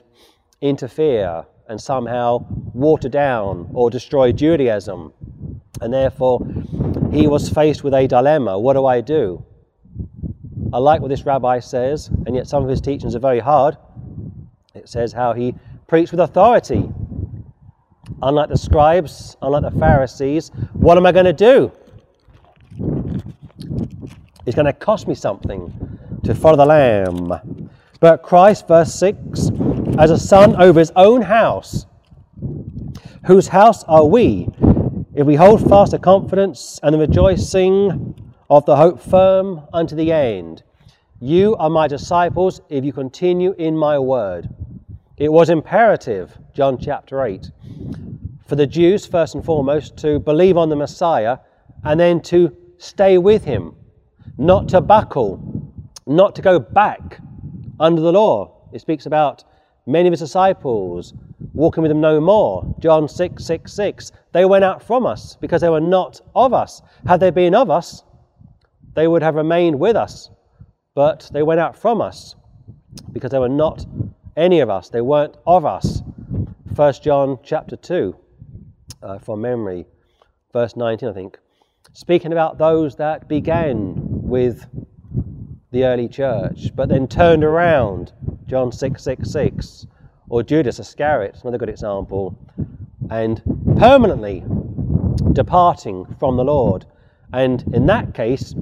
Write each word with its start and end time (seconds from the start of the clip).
interfere 0.61 1.45
and 1.67 1.79
somehow 1.79 2.45
water 2.73 3.09
down 3.09 3.69
or 3.73 3.89
destroy 3.89 4.31
Judaism. 4.31 5.13
And 5.81 5.93
therefore, 5.93 6.45
he 7.11 7.27
was 7.27 7.49
faced 7.49 7.83
with 7.83 7.93
a 7.93 8.07
dilemma 8.07 8.57
what 8.57 8.73
do 8.73 8.85
I 8.85 9.01
do? 9.01 9.45
I 10.73 10.77
like 10.77 11.01
what 11.01 11.09
this 11.09 11.25
rabbi 11.25 11.59
says, 11.59 12.07
and 12.25 12.35
yet 12.35 12.47
some 12.47 12.63
of 12.63 12.69
his 12.69 12.79
teachings 12.79 13.13
are 13.13 13.19
very 13.19 13.39
hard. 13.39 13.77
It 14.73 14.87
says 14.87 15.11
how 15.11 15.33
he 15.33 15.53
preached 15.87 16.11
with 16.11 16.21
authority. 16.21 16.89
Unlike 18.21 18.49
the 18.49 18.57
scribes, 18.57 19.35
unlike 19.41 19.63
the 19.63 19.79
Pharisees, 19.79 20.51
what 20.73 20.97
am 20.97 21.05
I 21.05 21.11
going 21.11 21.25
to 21.25 21.33
do? 21.33 21.71
It's 24.45 24.55
going 24.55 24.65
to 24.65 24.73
cost 24.73 25.07
me 25.07 25.15
something 25.15 25.99
to 26.23 26.33
follow 26.33 26.57
the 26.57 26.65
Lamb. 26.65 27.69
But 27.99 28.23
Christ, 28.23 28.67
verse 28.67 28.93
6, 28.95 29.51
as 29.97 30.09
a 30.09 30.17
son 30.17 30.55
over 30.55 30.79
his 30.79 30.91
own 30.95 31.21
house, 31.21 31.85
whose 33.25 33.49
house 33.49 33.83
are 33.83 34.05
we, 34.05 34.47
if 35.21 35.27
we 35.27 35.35
hold 35.35 35.69
fast 35.69 35.91
the 35.91 35.99
confidence 35.99 36.79
and 36.81 36.95
the 36.95 36.97
rejoicing 36.97 38.33
of 38.49 38.65
the 38.65 38.75
hope 38.75 38.99
firm 38.99 39.61
unto 39.71 39.95
the 39.95 40.11
end. 40.11 40.63
You 41.19 41.55
are 41.57 41.69
my 41.69 41.87
disciples 41.87 42.59
if 42.69 42.83
you 42.83 42.91
continue 42.91 43.53
in 43.59 43.77
my 43.77 43.99
word. 43.99 44.49
It 45.17 45.31
was 45.31 45.51
imperative, 45.51 46.35
John 46.55 46.79
chapter 46.79 47.23
8, 47.23 47.51
for 48.47 48.55
the 48.55 48.65
Jews, 48.65 49.05
first 49.05 49.35
and 49.35 49.45
foremost, 49.45 49.95
to 49.97 50.17
believe 50.17 50.57
on 50.57 50.69
the 50.69 50.75
Messiah 50.75 51.37
and 51.83 51.99
then 51.99 52.19
to 52.21 52.57
stay 52.79 53.19
with 53.19 53.45
him, 53.45 53.75
not 54.39 54.69
to 54.69 54.81
buckle, 54.81 55.39
not 56.07 56.33
to 56.33 56.41
go 56.41 56.57
back 56.57 57.19
under 57.79 58.01
the 58.01 58.11
law. 58.11 58.69
It 58.73 58.81
speaks 58.81 59.05
about 59.05 59.43
many 59.85 60.07
of 60.07 60.11
his 60.13 60.19
disciples 60.19 61.13
walking 61.53 61.81
with 61.81 61.91
him 61.91 62.01
no 62.01 62.19
more. 62.19 62.75
John 62.79 63.07
6 63.07 63.43
6 63.43 63.73
6. 63.73 64.11
They 64.31 64.45
went 64.45 64.63
out 64.63 64.81
from 64.81 65.05
us 65.05 65.37
because 65.41 65.61
they 65.61 65.69
were 65.69 65.81
not 65.81 66.21
of 66.35 66.53
us. 66.53 66.81
Had 67.05 67.19
they 67.19 67.31
been 67.31 67.55
of 67.55 67.69
us, 67.69 68.03
they 68.95 69.07
would 69.07 69.23
have 69.23 69.35
remained 69.35 69.79
with 69.79 69.95
us. 69.95 70.29
But 70.93 71.29
they 71.33 71.43
went 71.43 71.59
out 71.59 71.75
from 71.75 72.01
us 72.01 72.35
because 73.11 73.31
they 73.31 73.39
were 73.39 73.49
not 73.49 73.85
any 74.35 74.59
of 74.59 74.69
us. 74.69 74.89
They 74.89 75.01
weren't 75.01 75.37
of 75.45 75.65
us. 75.65 76.01
1 76.75 76.93
John 77.01 77.37
chapter 77.43 77.75
2, 77.75 78.15
uh, 79.03 79.17
from 79.19 79.41
memory, 79.41 79.85
verse 80.53 80.75
19, 80.75 81.09
I 81.09 81.13
think, 81.13 81.37
speaking 81.93 82.31
about 82.31 82.57
those 82.57 82.95
that 82.95 83.27
began 83.27 83.93
with 83.97 84.65
the 85.71 85.85
early 85.85 86.07
church, 86.07 86.75
but 86.75 86.89
then 86.89 87.07
turned 87.07 87.43
around, 87.43 88.13
John 88.47 88.71
6 88.71 89.03
6 89.03 89.29
6, 89.29 89.87
or 90.29 90.43
Judas 90.43 90.79
Iscariot, 90.79 91.39
another 91.41 91.57
good 91.57 91.69
example, 91.69 92.37
and 93.09 93.41
permanently 93.77 94.43
departing 95.33 96.05
from 96.19 96.37
the 96.37 96.43
Lord. 96.43 96.85
And 97.33 97.63
in 97.73 97.85
that 97.85 98.13
case, 98.13 98.53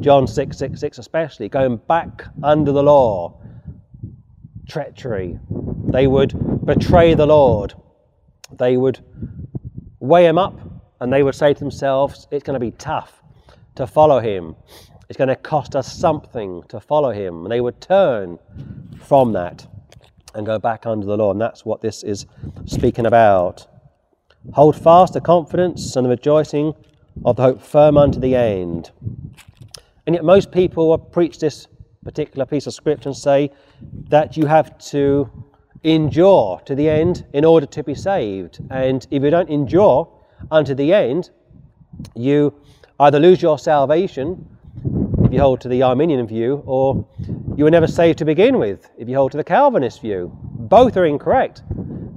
John 0.00 0.26
6 0.26 0.58
6 0.58 0.80
6 0.80 0.98
especially, 0.98 1.48
going 1.48 1.78
back 1.88 2.26
under 2.42 2.72
the 2.72 2.82
law, 2.82 3.38
treachery. 4.68 5.38
They 5.86 6.06
would 6.06 6.64
betray 6.64 7.14
the 7.14 7.26
Lord. 7.26 7.74
They 8.52 8.76
would 8.76 9.00
weigh 9.98 10.26
him 10.26 10.38
up 10.38 10.60
and 11.00 11.12
they 11.12 11.22
would 11.22 11.34
say 11.34 11.54
to 11.54 11.58
themselves, 11.58 12.28
It's 12.30 12.44
going 12.44 12.54
to 12.54 12.64
be 12.64 12.72
tough 12.72 13.22
to 13.76 13.86
follow 13.86 14.20
him. 14.20 14.56
It's 15.08 15.16
going 15.16 15.28
to 15.28 15.36
cost 15.36 15.74
us 15.74 15.90
something 15.90 16.62
to 16.68 16.80
follow 16.80 17.10
him. 17.10 17.44
And 17.44 17.50
they 17.50 17.62
would 17.62 17.80
turn 17.80 18.38
from 19.00 19.32
that 19.32 19.66
and 20.34 20.44
go 20.44 20.58
back 20.58 20.84
under 20.84 21.06
the 21.06 21.16
law. 21.16 21.30
And 21.30 21.40
that's 21.40 21.64
what 21.64 21.80
this 21.80 22.02
is 22.02 22.26
speaking 22.66 23.06
about. 23.06 23.66
Hold 24.52 24.76
fast 24.76 25.14
the 25.14 25.20
confidence 25.20 25.96
and 25.96 26.04
the 26.04 26.10
rejoicing 26.10 26.74
of 27.24 27.36
the 27.36 27.42
hope 27.42 27.62
firm 27.62 27.96
unto 27.96 28.20
the 28.20 28.36
end. 28.36 28.90
And 30.06 30.14
yet, 30.14 30.24
most 30.24 30.52
people 30.52 30.96
preach 30.98 31.38
this 31.38 31.66
particular 32.04 32.44
piece 32.46 32.66
of 32.66 32.74
scripture 32.74 33.08
and 33.08 33.16
say 33.16 33.50
that 34.08 34.36
you 34.36 34.46
have 34.46 34.78
to 34.78 35.30
endure 35.84 36.60
to 36.66 36.74
the 36.74 36.88
end 36.88 37.26
in 37.32 37.44
order 37.44 37.66
to 37.66 37.82
be 37.82 37.94
saved. 37.94 38.58
And 38.70 39.06
if 39.10 39.22
you 39.22 39.30
don't 39.30 39.48
endure 39.48 40.08
unto 40.50 40.74
the 40.74 40.92
end, 40.92 41.30
you 42.14 42.54
either 43.00 43.18
lose 43.18 43.40
your 43.40 43.58
salvation 43.58 44.57
if 45.24 45.32
you 45.32 45.40
hold 45.40 45.60
to 45.60 45.68
the 45.68 45.82
Arminian 45.82 46.26
view, 46.26 46.62
or 46.66 47.06
you 47.56 47.64
were 47.64 47.70
never 47.70 47.86
saved 47.86 48.18
to 48.18 48.24
begin 48.24 48.58
with 48.58 48.90
if 48.96 49.08
you 49.08 49.16
hold 49.16 49.32
to 49.32 49.36
the 49.36 49.44
Calvinist 49.44 50.00
view. 50.00 50.30
Both 50.42 50.96
are 50.96 51.04
incorrect. 51.04 51.62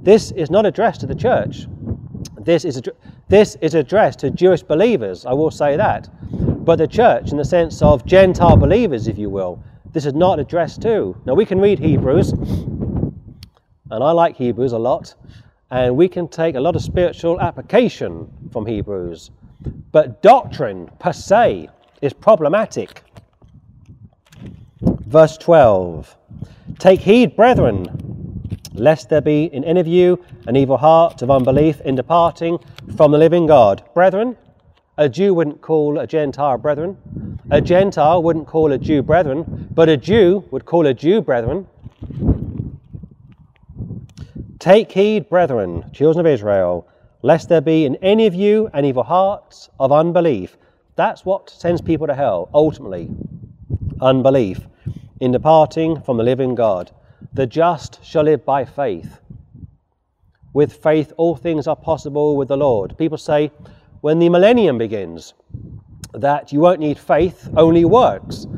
This 0.02 0.30
is 0.32 0.50
not 0.50 0.66
addressed 0.66 1.00
to 1.00 1.06
the 1.06 1.14
church. 1.14 1.66
This 2.38 2.64
is, 2.64 2.78
ad- 2.78 2.90
this 3.28 3.56
is 3.60 3.74
addressed 3.74 4.20
to 4.20 4.30
Jewish 4.30 4.62
believers, 4.62 5.26
I 5.26 5.32
will 5.32 5.50
say 5.50 5.76
that. 5.76 6.08
But 6.64 6.76
the 6.76 6.86
church, 6.86 7.30
in 7.30 7.36
the 7.36 7.44
sense 7.44 7.82
of 7.82 8.06
Gentile 8.06 8.56
believers, 8.56 9.08
if 9.08 9.18
you 9.18 9.30
will, 9.30 9.62
this 9.92 10.06
is 10.06 10.14
not 10.14 10.38
addressed 10.38 10.80
to. 10.82 11.16
Now, 11.26 11.34
we 11.34 11.44
can 11.44 11.60
read 11.60 11.78
Hebrews, 11.78 12.32
and 12.32 13.22
I 13.90 14.12
like 14.12 14.36
Hebrews 14.36 14.72
a 14.72 14.78
lot, 14.78 15.14
and 15.70 15.96
we 15.96 16.08
can 16.08 16.28
take 16.28 16.54
a 16.54 16.60
lot 16.60 16.76
of 16.76 16.82
spiritual 16.82 17.40
application 17.40 18.26
from 18.52 18.64
Hebrews. 18.66 19.30
But 19.92 20.22
doctrine 20.22 20.90
per 20.98 21.12
se 21.12 21.68
is 22.02 22.12
problematic. 22.12 23.02
Verse 24.82 25.38
12 25.38 26.16
Take 26.78 27.00
heed, 27.00 27.36
brethren, 27.36 27.86
lest 28.74 29.08
there 29.08 29.20
be 29.20 29.44
in 29.44 29.64
any 29.64 29.80
of 29.80 29.86
you 29.86 30.22
an 30.46 30.56
evil 30.56 30.76
heart 30.76 31.22
of 31.22 31.30
unbelief 31.30 31.80
in 31.82 31.94
departing 31.94 32.58
from 32.96 33.12
the 33.12 33.18
living 33.18 33.46
God. 33.46 33.82
Brethren, 33.94 34.36
a 34.98 35.08
Jew 35.08 35.32
wouldn't 35.32 35.60
call 35.60 35.98
a 35.98 36.06
Gentile 36.06 36.58
brethren. 36.58 36.96
A 37.50 37.60
Gentile 37.60 38.22
wouldn't 38.22 38.46
call 38.46 38.72
a 38.72 38.78
Jew 38.78 39.02
brethren, 39.02 39.68
but 39.72 39.88
a 39.88 39.96
Jew 39.96 40.44
would 40.50 40.64
call 40.64 40.86
a 40.86 40.94
Jew 40.94 41.22
brethren. 41.22 41.66
Take 44.58 44.92
heed, 44.92 45.28
brethren, 45.28 45.90
children 45.92 46.26
of 46.26 46.32
Israel, 46.32 46.86
lest 47.22 47.48
there 47.48 47.60
be 47.60 47.84
in 47.84 47.96
any 47.96 48.26
of 48.26 48.34
you 48.34 48.68
an 48.74 48.84
evil 48.84 49.02
heart 49.02 49.68
of 49.78 49.92
unbelief. 49.92 50.56
That's 50.96 51.24
what 51.24 51.50
sends 51.50 51.80
people 51.80 52.06
to 52.06 52.14
hell, 52.14 52.50
ultimately. 52.52 53.10
Unbelief 54.00 54.60
in 55.22 55.30
departing 55.30 56.00
from 56.00 56.16
the 56.16 56.24
living 56.24 56.56
God. 56.56 56.90
The 57.32 57.46
just 57.46 58.04
shall 58.04 58.24
live 58.24 58.44
by 58.44 58.64
faith. 58.64 59.20
With 60.52 60.72
faith, 60.72 61.12
all 61.16 61.36
things 61.36 61.68
are 61.68 61.76
possible 61.76 62.36
with 62.36 62.48
the 62.48 62.56
Lord. 62.56 62.98
People 62.98 63.18
say, 63.18 63.52
when 64.00 64.18
the 64.18 64.28
millennium 64.28 64.78
begins, 64.78 65.34
that 66.12 66.52
you 66.52 66.58
won't 66.58 66.80
need 66.80 66.98
faith, 66.98 67.48
only 67.56 67.84
works. 67.84 68.48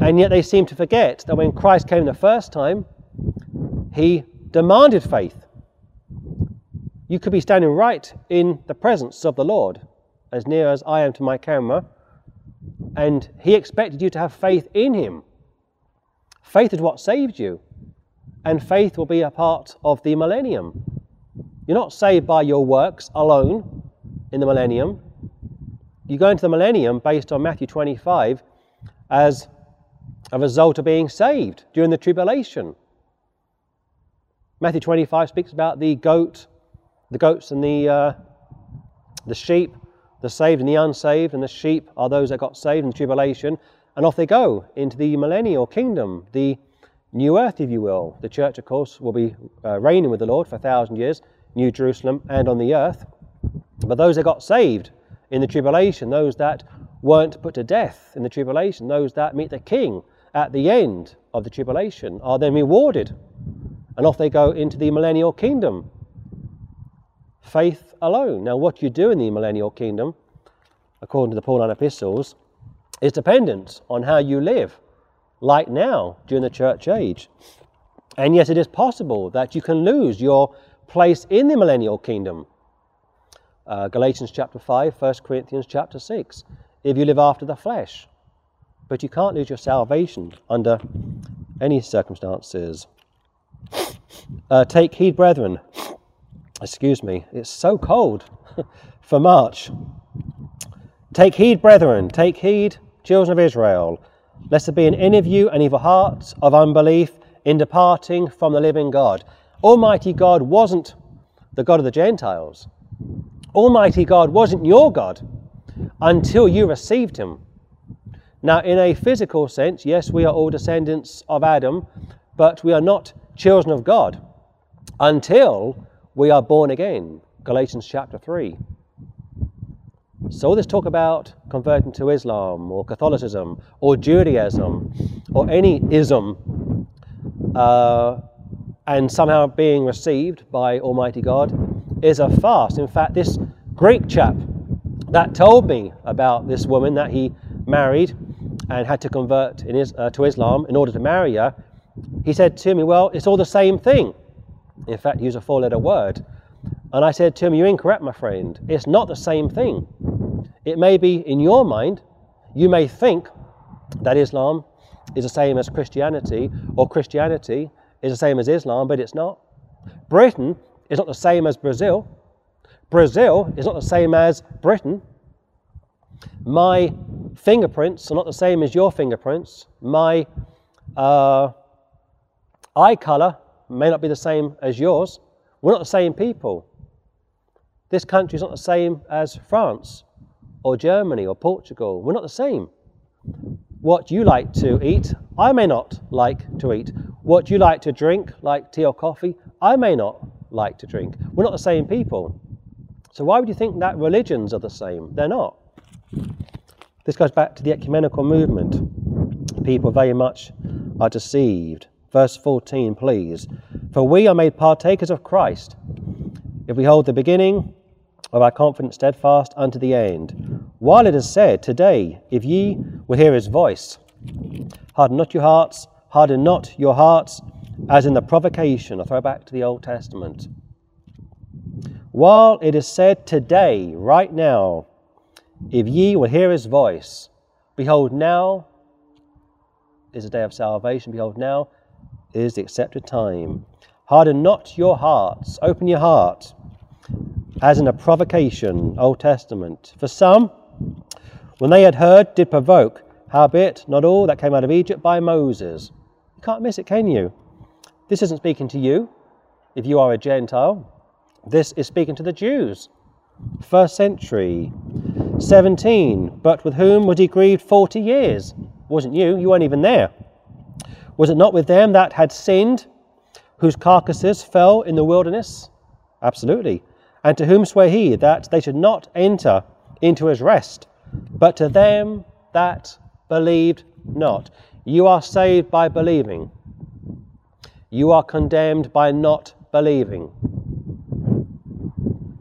And 0.00 0.20
yet 0.20 0.30
they 0.30 0.40
seem 0.40 0.66
to 0.66 0.76
forget 0.76 1.24
that 1.26 1.34
when 1.34 1.50
Christ 1.50 1.88
came 1.88 2.04
the 2.04 2.14
first 2.14 2.52
time, 2.52 2.84
he 3.92 4.22
demanded 4.52 5.02
faith. 5.02 5.34
You 7.08 7.18
could 7.18 7.32
be 7.32 7.40
standing 7.40 7.70
right 7.70 8.10
in 8.30 8.60
the 8.68 8.74
presence 8.74 9.24
of 9.24 9.34
the 9.34 9.44
Lord, 9.44 9.80
as 10.32 10.46
near 10.46 10.70
as 10.70 10.82
I 10.86 11.02
am 11.02 11.12
to 11.14 11.22
my 11.22 11.36
camera, 11.36 11.84
and 12.96 13.28
he 13.40 13.54
expected 13.54 14.00
you 14.00 14.10
to 14.10 14.18
have 14.18 14.32
faith 14.32 14.68
in 14.74 14.94
him. 14.94 15.22
Faith 16.42 16.72
is 16.72 16.80
what 16.80 17.00
saved 17.00 17.38
you, 17.38 17.60
and 18.44 18.62
faith 18.62 18.98
will 18.98 19.06
be 19.06 19.20
a 19.20 19.30
part 19.30 19.76
of 19.84 20.02
the 20.02 20.14
millennium. 20.16 20.84
You're 21.66 21.76
not 21.78 21.92
saved 21.92 22.26
by 22.26 22.42
your 22.42 22.64
works 22.64 23.10
alone 23.14 23.82
in 24.32 24.40
the 24.40 24.46
millennium. 24.46 25.00
You 26.06 26.18
go 26.18 26.30
into 26.30 26.42
the 26.42 26.48
millennium 26.48 26.98
based 26.98 27.30
on 27.30 27.42
Matthew 27.42 27.66
25 27.66 28.42
as 29.10 29.46
a 30.32 30.38
result 30.38 30.78
of 30.78 30.84
being 30.84 31.08
saved 31.08 31.64
during 31.72 31.90
the 31.90 31.98
tribulation. 31.98 32.74
Matthew 34.60 34.80
25 34.80 35.28
speaks 35.28 35.52
about 35.52 35.78
the 35.78 35.94
goat, 35.96 36.46
the 37.10 37.18
goats 37.18 37.50
and 37.50 37.62
the, 37.62 37.88
uh, 37.88 38.12
the 39.26 39.34
sheep, 39.34 39.74
the 40.22 40.30
saved 40.30 40.60
and 40.60 40.68
the 40.68 40.76
unsaved, 40.76 41.34
and 41.34 41.42
the 41.42 41.48
sheep 41.48 41.90
are 41.96 42.08
those 42.08 42.30
that 42.30 42.38
got 42.38 42.56
saved 42.56 42.84
in 42.84 42.90
the 42.90 42.96
tribulation, 42.96 43.58
and 43.96 44.06
off 44.06 44.16
they 44.16 44.26
go 44.26 44.64
into 44.76 44.96
the 44.96 45.16
millennial 45.16 45.66
kingdom, 45.66 46.26
the 46.32 46.56
new 47.12 47.38
earth, 47.38 47.60
if 47.60 47.68
you 47.68 47.82
will. 47.82 48.16
The 48.22 48.28
church, 48.28 48.58
of 48.58 48.64
course, 48.64 49.00
will 49.00 49.12
be 49.12 49.34
uh, 49.64 49.78
reigning 49.78 50.10
with 50.10 50.20
the 50.20 50.26
Lord 50.26 50.48
for 50.48 50.56
a 50.56 50.58
thousand 50.58 50.96
years, 50.96 51.20
New 51.54 51.70
Jerusalem 51.70 52.22
and 52.28 52.48
on 52.48 52.58
the 52.58 52.74
earth. 52.74 53.04
But 53.86 53.98
those 53.98 54.16
that 54.16 54.22
got 54.22 54.42
saved 54.42 54.90
in 55.30 55.40
the 55.40 55.46
tribulation, 55.46 56.08
those 56.08 56.36
that 56.36 56.62
weren't 57.02 57.42
put 57.42 57.54
to 57.54 57.64
death 57.64 58.12
in 58.16 58.22
the 58.22 58.28
tribulation, 58.28 58.88
those 58.88 59.12
that 59.14 59.34
meet 59.34 59.50
the 59.50 59.58
king 59.58 60.02
at 60.34 60.52
the 60.52 60.70
end 60.70 61.16
of 61.34 61.44
the 61.44 61.50
tribulation, 61.50 62.20
are 62.22 62.38
then 62.38 62.54
rewarded. 62.54 63.14
And 63.96 64.06
off 64.06 64.16
they 64.16 64.30
go 64.30 64.52
into 64.52 64.78
the 64.78 64.90
millennial 64.90 65.32
kingdom. 65.32 65.90
Faith 67.42 67.94
alone. 68.00 68.44
Now, 68.44 68.56
what 68.56 68.82
you 68.82 68.88
do 68.88 69.10
in 69.10 69.18
the 69.18 69.30
millennial 69.30 69.70
kingdom, 69.70 70.14
according 71.02 71.32
to 71.32 71.34
the 71.34 71.42
Pauline 71.42 71.70
epistles, 71.70 72.34
is 73.00 73.12
dependent 73.12 73.80
on 73.90 74.04
how 74.04 74.18
you 74.18 74.40
live, 74.40 74.78
like 75.40 75.68
now 75.68 76.16
during 76.26 76.42
the 76.42 76.50
church 76.50 76.88
age. 76.88 77.28
And 78.16 78.34
yet, 78.34 78.48
it 78.48 78.56
is 78.56 78.66
possible 78.66 79.28
that 79.30 79.54
you 79.54 79.60
can 79.60 79.84
lose 79.84 80.20
your 80.20 80.54
place 80.86 81.26
in 81.30 81.48
the 81.48 81.56
millennial 81.56 81.98
kingdom. 81.98 82.46
Uh, 83.66 83.88
Galatians 83.88 84.30
chapter 84.30 84.58
5, 84.58 85.00
1 85.00 85.14
Corinthians 85.24 85.66
chapter 85.66 85.98
6. 85.98 86.44
If 86.84 86.96
you 86.96 87.04
live 87.04 87.18
after 87.18 87.44
the 87.44 87.56
flesh, 87.56 88.08
but 88.88 89.02
you 89.02 89.08
can't 89.08 89.34
lose 89.34 89.48
your 89.48 89.58
salvation 89.58 90.34
under 90.50 90.78
any 91.60 91.80
circumstances. 91.80 92.86
Uh, 94.50 94.64
take 94.64 94.94
heed, 94.94 95.16
brethren. 95.16 95.60
Excuse 96.62 97.02
me, 97.02 97.24
it's 97.32 97.50
so 97.50 97.76
cold 97.76 98.24
for 99.00 99.18
March. 99.18 99.72
Take 101.12 101.34
heed, 101.34 101.60
brethren, 101.60 102.08
take 102.08 102.36
heed, 102.36 102.76
children 103.02 103.36
of 103.36 103.44
Israel, 103.44 104.00
lest 104.48 104.66
there 104.66 104.72
be 104.72 104.86
in 104.86 104.94
any 104.94 105.18
of 105.18 105.26
you 105.26 105.50
an 105.50 105.60
evil 105.60 105.80
heart 105.80 106.32
of 106.40 106.54
unbelief 106.54 107.10
in 107.44 107.58
departing 107.58 108.28
from 108.28 108.52
the 108.52 108.60
living 108.60 108.92
God. 108.92 109.24
Almighty 109.64 110.12
God 110.12 110.40
wasn't 110.40 110.94
the 111.52 111.64
God 111.64 111.80
of 111.80 111.84
the 111.84 111.90
Gentiles. 111.90 112.68
Almighty 113.56 114.04
God 114.04 114.30
wasn't 114.30 114.64
your 114.64 114.92
God 114.92 115.20
until 116.00 116.46
you 116.46 116.66
received 116.66 117.16
Him. 117.16 117.40
Now, 118.40 118.60
in 118.60 118.78
a 118.78 118.94
physical 118.94 119.48
sense, 119.48 119.84
yes, 119.84 120.12
we 120.12 120.24
are 120.24 120.32
all 120.32 120.48
descendants 120.48 121.24
of 121.28 121.42
Adam, 121.42 121.88
but 122.36 122.62
we 122.62 122.72
are 122.72 122.80
not 122.80 123.12
children 123.34 123.72
of 123.72 123.82
God 123.82 124.24
until 125.00 125.88
we 126.14 126.30
are 126.30 126.42
born 126.42 126.70
again. 126.70 127.20
Galatians 127.42 127.86
chapter 127.86 128.18
3. 128.18 128.56
So, 130.30 130.48
all 130.48 130.54
this 130.54 130.66
talk 130.66 130.86
about 130.86 131.32
converting 131.50 131.92
to 131.92 132.10
Islam 132.10 132.70
or 132.70 132.84
Catholicism 132.84 133.60
or 133.80 133.96
Judaism 133.96 135.22
or 135.34 135.50
any 135.50 135.82
ism 135.90 136.86
uh, 137.54 138.20
and 138.86 139.10
somehow 139.10 139.46
being 139.46 139.84
received 139.84 140.50
by 140.50 140.78
Almighty 140.80 141.22
God 141.22 142.04
is 142.04 142.20
a 142.20 142.28
farce. 142.40 142.78
In 142.78 142.88
fact, 142.88 143.14
this 143.14 143.38
Greek 143.74 144.06
chap 144.06 144.36
that 145.08 145.34
told 145.34 145.66
me 145.66 145.92
about 146.04 146.46
this 146.46 146.66
woman 146.66 146.94
that 146.94 147.10
he 147.10 147.34
married 147.66 148.10
and 148.70 148.86
had 148.86 149.00
to 149.00 149.08
convert 149.08 149.64
uh, 149.98 150.10
to 150.10 150.24
Islam 150.24 150.66
in 150.68 150.76
order 150.76 150.92
to 150.92 150.98
marry 150.98 151.34
her, 151.34 151.54
he 152.24 152.32
said 152.32 152.56
to 152.58 152.74
me, 152.74 152.82
Well, 152.84 153.10
it's 153.12 153.26
all 153.26 153.36
the 153.36 153.44
same 153.44 153.78
thing. 153.78 154.14
In 154.86 154.98
fact, 154.98 155.20
use 155.20 155.34
a 155.34 155.40
four 155.40 155.60
letter 155.60 155.78
word. 155.78 156.24
And 156.92 157.04
I 157.04 157.10
said 157.10 157.34
to 157.36 157.46
him, 157.46 157.54
You're 157.54 157.66
incorrect, 157.66 158.02
my 158.02 158.12
friend. 158.12 158.58
It's 158.68 158.86
not 158.86 159.08
the 159.08 159.16
same 159.16 159.48
thing. 159.48 159.86
It 160.64 160.78
may 160.78 160.96
be 160.96 161.16
in 161.16 161.40
your 161.40 161.64
mind, 161.64 162.00
you 162.54 162.68
may 162.68 162.86
think 162.86 163.28
that 164.02 164.16
Islam 164.16 164.64
is 165.16 165.24
the 165.24 165.30
same 165.30 165.58
as 165.58 165.68
Christianity, 165.68 166.50
or 166.76 166.88
Christianity 166.88 167.70
is 168.02 168.12
the 168.12 168.16
same 168.16 168.38
as 168.38 168.48
Islam, 168.48 168.88
but 168.88 169.00
it's 169.00 169.14
not. 169.14 169.38
Britain 170.08 170.56
is 170.90 170.98
not 170.98 171.06
the 171.06 171.14
same 171.14 171.46
as 171.46 171.56
Brazil. 171.56 172.06
Brazil 172.90 173.52
is 173.56 173.66
not 173.66 173.74
the 173.74 173.80
same 173.80 174.14
as 174.14 174.42
Britain. 174.60 175.02
My 176.44 176.92
fingerprints 177.34 178.10
are 178.10 178.14
not 178.14 178.26
the 178.26 178.32
same 178.32 178.62
as 178.62 178.74
your 178.74 178.92
fingerprints. 178.92 179.66
My 179.80 180.26
uh, 180.96 181.52
eye 182.76 182.96
color 182.96 183.36
may 183.72 183.90
not 183.90 184.00
be 184.00 184.08
the 184.08 184.16
same 184.16 184.56
as 184.62 184.78
yours. 184.78 185.20
We're 185.60 185.72
not 185.72 185.78
the 185.78 185.84
same 185.84 186.12
people. 186.12 186.66
This 187.90 188.04
country 188.04 188.36
is 188.36 188.42
not 188.42 188.50
the 188.50 188.56
same 188.56 189.02
as 189.10 189.38
France 189.48 190.04
or 190.64 190.76
Germany 190.76 191.26
or 191.26 191.34
Portugal. 191.34 192.02
We're 192.02 192.12
not 192.12 192.22
the 192.22 192.28
same. 192.28 192.68
What 193.80 194.10
you 194.10 194.24
like 194.24 194.52
to 194.54 194.82
eat, 194.82 195.12
I 195.38 195.52
may 195.52 195.66
not 195.66 196.00
like 196.10 196.58
to 196.58 196.72
eat. 196.72 196.92
What 197.22 197.50
you 197.50 197.58
like 197.58 197.80
to 197.82 197.92
drink, 197.92 198.32
like 198.42 198.72
tea 198.72 198.84
or 198.84 198.94
coffee, 198.94 199.36
I 199.60 199.76
may 199.76 199.94
not 199.96 200.26
like 200.50 200.78
to 200.78 200.86
drink. 200.86 201.16
We're 201.32 201.44
not 201.44 201.52
the 201.52 201.58
same 201.58 201.86
people. 201.86 202.40
So 203.12 203.24
why 203.24 203.38
would 203.38 203.48
you 203.48 203.54
think 203.54 203.78
that 203.80 203.96
religions 203.96 204.54
are 204.54 204.60
the 204.60 204.70
same? 204.70 205.14
They're 205.14 205.28
not. 205.28 205.56
This 207.04 207.16
goes 207.16 207.30
back 207.30 207.56
to 207.56 207.62
the 207.62 207.72
ecumenical 207.72 208.24
movement. 208.24 209.64
People 209.64 209.90
very 209.90 210.14
much 210.14 210.52
are 211.00 211.10
deceived. 211.10 211.88
Verse 212.12 212.36
14, 212.36 212.94
please. 212.94 213.48
For 213.92 214.06
we 214.06 214.26
are 214.26 214.34
made 214.34 214.56
partakers 214.56 215.10
of 215.10 215.22
Christ 215.22 215.76
if 216.68 216.76
we 216.76 216.84
hold 216.84 217.06
the 217.06 217.12
beginning 217.12 217.74
of 218.32 218.42
our 218.42 218.50
confidence 218.50 218.94
steadfast 218.94 219.52
unto 219.56 219.78
the 219.78 219.94
end. 219.94 220.70
While 220.78 221.06
it 221.06 221.14
is 221.14 221.28
said, 221.28 221.62
Today, 221.62 222.20
if 222.30 222.44
ye 222.44 222.78
will 223.06 223.18
hear 223.18 223.32
his 223.32 223.46
voice, 223.46 223.98
harden 224.94 225.16
not 225.16 225.32
your 225.32 225.42
hearts, 225.42 225.86
harden 226.08 226.44
not 226.44 226.78
your 226.78 226.94
hearts, 226.94 227.40
as 227.88 228.04
in 228.04 228.14
the 228.14 228.22
provocation. 228.22 229.00
I 229.00 229.04
throw 229.04 229.20
back 229.20 229.44
to 229.46 229.52
the 229.52 229.64
Old 229.64 229.82
Testament. 229.82 230.48
While 232.10 232.58
it 232.60 232.74
is 232.74 232.86
said, 232.86 233.26
Today, 233.26 233.92
right 233.94 234.32
now, 234.32 234.86
if 235.70 235.86
ye 235.88 236.16
will 236.16 236.28
hear 236.28 236.50
his 236.50 236.66
voice, 236.66 237.30
behold, 237.74 238.12
now 238.12 238.66
is 240.12 240.24
the 240.24 240.30
day 240.30 240.42
of 240.42 240.52
salvation. 240.52 241.12
Behold, 241.12 241.38
now 241.38 241.68
is 242.34 242.54
the 242.54 242.62
accepted 242.62 243.06
time. 243.06 243.64
Harden 244.06 244.42
not 244.42 244.76
your 244.76 244.96
hearts, 244.96 245.58
open 245.62 245.88
your 245.88 245.98
heart, 245.98 246.54
as 247.62 247.78
in 247.78 247.88
a 247.88 247.92
provocation, 247.92 248.94
Old 248.98 249.20
Testament. 249.20 249.94
For 249.98 250.08
some, 250.08 250.50
when 251.58 251.70
they 251.70 251.82
had 251.82 251.94
heard, 251.94 252.34
did 252.34 252.50
provoke, 252.50 253.02
howbeit 253.30 253.84
not 253.88 254.04
all 254.04 254.26
that 254.26 254.38
came 254.38 254.54
out 254.54 254.64
of 254.64 254.70
Egypt 254.70 255.02
by 255.02 255.20
Moses. 255.20 255.90
You 256.36 256.42
can't 256.42 256.62
miss 256.62 256.78
it, 256.78 256.86
can 256.86 257.06
you? 257.06 257.32
This 258.08 258.22
isn't 258.22 258.38
speaking 258.38 258.68
to 258.68 258.78
you, 258.78 259.08
if 259.74 259.86
you 259.86 259.98
are 259.98 260.12
a 260.12 260.18
Gentile. 260.18 260.88
This 261.46 261.72
is 261.72 261.86
speaking 261.86 262.14
to 262.16 262.22
the 262.22 262.32
Jews. 262.32 262.88
First 263.62 263.96
century. 263.96 264.72
17. 265.38 266.40
But 266.42 266.64
with 266.64 266.74
whom 266.74 267.06
was 267.06 267.18
he 267.18 267.26
grieved 267.26 267.62
40 267.62 268.00
years? 268.00 268.54
Wasn't 268.88 269.14
you, 269.14 269.38
you 269.38 269.48
weren't 269.50 269.64
even 269.64 269.82
there. 269.82 270.10
Was 271.16 271.30
it 271.30 271.36
not 271.36 271.52
with 271.52 271.66
them 271.66 271.92
that 271.92 272.12
had 272.12 272.32
sinned, 272.32 272.86
whose 273.58 273.76
carcasses 273.76 274.42
fell 274.42 274.82
in 274.82 274.94
the 274.94 275.04
wilderness? 275.04 275.70
Absolutely. 276.22 276.82
And 277.24 277.36
to 277.38 277.46
whom 277.46 277.64
sware 277.64 277.88
he 277.88 278.16
that 278.16 278.50
they 278.50 278.60
should 278.60 278.76
not 278.76 279.08
enter 279.14 279.62
into 280.00 280.26
his 280.26 280.40
rest, 280.40 280.88
but 281.30 281.56
to 281.56 281.68
them 281.68 282.24
that 282.52 282.98
believed 283.28 283.84
not? 284.04 284.50
You 284.84 285.06
are 285.06 285.22
saved 285.22 285.70
by 285.70 285.88
believing. 285.88 286.50
You 287.90 288.10
are 288.10 288.22
condemned 288.22 288.92
by 288.92 289.12
not 289.12 289.54
believing. 289.70 290.30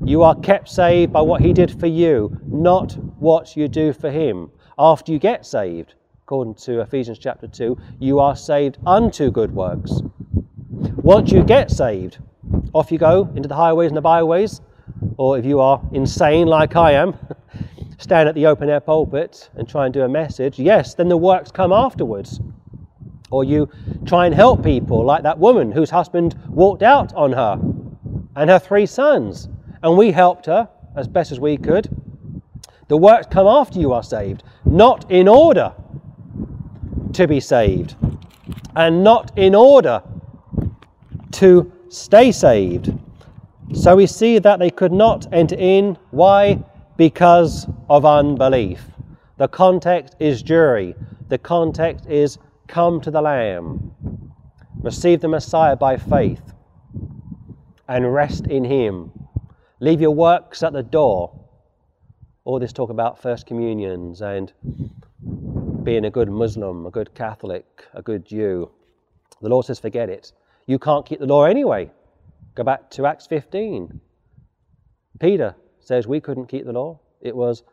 You 0.03 0.23
are 0.23 0.35
kept 0.35 0.69
saved 0.69 1.13
by 1.13 1.21
what 1.21 1.41
he 1.41 1.53
did 1.53 1.79
for 1.79 1.87
you, 1.87 2.39
not 2.47 2.93
what 3.19 3.55
you 3.55 3.67
do 3.67 3.93
for 3.93 4.09
him. 4.09 4.49
After 4.79 5.11
you 5.11 5.19
get 5.19 5.45
saved, 5.45 5.93
according 6.31 6.55
to 6.55 6.79
Ephesians 6.79 7.19
chapter 7.19 7.45
2, 7.45 7.77
you 7.99 8.17
are 8.17 8.37
saved 8.37 8.77
unto 8.87 9.29
good 9.29 9.53
works. 9.53 9.99
Once 10.95 11.29
you 11.29 11.43
get 11.43 11.69
saved, 11.69 12.19
off 12.71 12.89
you 12.89 12.97
go 12.97 13.29
into 13.35 13.49
the 13.49 13.55
highways 13.55 13.89
and 13.89 13.97
the 13.97 14.01
byways, 14.01 14.61
or 15.17 15.37
if 15.37 15.43
you 15.43 15.59
are 15.59 15.81
insane 15.91 16.47
like 16.47 16.77
I 16.77 16.93
am, 16.93 17.17
stand 17.97 18.29
at 18.29 18.35
the 18.35 18.45
open 18.45 18.69
air 18.69 18.79
pulpit 18.79 19.49
and 19.55 19.67
try 19.67 19.83
and 19.83 19.93
do 19.93 20.03
a 20.03 20.07
message, 20.07 20.57
yes, 20.57 20.93
then 20.93 21.09
the 21.09 21.17
works 21.17 21.51
come 21.51 21.73
afterwards. 21.73 22.39
Or 23.29 23.43
you 23.43 23.69
try 24.05 24.25
and 24.25 24.33
help 24.33 24.63
people, 24.63 25.03
like 25.03 25.23
that 25.23 25.37
woman 25.37 25.69
whose 25.69 25.89
husband 25.89 26.39
walked 26.47 26.81
out 26.81 27.13
on 27.13 27.33
her 27.33 27.59
and 28.37 28.49
her 28.49 28.59
three 28.59 28.85
sons 28.85 29.49
and 29.83 29.97
we 29.97 30.11
helped 30.11 30.45
her 30.45 30.69
as 30.95 31.09
best 31.09 31.33
as 31.33 31.41
we 31.41 31.57
could. 31.57 31.89
The 32.87 32.95
works 32.95 33.27
come 33.29 33.47
after 33.47 33.79
you 33.79 33.91
are 33.91 34.03
saved, 34.03 34.43
not 34.63 35.11
in 35.11 35.27
order 35.27 35.73
to 37.13 37.27
be 37.27 37.39
saved, 37.39 37.95
and 38.75 39.03
not 39.03 39.37
in 39.37 39.55
order 39.55 40.01
to 41.31 41.71
stay 41.89 42.31
saved. 42.31 42.93
So 43.73 43.95
we 43.95 44.07
see 44.07 44.39
that 44.39 44.59
they 44.59 44.69
could 44.69 44.91
not 44.91 45.31
enter 45.33 45.55
in. 45.57 45.97
Why? 46.11 46.63
Because 46.97 47.67
of 47.89 48.05
unbelief. 48.05 48.83
The 49.37 49.47
context 49.47 50.15
is 50.19 50.43
Jewry. 50.43 50.95
The 51.29 51.37
context 51.37 52.05
is 52.07 52.37
come 52.67 53.01
to 53.01 53.11
the 53.11 53.21
Lamb, 53.21 53.91
receive 54.81 55.19
the 55.21 55.27
Messiah 55.27 55.75
by 55.75 55.97
faith, 55.97 56.53
and 57.87 58.13
rest 58.13 58.47
in 58.47 58.63
Him. 58.63 59.11
Leave 59.79 59.99
your 59.99 60.11
works 60.11 60.63
at 60.63 60.73
the 60.73 60.83
door. 60.83 61.37
All 62.43 62.59
this 62.59 62.73
talk 62.73 62.89
about 62.89 63.21
first 63.21 63.45
communions 63.45 64.21
and 64.21 64.53
being 65.83 66.05
a 66.05 66.11
good 66.11 66.29
Muslim, 66.29 66.85
a 66.85 66.91
good 66.91 67.13
Catholic, 67.15 67.85
a 67.93 68.01
good 68.01 68.25
Jew. 68.25 68.71
The 69.41 69.49
law 69.49 69.61
says, 69.61 69.79
forget 69.79 70.09
it. 70.09 70.31
You 70.67 70.77
can't 70.79 71.05
keep 71.05 71.19
the 71.19 71.25
law 71.25 71.45
anyway. 71.45 71.91
Go 72.55 72.63
back 72.63 72.89
to 72.91 73.05
Acts 73.05 73.27
15. 73.27 73.99
Peter 75.19 75.55
says 75.79 76.07
we 76.07 76.19
couldn't 76.19 76.47
keep 76.47 76.65
the 76.65 76.73
law. 76.73 76.99
It 77.21 77.35
was 77.35 77.63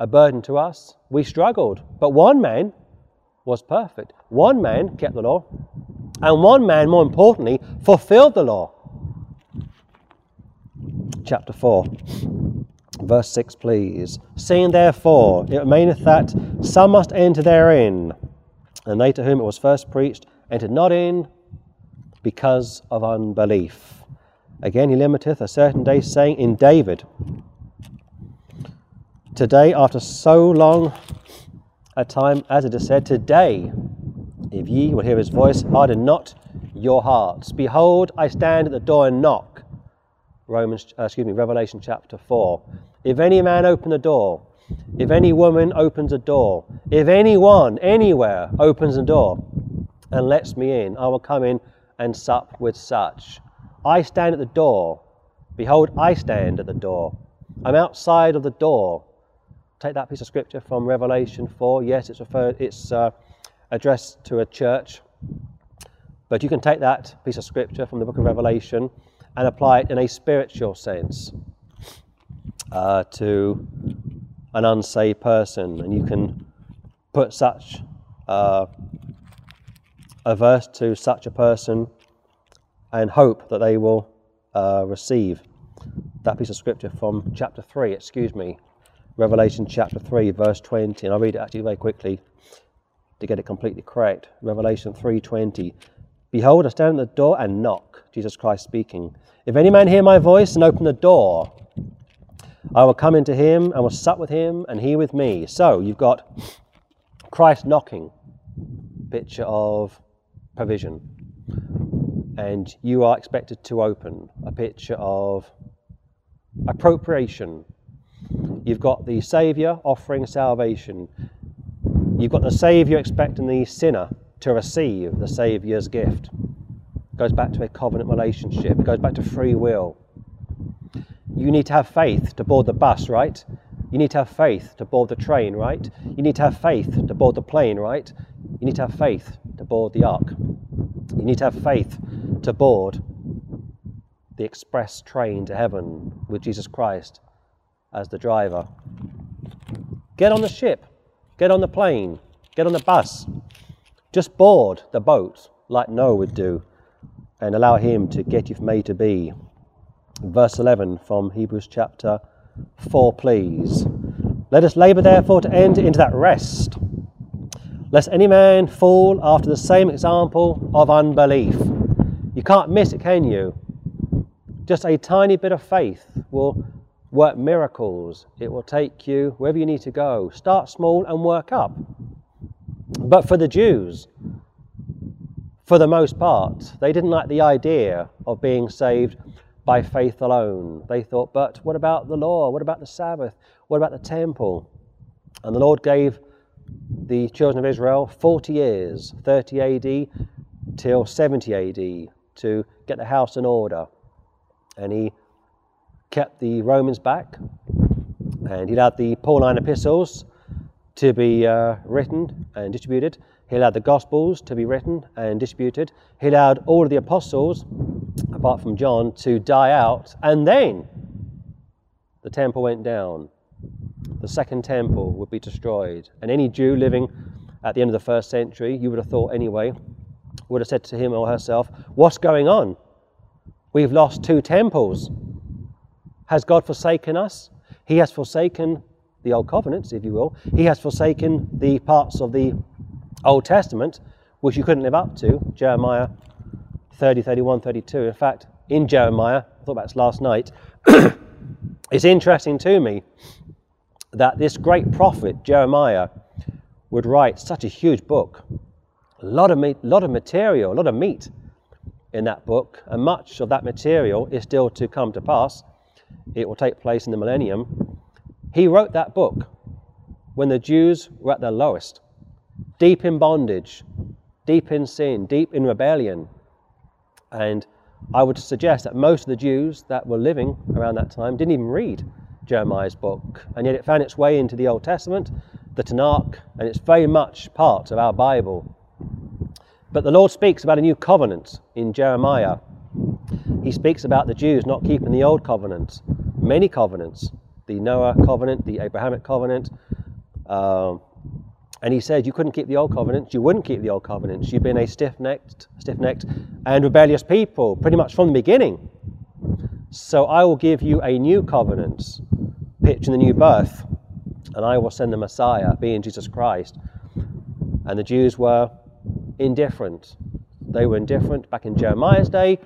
a 0.00 0.06
burden 0.06 0.42
to 0.42 0.58
us. 0.58 0.94
We 1.10 1.22
struggled. 1.22 1.80
But 2.00 2.10
one 2.10 2.40
man 2.40 2.72
was 3.44 3.62
perfect. 3.62 4.12
One 4.28 4.62
man 4.62 4.96
kept 4.96 5.14
the 5.14 5.22
law. 5.22 5.44
And 6.20 6.42
one 6.42 6.66
man, 6.66 6.88
more 6.88 7.02
importantly, 7.02 7.60
fulfilled 7.84 8.34
the 8.34 8.44
law. 8.44 8.72
chapter 11.24 11.52
4. 11.52 11.84
Verse 13.00 13.28
6, 13.30 13.54
please. 13.56 14.18
Seeing 14.36 14.70
therefore 14.70 15.46
it 15.48 15.58
remaineth 15.58 16.04
that 16.04 16.34
some 16.62 16.90
must 16.90 17.12
enter 17.12 17.42
therein, 17.42 18.12
and 18.84 19.00
they 19.00 19.12
to 19.12 19.24
whom 19.24 19.40
it 19.40 19.44
was 19.44 19.58
first 19.58 19.90
preached 19.90 20.26
entered 20.50 20.70
not 20.70 20.92
in 20.92 21.26
because 22.22 22.82
of 22.90 23.02
unbelief. 23.02 24.04
Again, 24.62 24.90
he 24.90 24.96
limiteth 24.96 25.40
a 25.40 25.48
certain 25.48 25.82
day, 25.82 26.00
saying, 26.00 26.36
In 26.36 26.54
David, 26.54 27.02
today, 29.34 29.74
after 29.74 29.98
so 29.98 30.50
long 30.50 30.92
a 31.96 32.04
time, 32.04 32.44
as 32.48 32.64
it 32.64 32.74
is 32.74 32.86
said, 32.86 33.04
Today, 33.04 33.72
if 34.52 34.68
ye 34.68 34.94
will 34.94 35.02
hear 35.02 35.18
his 35.18 35.30
voice, 35.30 35.62
harden 35.62 36.04
not 36.04 36.34
your 36.74 37.02
hearts. 37.02 37.50
Behold, 37.50 38.12
I 38.16 38.28
stand 38.28 38.68
at 38.68 38.72
the 38.72 38.80
door 38.80 39.08
and 39.08 39.20
knock. 39.20 39.51
Romans, 40.52 40.92
uh, 40.98 41.04
excuse 41.04 41.26
me, 41.26 41.32
Revelation 41.32 41.80
chapter 41.80 42.18
4. 42.18 42.60
If 43.04 43.18
any 43.18 43.40
man 43.40 43.64
open 43.64 43.90
the 43.90 43.98
door, 43.98 44.42
if 44.98 45.10
any 45.10 45.32
woman 45.32 45.72
opens 45.74 46.12
a 46.12 46.18
door, 46.18 46.64
if 46.90 47.08
anyone 47.08 47.78
anywhere 47.78 48.50
opens 48.58 48.98
a 48.98 49.02
door 49.02 49.42
and 50.10 50.28
lets 50.28 50.56
me 50.56 50.82
in, 50.82 50.96
I 50.98 51.08
will 51.08 51.18
come 51.18 51.42
in 51.42 51.58
and 51.98 52.14
sup 52.14 52.60
with 52.60 52.76
such. 52.76 53.40
I 53.84 54.02
stand 54.02 54.34
at 54.34 54.38
the 54.38 54.46
door. 54.46 55.00
Behold, 55.56 55.90
I 55.98 56.14
stand 56.14 56.60
at 56.60 56.66
the 56.66 56.74
door. 56.74 57.16
I'm 57.64 57.74
outside 57.74 58.36
of 58.36 58.42
the 58.42 58.50
door. 58.50 59.04
Take 59.80 59.94
that 59.94 60.10
piece 60.10 60.20
of 60.20 60.26
scripture 60.26 60.60
from 60.60 60.84
Revelation 60.84 61.48
4. 61.48 61.82
Yes, 61.82 62.10
it's, 62.10 62.20
referred, 62.20 62.60
it's 62.60 62.92
uh, 62.92 63.10
addressed 63.70 64.22
to 64.24 64.40
a 64.40 64.46
church. 64.46 65.00
But 66.28 66.42
you 66.42 66.48
can 66.48 66.60
take 66.60 66.80
that 66.80 67.14
piece 67.24 67.36
of 67.38 67.44
scripture 67.44 67.86
from 67.86 67.98
the 67.98 68.04
book 68.04 68.18
of 68.18 68.24
Revelation 68.24 68.90
and 69.36 69.46
apply 69.46 69.80
it 69.80 69.90
in 69.90 69.98
a 69.98 70.08
spiritual 70.08 70.74
sense 70.74 71.32
uh, 72.70 73.04
to 73.04 73.66
an 74.54 74.64
unsaved 74.64 75.20
person. 75.20 75.80
And 75.80 75.94
you 75.94 76.04
can 76.04 76.46
put 77.12 77.32
such 77.32 77.80
uh, 78.28 78.66
a 80.24 80.36
verse 80.36 80.66
to 80.74 80.94
such 80.94 81.26
a 81.26 81.30
person 81.30 81.86
and 82.92 83.10
hope 83.10 83.48
that 83.48 83.58
they 83.58 83.76
will 83.76 84.08
uh, 84.54 84.84
receive 84.86 85.40
that 86.24 86.38
piece 86.38 86.50
of 86.50 86.56
scripture 86.56 86.90
from 86.90 87.32
chapter 87.34 87.62
3, 87.62 87.92
excuse 87.92 88.34
me, 88.34 88.58
Revelation 89.16 89.66
chapter 89.66 89.98
3, 89.98 90.30
verse 90.30 90.60
20. 90.60 91.06
And 91.06 91.12
I'll 91.12 91.20
read 91.20 91.34
it 91.34 91.38
actually 91.38 91.62
very 91.62 91.76
quickly 91.76 92.20
to 93.22 93.26
get 93.26 93.38
it 93.38 93.44
completely 93.46 93.82
correct. 93.82 94.28
Revelation 94.42 94.92
3:20. 94.92 95.72
Behold, 96.32 96.66
I 96.66 96.70
stand 96.70 96.98
at 96.98 97.10
the 97.10 97.14
door 97.14 97.40
and 97.40 97.62
knock. 97.62 98.02
Jesus 98.12 98.36
Christ 98.36 98.64
speaking. 98.64 99.14
If 99.44 99.56
any 99.56 99.70
man 99.70 99.88
hear 99.88 100.04
my 100.04 100.18
voice 100.18 100.54
and 100.54 100.62
open 100.62 100.84
the 100.84 100.92
door, 100.92 101.52
I 102.76 102.84
will 102.84 102.94
come 102.94 103.16
into 103.16 103.34
him 103.34 103.72
and 103.72 103.82
will 103.82 103.90
sup 103.90 104.18
with 104.18 104.30
him 104.30 104.64
and 104.68 104.80
he 104.80 104.94
with 104.94 105.12
me. 105.12 105.46
So 105.48 105.80
you've 105.80 105.98
got 105.98 106.40
Christ 107.32 107.66
knocking, 107.66 108.12
picture 109.10 109.42
of 109.42 110.00
provision. 110.56 111.00
And 112.38 112.72
you 112.82 113.02
are 113.02 113.18
expected 113.18 113.64
to 113.64 113.82
open 113.82 114.28
a 114.46 114.52
picture 114.52 114.94
of 114.94 115.50
appropriation. 116.68 117.64
You've 118.64 118.78
got 118.78 119.06
the 119.06 119.20
Saviour 119.20 119.80
offering 119.82 120.24
salvation. 120.24 121.08
You've 122.16 122.30
got 122.30 122.42
the 122.42 122.50
Saviour 122.52 123.00
expecting 123.00 123.48
the 123.48 123.64
sinner 123.64 124.08
to 124.38 124.52
receive 124.52 125.18
the 125.18 125.26
Saviour's 125.26 125.88
gift. 125.88 126.30
Goes 127.22 127.30
back 127.30 127.52
to 127.52 127.62
a 127.62 127.68
covenant 127.68 128.10
relationship, 128.10 128.80
it 128.80 128.82
goes 128.82 128.98
back 128.98 129.14
to 129.14 129.22
free 129.22 129.54
will. 129.54 129.96
You 131.36 131.52
need 131.52 131.66
to 131.66 131.72
have 131.72 131.88
faith 131.88 132.34
to 132.34 132.42
board 132.42 132.66
the 132.66 132.72
bus, 132.72 133.08
right? 133.08 133.44
You 133.92 133.98
need 133.98 134.10
to 134.10 134.18
have 134.18 134.28
faith 134.28 134.74
to 134.78 134.84
board 134.84 135.08
the 135.08 135.14
train, 135.14 135.54
right? 135.54 135.88
You 136.04 136.20
need 136.24 136.34
to 136.34 136.42
have 136.42 136.60
faith 136.60 137.06
to 137.06 137.14
board 137.14 137.36
the 137.36 137.42
plane, 137.42 137.78
right? 137.78 138.12
You 138.58 138.66
need 138.66 138.74
to 138.74 138.88
have 138.88 138.98
faith 138.98 139.36
to 139.56 139.62
board 139.62 139.92
the 139.92 140.02
ark. 140.02 140.30
You 141.16 141.22
need 141.22 141.38
to 141.38 141.44
have 141.44 141.62
faith 141.62 141.96
to 142.42 142.52
board 142.52 143.00
the 144.36 144.42
express 144.42 145.00
train 145.00 145.46
to 145.46 145.54
heaven 145.54 146.26
with 146.28 146.42
Jesus 146.42 146.66
Christ 146.66 147.20
as 147.94 148.08
the 148.08 148.18
driver. 148.18 148.66
Get 150.16 150.32
on 150.32 150.40
the 150.40 150.48
ship, 150.48 150.86
get 151.38 151.52
on 151.52 151.60
the 151.60 151.68
plane, 151.68 152.18
get 152.56 152.66
on 152.66 152.72
the 152.72 152.80
bus. 152.80 153.26
Just 154.12 154.36
board 154.36 154.82
the 154.90 155.00
boat 155.00 155.50
like 155.68 155.88
Noah 155.88 156.16
would 156.16 156.34
do 156.34 156.64
and 157.42 157.54
allow 157.54 157.76
him 157.76 158.08
to 158.08 158.22
get 158.22 158.48
you 158.48 158.54
from 158.54 158.70
A 158.70 158.80
to 158.82 158.94
B. 158.94 159.34
Verse 160.22 160.58
11 160.58 161.00
from 161.06 161.30
Hebrews 161.32 161.66
chapter 161.66 162.18
4, 162.90 163.12
please. 163.12 163.84
Let 164.50 164.64
us 164.64 164.76
labour 164.76 165.02
therefore 165.02 165.42
to 165.42 165.52
enter 165.52 165.82
into 165.82 165.98
that 165.98 166.14
rest 166.14 166.78
lest 167.92 168.08
any 168.10 168.26
man 168.26 168.66
fall 168.66 169.20
after 169.22 169.50
the 169.50 169.56
same 169.56 169.90
example 169.90 170.70
of 170.74 170.88
unbelief. 170.88 171.54
You 172.34 172.42
can't 172.42 172.70
miss 172.70 172.94
it, 172.94 173.02
can 173.02 173.22
you? 173.22 173.56
Just 174.64 174.86
a 174.86 174.96
tiny 174.96 175.36
bit 175.36 175.52
of 175.52 175.62
faith 175.62 176.06
will 176.30 176.64
work 177.10 177.36
miracles. 177.36 178.26
It 178.40 178.50
will 178.50 178.62
take 178.62 179.06
you 179.06 179.34
wherever 179.36 179.58
you 179.58 179.66
need 179.66 179.82
to 179.82 179.90
go. 179.90 180.30
Start 180.30 180.70
small 180.70 181.04
and 181.04 181.22
work 181.22 181.52
up. 181.52 181.72
But 182.98 183.28
for 183.28 183.36
the 183.36 183.48
Jews, 183.48 184.08
for 185.64 185.78
the 185.78 185.86
most 185.86 186.18
part, 186.18 186.74
they 186.80 186.92
didn't 186.92 187.10
like 187.10 187.28
the 187.28 187.40
idea 187.40 188.10
of 188.26 188.40
being 188.40 188.68
saved 188.68 189.16
by 189.64 189.80
faith 189.82 190.20
alone. 190.20 190.84
They 190.88 191.02
thought, 191.02 191.32
but 191.32 191.60
what 191.62 191.76
about 191.76 192.08
the 192.08 192.16
law? 192.16 192.50
What 192.50 192.62
about 192.62 192.80
the 192.80 192.86
Sabbath? 192.86 193.34
What 193.68 193.76
about 193.76 193.92
the 193.92 193.98
temple? 193.98 194.68
And 195.44 195.54
the 195.54 195.60
Lord 195.60 195.82
gave 195.82 196.18
the 197.06 197.28
children 197.30 197.64
of 197.64 197.68
Israel 197.68 198.06
40 198.06 198.52
years, 198.52 199.14
30 199.24 199.60
AD 199.60 200.08
till 200.76 201.04
70 201.04 201.54
AD, 201.54 202.08
to 202.36 202.64
get 202.86 202.98
the 202.98 203.04
house 203.04 203.36
in 203.36 203.44
order. 203.44 203.86
And 204.76 204.92
he 204.92 205.12
kept 206.10 206.40
the 206.40 206.62
Romans 206.62 206.98
back, 206.98 207.36
and 208.48 208.68
he 208.68 208.74
allowed 208.74 208.96
the 208.96 209.16
Pauline 209.16 209.58
epistles 209.58 210.24
to 210.96 211.12
be 211.12 211.46
uh, 211.46 211.76
written 211.84 212.46
and 212.54 212.72
distributed. 212.72 213.18
He 213.52 213.58
allowed 213.58 213.74
the 213.74 213.80
Gospels 213.80 214.40
to 214.46 214.54
be 214.54 214.64
written 214.64 215.04
and 215.14 215.38
distributed. 215.38 215.92
He 216.18 216.28
allowed 216.28 216.64
all 216.64 216.84
of 216.84 216.88
the 216.88 216.96
apostles, 216.96 217.66
apart 218.32 218.62
from 218.62 218.78
John, 218.78 219.12
to 219.16 219.38
die 219.38 219.72
out, 219.72 220.14
and 220.22 220.48
then 220.48 220.88
the 222.22 222.30
temple 222.30 222.62
went 222.62 222.82
down 222.82 223.28
the 224.22 224.28
second 224.28 224.64
temple 224.64 225.12
would 225.12 225.28
be 225.28 225.38
destroyed. 225.38 226.08
And 226.22 226.30
any 226.30 226.48
Jew 226.48 226.76
living 226.76 227.08
at 227.62 227.74
the 227.74 227.82
end 227.82 227.90
of 227.90 227.92
the 227.92 228.00
first 228.00 228.30
century, 228.30 228.74
you 228.74 228.88
would 228.88 228.98
have 228.98 229.08
thought 229.08 229.34
anyway, 229.34 229.74
would 230.48 230.62
have 230.62 230.68
said 230.68 230.82
to 230.84 230.96
him 230.96 231.12
or 231.12 231.28
herself, 231.28 231.70
What's 231.94 232.16
going 232.16 232.48
on? 232.48 232.78
We've 233.74 233.92
lost 233.92 234.24
two 234.24 234.40
temples. 234.40 235.10
Has 236.24 236.42
God 236.42 236.64
forsaken 236.64 237.18
us? 237.18 237.50
He 237.84 237.98
has 237.98 238.10
forsaken 238.10 238.82
the 239.24 239.34
Old 239.34 239.46
Covenants, 239.46 239.92
if 239.92 240.04
you 240.04 240.12
will. 240.12 240.34
He 240.56 240.64
has 240.64 240.80
forsaken 240.80 241.50
the 241.52 241.78
parts 241.80 242.22
of 242.22 242.32
the 242.32 242.54
Old 243.24 243.44
Testament 243.44 244.00
which 244.42 244.56
you 244.56 244.64
couldn't 244.64 244.82
live 244.82 244.94
up 244.94 245.16
to. 245.16 245.40
Jeremiah 245.54 246.08
30, 246.94 247.22
31, 247.22 247.60
32. 247.60 247.98
In 247.98 248.12
fact, 248.12 248.46
in 248.68 248.88
Jeremiah, 248.88 249.38
I 249.38 249.64
thought 249.64 249.72
about 249.72 249.84
this 249.84 249.96
last 249.96 250.20
night, 250.20 250.50
it's 251.92 252.04
interesting 252.04 252.58
to 252.58 252.80
me 252.80 253.02
that 254.12 254.38
this 254.38 254.56
great 254.56 254.90
prophet, 254.92 255.42
Jeremiah, 255.44 256.08
would 256.90 257.06
write 257.06 257.38
such 257.38 257.64
a 257.64 257.68
huge 257.68 258.06
book. 258.06 258.44
A 259.20 259.26
lot 259.26 259.50
of, 259.50 259.58
meat, 259.58 259.76
lot 259.82 260.02
of 260.02 260.10
material, 260.10 260.72
a 260.72 260.74
lot 260.74 260.88
of 260.88 260.94
meat 260.94 261.30
in 262.12 262.24
that 262.24 262.44
book, 262.44 262.82
and 262.86 263.02
much 263.02 263.40
of 263.40 263.48
that 263.48 263.64
material 263.64 264.26
is 264.32 264.42
still 264.42 264.68
to 264.70 264.88
come 264.88 265.12
to 265.12 265.20
pass. 265.20 265.62
It 266.34 266.48
will 266.48 266.56
take 266.56 266.80
place 266.80 267.06
in 267.06 267.12
the 267.12 267.16
millennium. 267.16 267.98
He 268.52 268.66
wrote 268.66 268.92
that 268.92 269.14
book 269.14 269.48
when 270.34 270.48
the 270.48 270.58
Jews 270.58 271.08
were 271.20 271.32
at 271.32 271.40
their 271.40 271.50
lowest, 271.50 272.00
deep 272.78 273.04
in 273.04 273.18
bondage, 273.18 273.84
deep 274.46 274.72
in 274.72 274.86
sin, 274.86 275.26
deep 275.26 275.54
in 275.54 275.64
rebellion. 275.64 276.28
And 277.30 277.66
I 278.14 278.22
would 278.22 278.38
suggest 278.38 278.84
that 278.84 278.94
most 278.94 279.22
of 279.22 279.28
the 279.28 279.36
Jews 279.36 279.84
that 279.88 280.06
were 280.06 280.18
living 280.18 280.56
around 280.74 280.96
that 280.96 281.10
time 281.10 281.36
didn't 281.36 281.52
even 281.52 281.66
read 281.66 282.04
Jeremiah's 282.44 282.94
book, 282.94 283.46
and 283.56 283.66
yet 283.66 283.74
it 283.74 283.84
found 283.84 284.02
its 284.02 284.18
way 284.18 284.38
into 284.38 284.56
the 284.56 284.68
Old 284.68 284.82
Testament, 284.82 285.30
the 285.74 285.82
Tanakh, 285.84 286.38
and 286.58 286.68
it's 286.68 286.78
very 286.78 287.06
much 287.06 287.52
part 287.54 287.90
of 287.90 287.98
our 287.98 288.12
Bible. 288.12 288.76
But 289.92 290.04
the 290.04 290.10
Lord 290.10 290.30
speaks 290.30 290.64
about 290.64 290.78
a 290.78 290.82
new 290.82 290.94
covenant 290.94 291.60
in 291.74 291.92
Jeremiah. 291.92 292.56
He 293.62 293.72
speaks 293.72 294.04
about 294.04 294.26
the 294.26 294.34
Jews 294.34 294.66
not 294.66 294.84
keeping 294.84 295.12
the 295.12 295.22
old 295.22 295.44
covenant, 295.44 296.02
many 296.40 296.68
covenants, 296.68 297.30
the 297.66 297.78
Noah 297.78 298.14
covenant, 298.24 298.66
the 298.66 298.80
Abrahamic 298.80 299.22
covenant. 299.22 299.70
Um, 300.46 301.00
and 301.82 301.92
he 301.92 302.00
said, 302.00 302.26
You 302.26 302.32
couldn't 302.32 302.52
keep 302.52 302.68
the 302.68 302.76
old 302.76 302.92
covenants, 302.92 303.34
you 303.34 303.42
wouldn't 303.42 303.64
keep 303.64 303.82
the 303.82 303.90
old 303.90 304.04
covenants. 304.04 304.52
You've 304.52 304.62
been 304.62 304.78
a 304.78 304.86
stiff 304.86 305.18
necked, 305.18 305.66
stiff 305.78 305.98
necked, 305.98 306.24
and 306.64 306.84
rebellious 306.84 307.22
people 307.22 307.76
pretty 307.76 307.96
much 307.96 308.14
from 308.14 308.28
the 308.28 308.32
beginning. 308.32 308.88
So 309.90 310.26
I 310.26 310.44
will 310.44 310.56
give 310.56 310.80
you 310.80 311.02
a 311.02 311.18
new 311.18 311.42
covenant, 311.42 312.20
picturing 312.82 313.18
the 313.18 313.24
new 313.24 313.34
birth, 313.34 313.84
and 314.54 314.64
I 314.64 314.78
will 314.78 314.90
send 314.90 315.12
the 315.12 315.16
Messiah, 315.16 315.76
being 315.76 316.00
Jesus 316.02 316.28
Christ. 316.28 316.78
And 317.84 317.98
the 317.98 318.02
Jews 318.02 318.38
were 318.38 318.70
indifferent. 319.38 320.16
They 320.60 320.86
were 320.86 320.96
indifferent 320.96 321.50
back 321.50 321.66
in 321.66 321.76
Jeremiah's 321.76 322.28
day, 322.28 322.58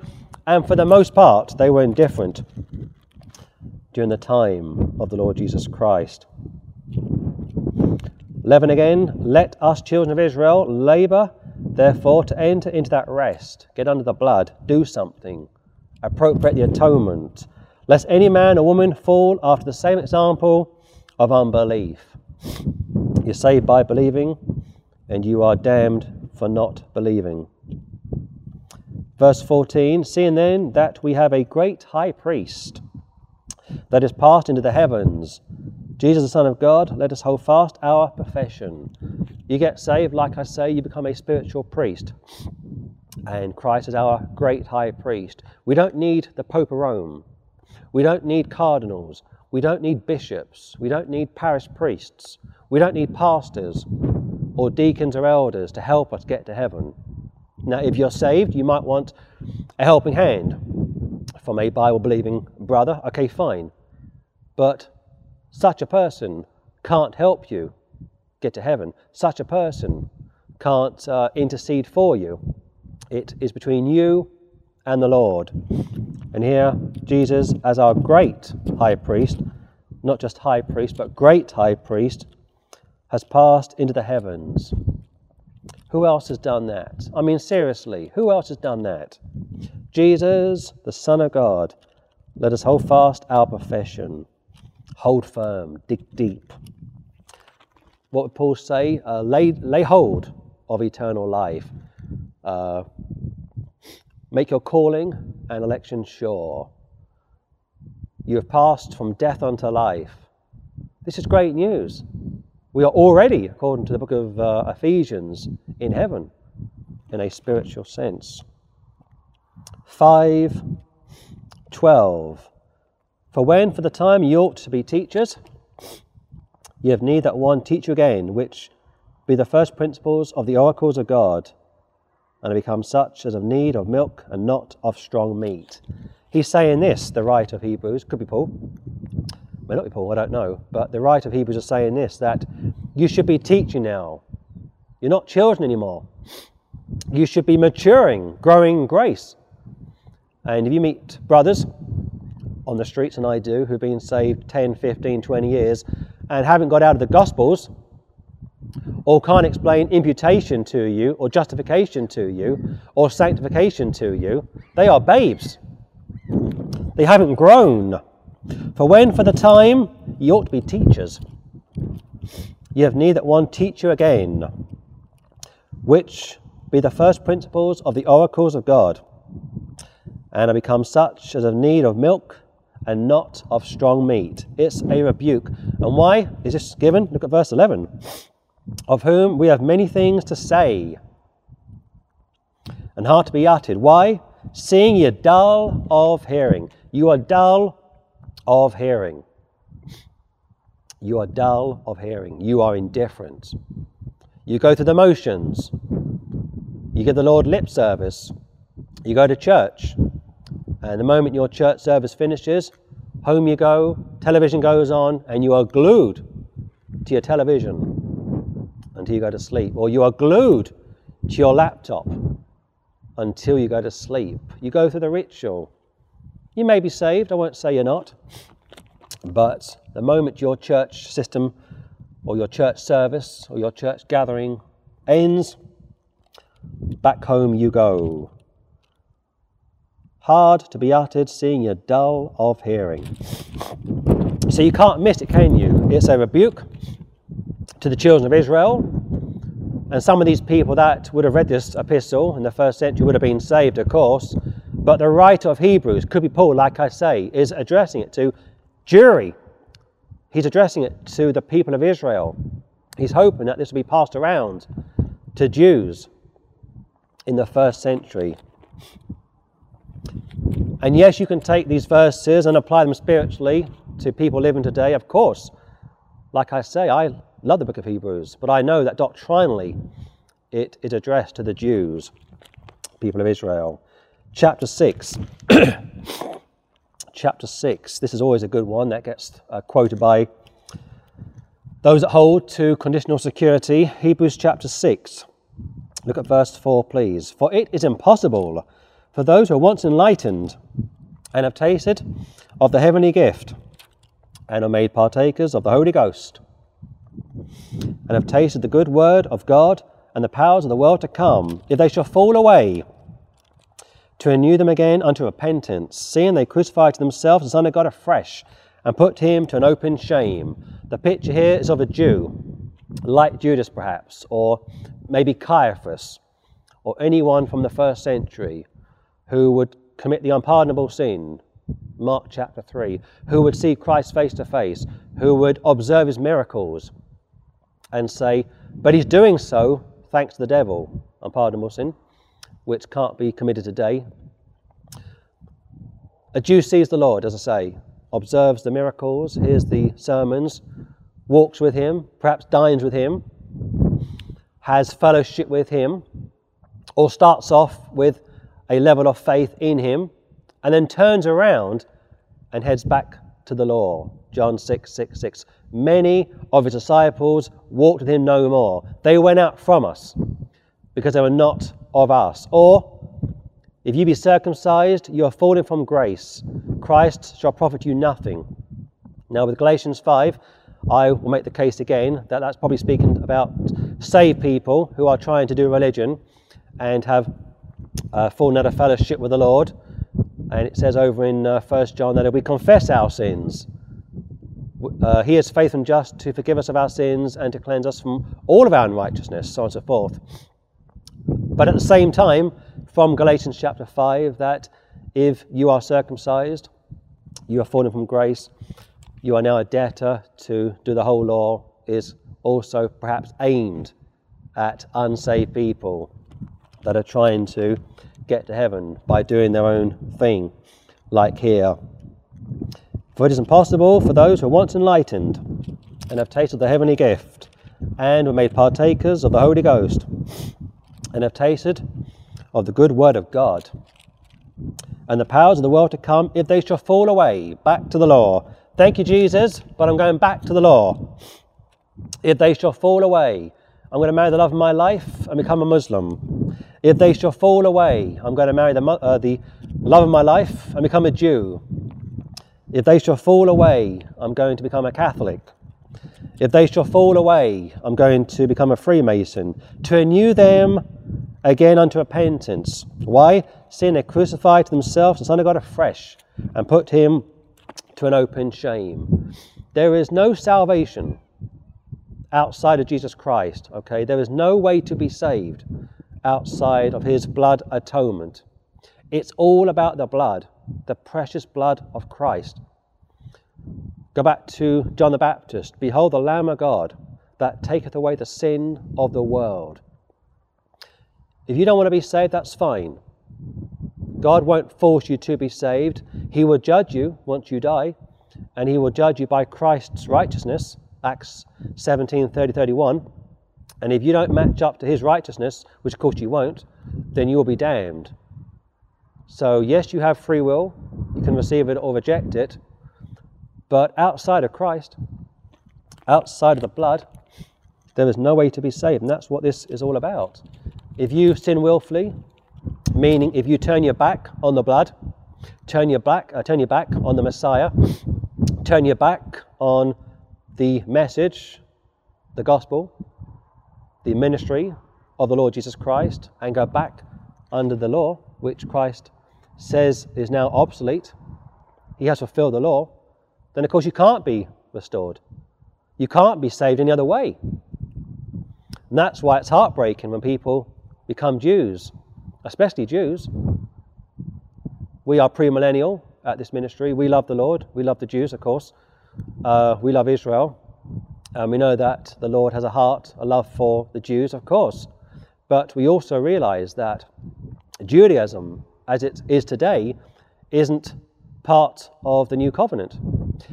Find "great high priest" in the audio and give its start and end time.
31.43-32.81, 44.35-45.43, 77.95-79.41, 81.15-82.27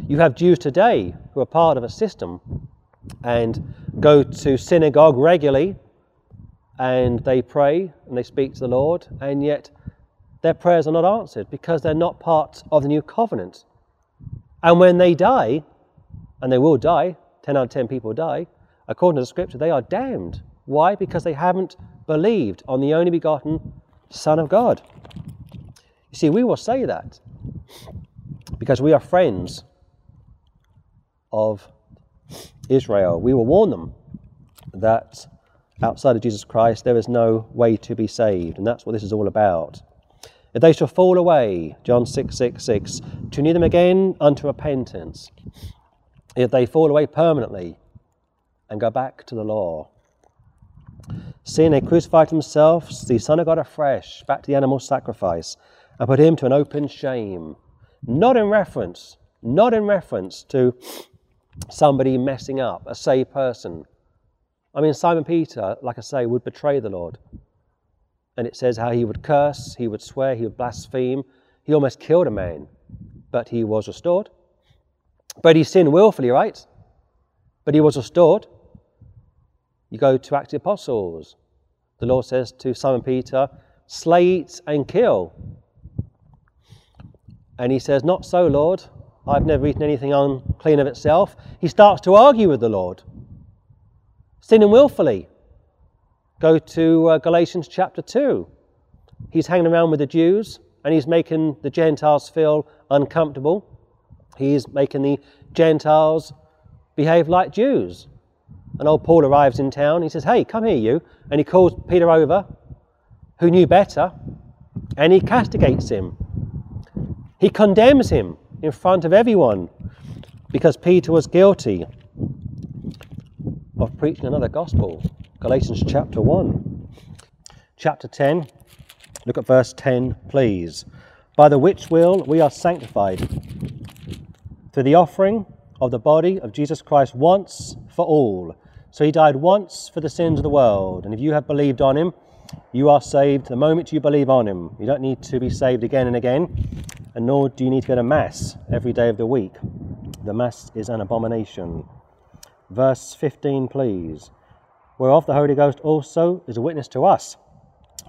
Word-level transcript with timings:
You 0.07 0.17
have 0.19 0.33
Jews 0.33 0.59
today 0.59 1.13
who 1.33 1.41
are 1.41 1.45
part 1.45 1.75
of 1.75 1.83
a 1.83 1.89
system 1.89 2.39
and 3.21 3.73
go 3.99 4.23
to 4.23 4.57
synagogue 4.57 5.17
regularly 5.17 5.75
and 6.79 7.19
they 7.25 7.41
pray 7.41 7.91
and 8.07 8.17
they 8.17 8.23
speak 8.23 8.53
to 8.53 8.61
the 8.61 8.67
Lord, 8.69 9.07
and 9.19 9.43
yet 9.43 9.69
their 10.41 10.53
prayers 10.53 10.87
are 10.87 10.93
not 10.93 11.19
answered 11.19 11.49
because 11.51 11.81
they're 11.81 11.93
not 11.93 12.21
part 12.21 12.63
of 12.71 12.81
the 12.83 12.87
new 12.87 13.01
covenant. 13.01 13.65
And 14.63 14.79
when 14.79 14.97
they 14.99 15.15
die, 15.15 15.63
and 16.41 16.49
they 16.49 16.57
will 16.57 16.77
die, 16.77 17.17
10 17.43 17.57
out 17.57 17.63
of 17.63 17.69
10 17.69 17.87
people 17.87 18.13
die, 18.13 18.47
according 18.87 19.17
to 19.17 19.21
the 19.21 19.27
scripture, 19.27 19.57
they 19.57 19.69
are 19.69 19.81
damned. 19.81 20.41
Why? 20.65 20.95
Because 20.95 21.23
they 21.23 21.33
haven't 21.33 21.75
believed 22.07 22.63
on 22.67 22.81
the 22.81 22.93
only 22.93 23.11
begotten 23.11 23.73
Son 24.09 24.39
of 24.39 24.49
God. 24.49 24.81
You 26.11 26.17
see, 26.17 26.29
we 26.29 26.43
will 26.43 26.57
say 26.57 26.85
that 26.85 27.19
because 28.57 28.81
we 28.81 28.93
are 28.93 28.99
friends 28.99 29.63
of 31.31 31.67
Israel. 32.69 33.19
We 33.19 33.33
will 33.33 33.45
warn 33.45 33.71
them 33.71 33.93
that 34.73 35.25
outside 35.81 36.15
of 36.15 36.21
Jesus 36.21 36.43
Christ 36.43 36.83
there 36.83 36.97
is 36.97 37.07
no 37.07 37.47
way 37.51 37.75
to 37.77 37.95
be 37.95 38.07
saved, 38.07 38.57
and 38.57 38.65
that's 38.65 38.85
what 38.85 38.93
this 38.93 39.03
is 39.03 39.11
all 39.11 39.27
about. 39.27 39.81
If 40.53 40.61
they 40.61 40.71
shall 40.71 40.87
fall 40.87 41.17
away, 41.17 41.75
John 41.83 42.05
6 42.05 42.37
6 42.37 42.63
6, 42.63 43.01
to 43.31 43.41
lead 43.41 43.55
them 43.55 43.63
again 43.63 44.15
unto 44.21 44.47
repentance. 44.47 45.31
If 46.35 46.51
they 46.51 46.65
fall 46.65 46.89
away 46.89 47.05
permanently 47.05 47.77
and 48.69 48.81
go 48.81 48.89
back 48.89 49.25
to 49.27 49.35
the 49.35 49.43
law. 49.43 49.89
Seeing 51.43 51.71
they 51.71 51.81
crucified 51.81 52.29
themselves, 52.29 53.05
the 53.07 53.19
Son 53.19 53.39
of 53.39 53.45
God 53.45 53.59
afresh, 53.59 54.23
back 54.23 54.41
to 54.43 54.47
the 54.47 54.55
animal 54.55 54.79
sacrifice, 54.79 55.57
and 55.99 56.07
put 56.07 56.19
him 56.19 56.35
to 56.37 56.45
an 56.45 56.53
open 56.53 56.87
shame. 56.87 57.55
Not 58.05 58.37
in 58.37 58.45
reference, 58.45 59.17
not 59.41 59.73
in 59.73 59.83
reference 59.83 60.43
to 60.43 60.75
somebody 61.69 62.17
messing 62.17 62.59
up, 62.59 62.83
a 62.87 62.95
saved 62.95 63.31
person. 63.31 63.85
I 64.73 64.81
mean, 64.81 64.93
Simon 64.93 65.23
Peter, 65.23 65.75
like 65.81 65.97
I 65.97 66.01
say, 66.01 66.25
would 66.25 66.43
betray 66.43 66.79
the 66.79 66.89
Lord. 66.89 67.17
And 68.37 68.47
it 68.47 68.55
says 68.55 68.77
how 68.77 68.91
he 68.91 69.05
would 69.05 69.21
curse, 69.21 69.75
he 69.77 69.87
would 69.87 70.01
swear, 70.01 70.35
he 70.35 70.43
would 70.43 70.57
blaspheme. 70.57 71.23
He 71.63 71.73
almost 71.73 71.99
killed 71.99 72.25
a 72.25 72.31
man, 72.31 72.67
but 73.31 73.49
he 73.49 73.63
was 73.63 73.87
restored. 73.87 74.29
But 75.41 75.55
he 75.55 75.63
sinned 75.63 75.91
willfully, 75.91 76.29
right? 76.29 76.65
But 77.65 77.73
he 77.73 77.81
was 77.81 77.97
restored. 77.97 78.47
You 79.89 79.97
go 79.97 80.17
to 80.17 80.35
Acts 80.35 80.53
of 80.53 80.61
Apostles. 80.61 81.35
The 81.99 82.05
Lord 82.05 82.25
says 82.25 82.51
to 82.53 82.73
Simon 82.73 83.01
Peter, 83.01 83.49
slay, 83.87 84.25
eat, 84.25 84.61
and 84.67 84.87
kill. 84.87 85.33
And 87.57 87.71
he 87.71 87.79
says, 87.79 88.03
Not 88.03 88.25
so, 88.25 88.47
Lord. 88.47 88.83
I've 89.25 89.45
never 89.45 89.65
eaten 89.67 89.83
anything 89.83 90.13
unclean 90.13 90.79
of 90.79 90.87
itself. 90.87 91.37
He 91.61 91.67
starts 91.67 92.01
to 92.01 92.15
argue 92.15 92.49
with 92.49 92.59
the 92.59 92.69
Lord, 92.69 93.03
sinning 94.41 94.69
willfully. 94.69 95.29
Go 96.41 96.59
to 96.59 97.07
uh, 97.07 97.17
Galatians 97.19 97.69
chapter 97.69 98.01
2. 98.01 98.45
He's 99.31 99.47
hanging 99.47 99.67
around 99.67 99.91
with 99.91 99.99
the 99.99 100.05
Jews 100.05 100.59
and 100.83 100.93
he's 100.93 101.07
making 101.07 101.55
the 101.61 101.69
Gentiles 101.69 102.27
feel 102.27 102.67
uncomfortable. 102.91 103.82
He's 104.37 104.67
making 104.67 105.01
the 105.03 105.19
Gentiles 105.53 106.33
behave 106.95 107.27
like 107.27 107.51
Jews. 107.51 108.07
And 108.79 108.87
old 108.87 109.03
Paul 109.03 109.25
arrives 109.25 109.59
in 109.59 109.69
town. 109.69 110.01
He 110.01 110.09
says, 110.09 110.23
Hey, 110.23 110.43
come 110.43 110.65
here, 110.65 110.75
you. 110.75 111.01
And 111.29 111.39
he 111.39 111.43
calls 111.43 111.73
Peter 111.87 112.09
over, 112.09 112.45
who 113.39 113.51
knew 113.51 113.67
better, 113.67 114.11
and 114.97 115.13
he 115.13 115.19
castigates 115.19 115.89
him. 115.89 116.17
He 117.39 117.49
condemns 117.49 118.09
him 118.09 118.37
in 118.61 118.71
front 118.71 119.05
of 119.05 119.13
everyone 119.13 119.69
because 120.51 120.77
Peter 120.77 121.11
was 121.11 121.27
guilty 121.27 121.85
of 123.77 123.97
preaching 123.97 124.25
another 124.25 124.47
gospel. 124.47 125.03
Galatians 125.39 125.83
chapter 125.87 126.21
1. 126.21 126.87
Chapter 127.75 128.07
10, 128.07 128.47
look 129.25 129.37
at 129.37 129.45
verse 129.45 129.73
10, 129.73 130.15
please. 130.29 130.85
By 131.35 131.49
the 131.49 131.59
which 131.59 131.89
will 131.89 132.23
we 132.23 132.39
are 132.39 132.51
sanctified 132.51 133.27
through 134.73 134.83
the 134.83 134.95
offering 134.95 135.45
of 135.79 135.91
the 135.91 135.99
body 135.99 136.39
of 136.39 136.51
Jesus 136.51 136.81
Christ 136.81 137.15
once 137.15 137.75
for 137.95 138.05
all. 138.05 138.55
So 138.91 139.05
he 139.05 139.11
died 139.11 139.37
once 139.37 139.89
for 139.93 140.01
the 140.01 140.09
sins 140.09 140.39
of 140.39 140.43
the 140.43 140.49
world. 140.49 141.05
And 141.05 141.13
if 141.13 141.19
you 141.19 141.33
have 141.33 141.47
believed 141.47 141.81
on 141.81 141.95
him, 141.95 142.13
you 142.71 142.89
are 142.89 143.01
saved 143.01 143.47
the 143.47 143.55
moment 143.55 143.93
you 143.93 143.99
believe 143.99 144.29
on 144.29 144.47
him. 144.47 144.75
You 144.79 144.85
don't 144.85 145.01
need 145.01 145.23
to 145.23 145.39
be 145.39 145.49
saved 145.49 145.83
again 145.83 146.07
and 146.07 146.15
again, 146.15 146.85
and 147.15 147.25
nor 147.25 147.49
do 147.49 147.63
you 147.63 147.69
need 147.69 147.83
to 147.83 147.87
go 147.87 147.95
to 147.95 148.03
Mass 148.03 148.57
every 148.71 148.93
day 148.93 149.09
of 149.09 149.17
the 149.17 149.25
week. 149.25 149.53
The 150.25 150.33
Mass 150.33 150.71
is 150.75 150.89
an 150.89 151.01
abomination. 151.01 151.85
Verse 152.69 153.15
15, 153.15 153.67
please 153.67 154.29
whereof 154.97 155.25
the 155.25 155.33
Holy 155.33 155.55
Ghost 155.55 155.79
also 155.81 156.43
is 156.47 156.57
a 156.57 156.61
witness 156.61 156.87
to 156.89 157.03
us. 157.03 157.37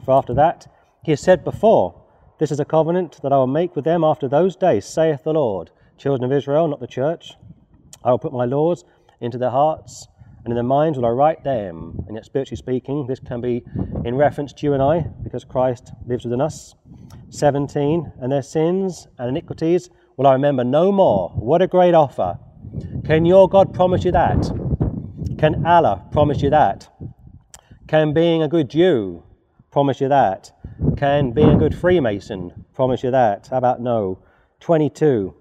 For 0.05 0.13
after 0.13 0.35
that, 0.35 0.67
he 1.03 1.13
has 1.13 1.21
said 1.21 1.45
before, 1.45 2.01
This 2.39 2.51
is 2.51 2.61
a 2.61 2.65
covenant 2.65 3.21
that 3.23 3.33
I 3.33 3.37
will 3.37 3.47
make 3.47 3.75
with 3.75 3.85
them 3.85 4.05
after 4.05 4.29
those 4.29 4.57
days, 4.57 4.85
saith 4.85 5.25
the 5.25 5.33
Lord. 5.33 5.71
Children 5.97 6.31
of 6.31 6.37
Israel, 6.37 6.69
not 6.69 6.81
the 6.81 6.87
church. 6.87 7.33
I 8.03 8.11
will 8.11 8.19
put 8.19 8.33
my 8.33 8.45
laws 8.45 8.85
into 9.21 9.39
their 9.39 9.51
hearts, 9.51 10.07
and 10.45 10.53
in 10.53 10.55
their 10.55 10.65
minds 10.65 10.99
will 10.99 11.07
I 11.07 11.11
write 11.11 11.45
them. 11.45 12.05
And 12.07 12.17
yet, 12.17 12.25
spiritually 12.25 12.57
speaking, 12.57 13.07
this 13.07 13.21
can 13.21 13.41
be 13.41 13.65
in 14.05 14.17
reference 14.17 14.53
to 14.55 14.67
you 14.67 14.75
and 14.75 14.83
I, 14.83 15.07
because 15.23 15.45
Christ 15.45 15.93
lives 16.07 16.25
within 16.25 16.41
us. 16.41 16.75
17, 17.31 18.13
and 18.21 18.31
their 18.31 18.43
sins 18.43 19.09
and 19.19 19.29
iniquities 19.29 19.91
will 20.17 20.27
I 20.27 20.35
remember 20.35 20.65
no 20.65 20.93
more. 20.93 21.31
What 21.31 21.63
a 21.63 21.67
great 21.67 21.95
offer. 21.95 22.39
Can 23.05 23.25
your 23.25 23.49
God 23.49 23.73
promise 23.73 24.05
you 24.05 24.13
that? 24.13 24.43
Can 25.39 25.65
Allah 25.67 26.05
promise 26.13 26.43
you 26.43 26.51
that? 26.51 26.89
Can 27.89 28.13
being 28.13 28.43
a 28.43 28.49
good 28.49 28.69
Jew 28.69 29.23
promise 29.71 30.01
you 30.01 30.09
that? 30.09 30.53
Can 30.97 31.33
being 31.33 31.51
a 31.51 31.59
good 31.59 31.75
Freemason 31.75 32.65
promise 32.75 33.03
you 33.03 33.11
that? 33.11 33.49
How 33.51 33.59
about 33.59 33.81
no? 33.81 34.21
22. 34.61 35.35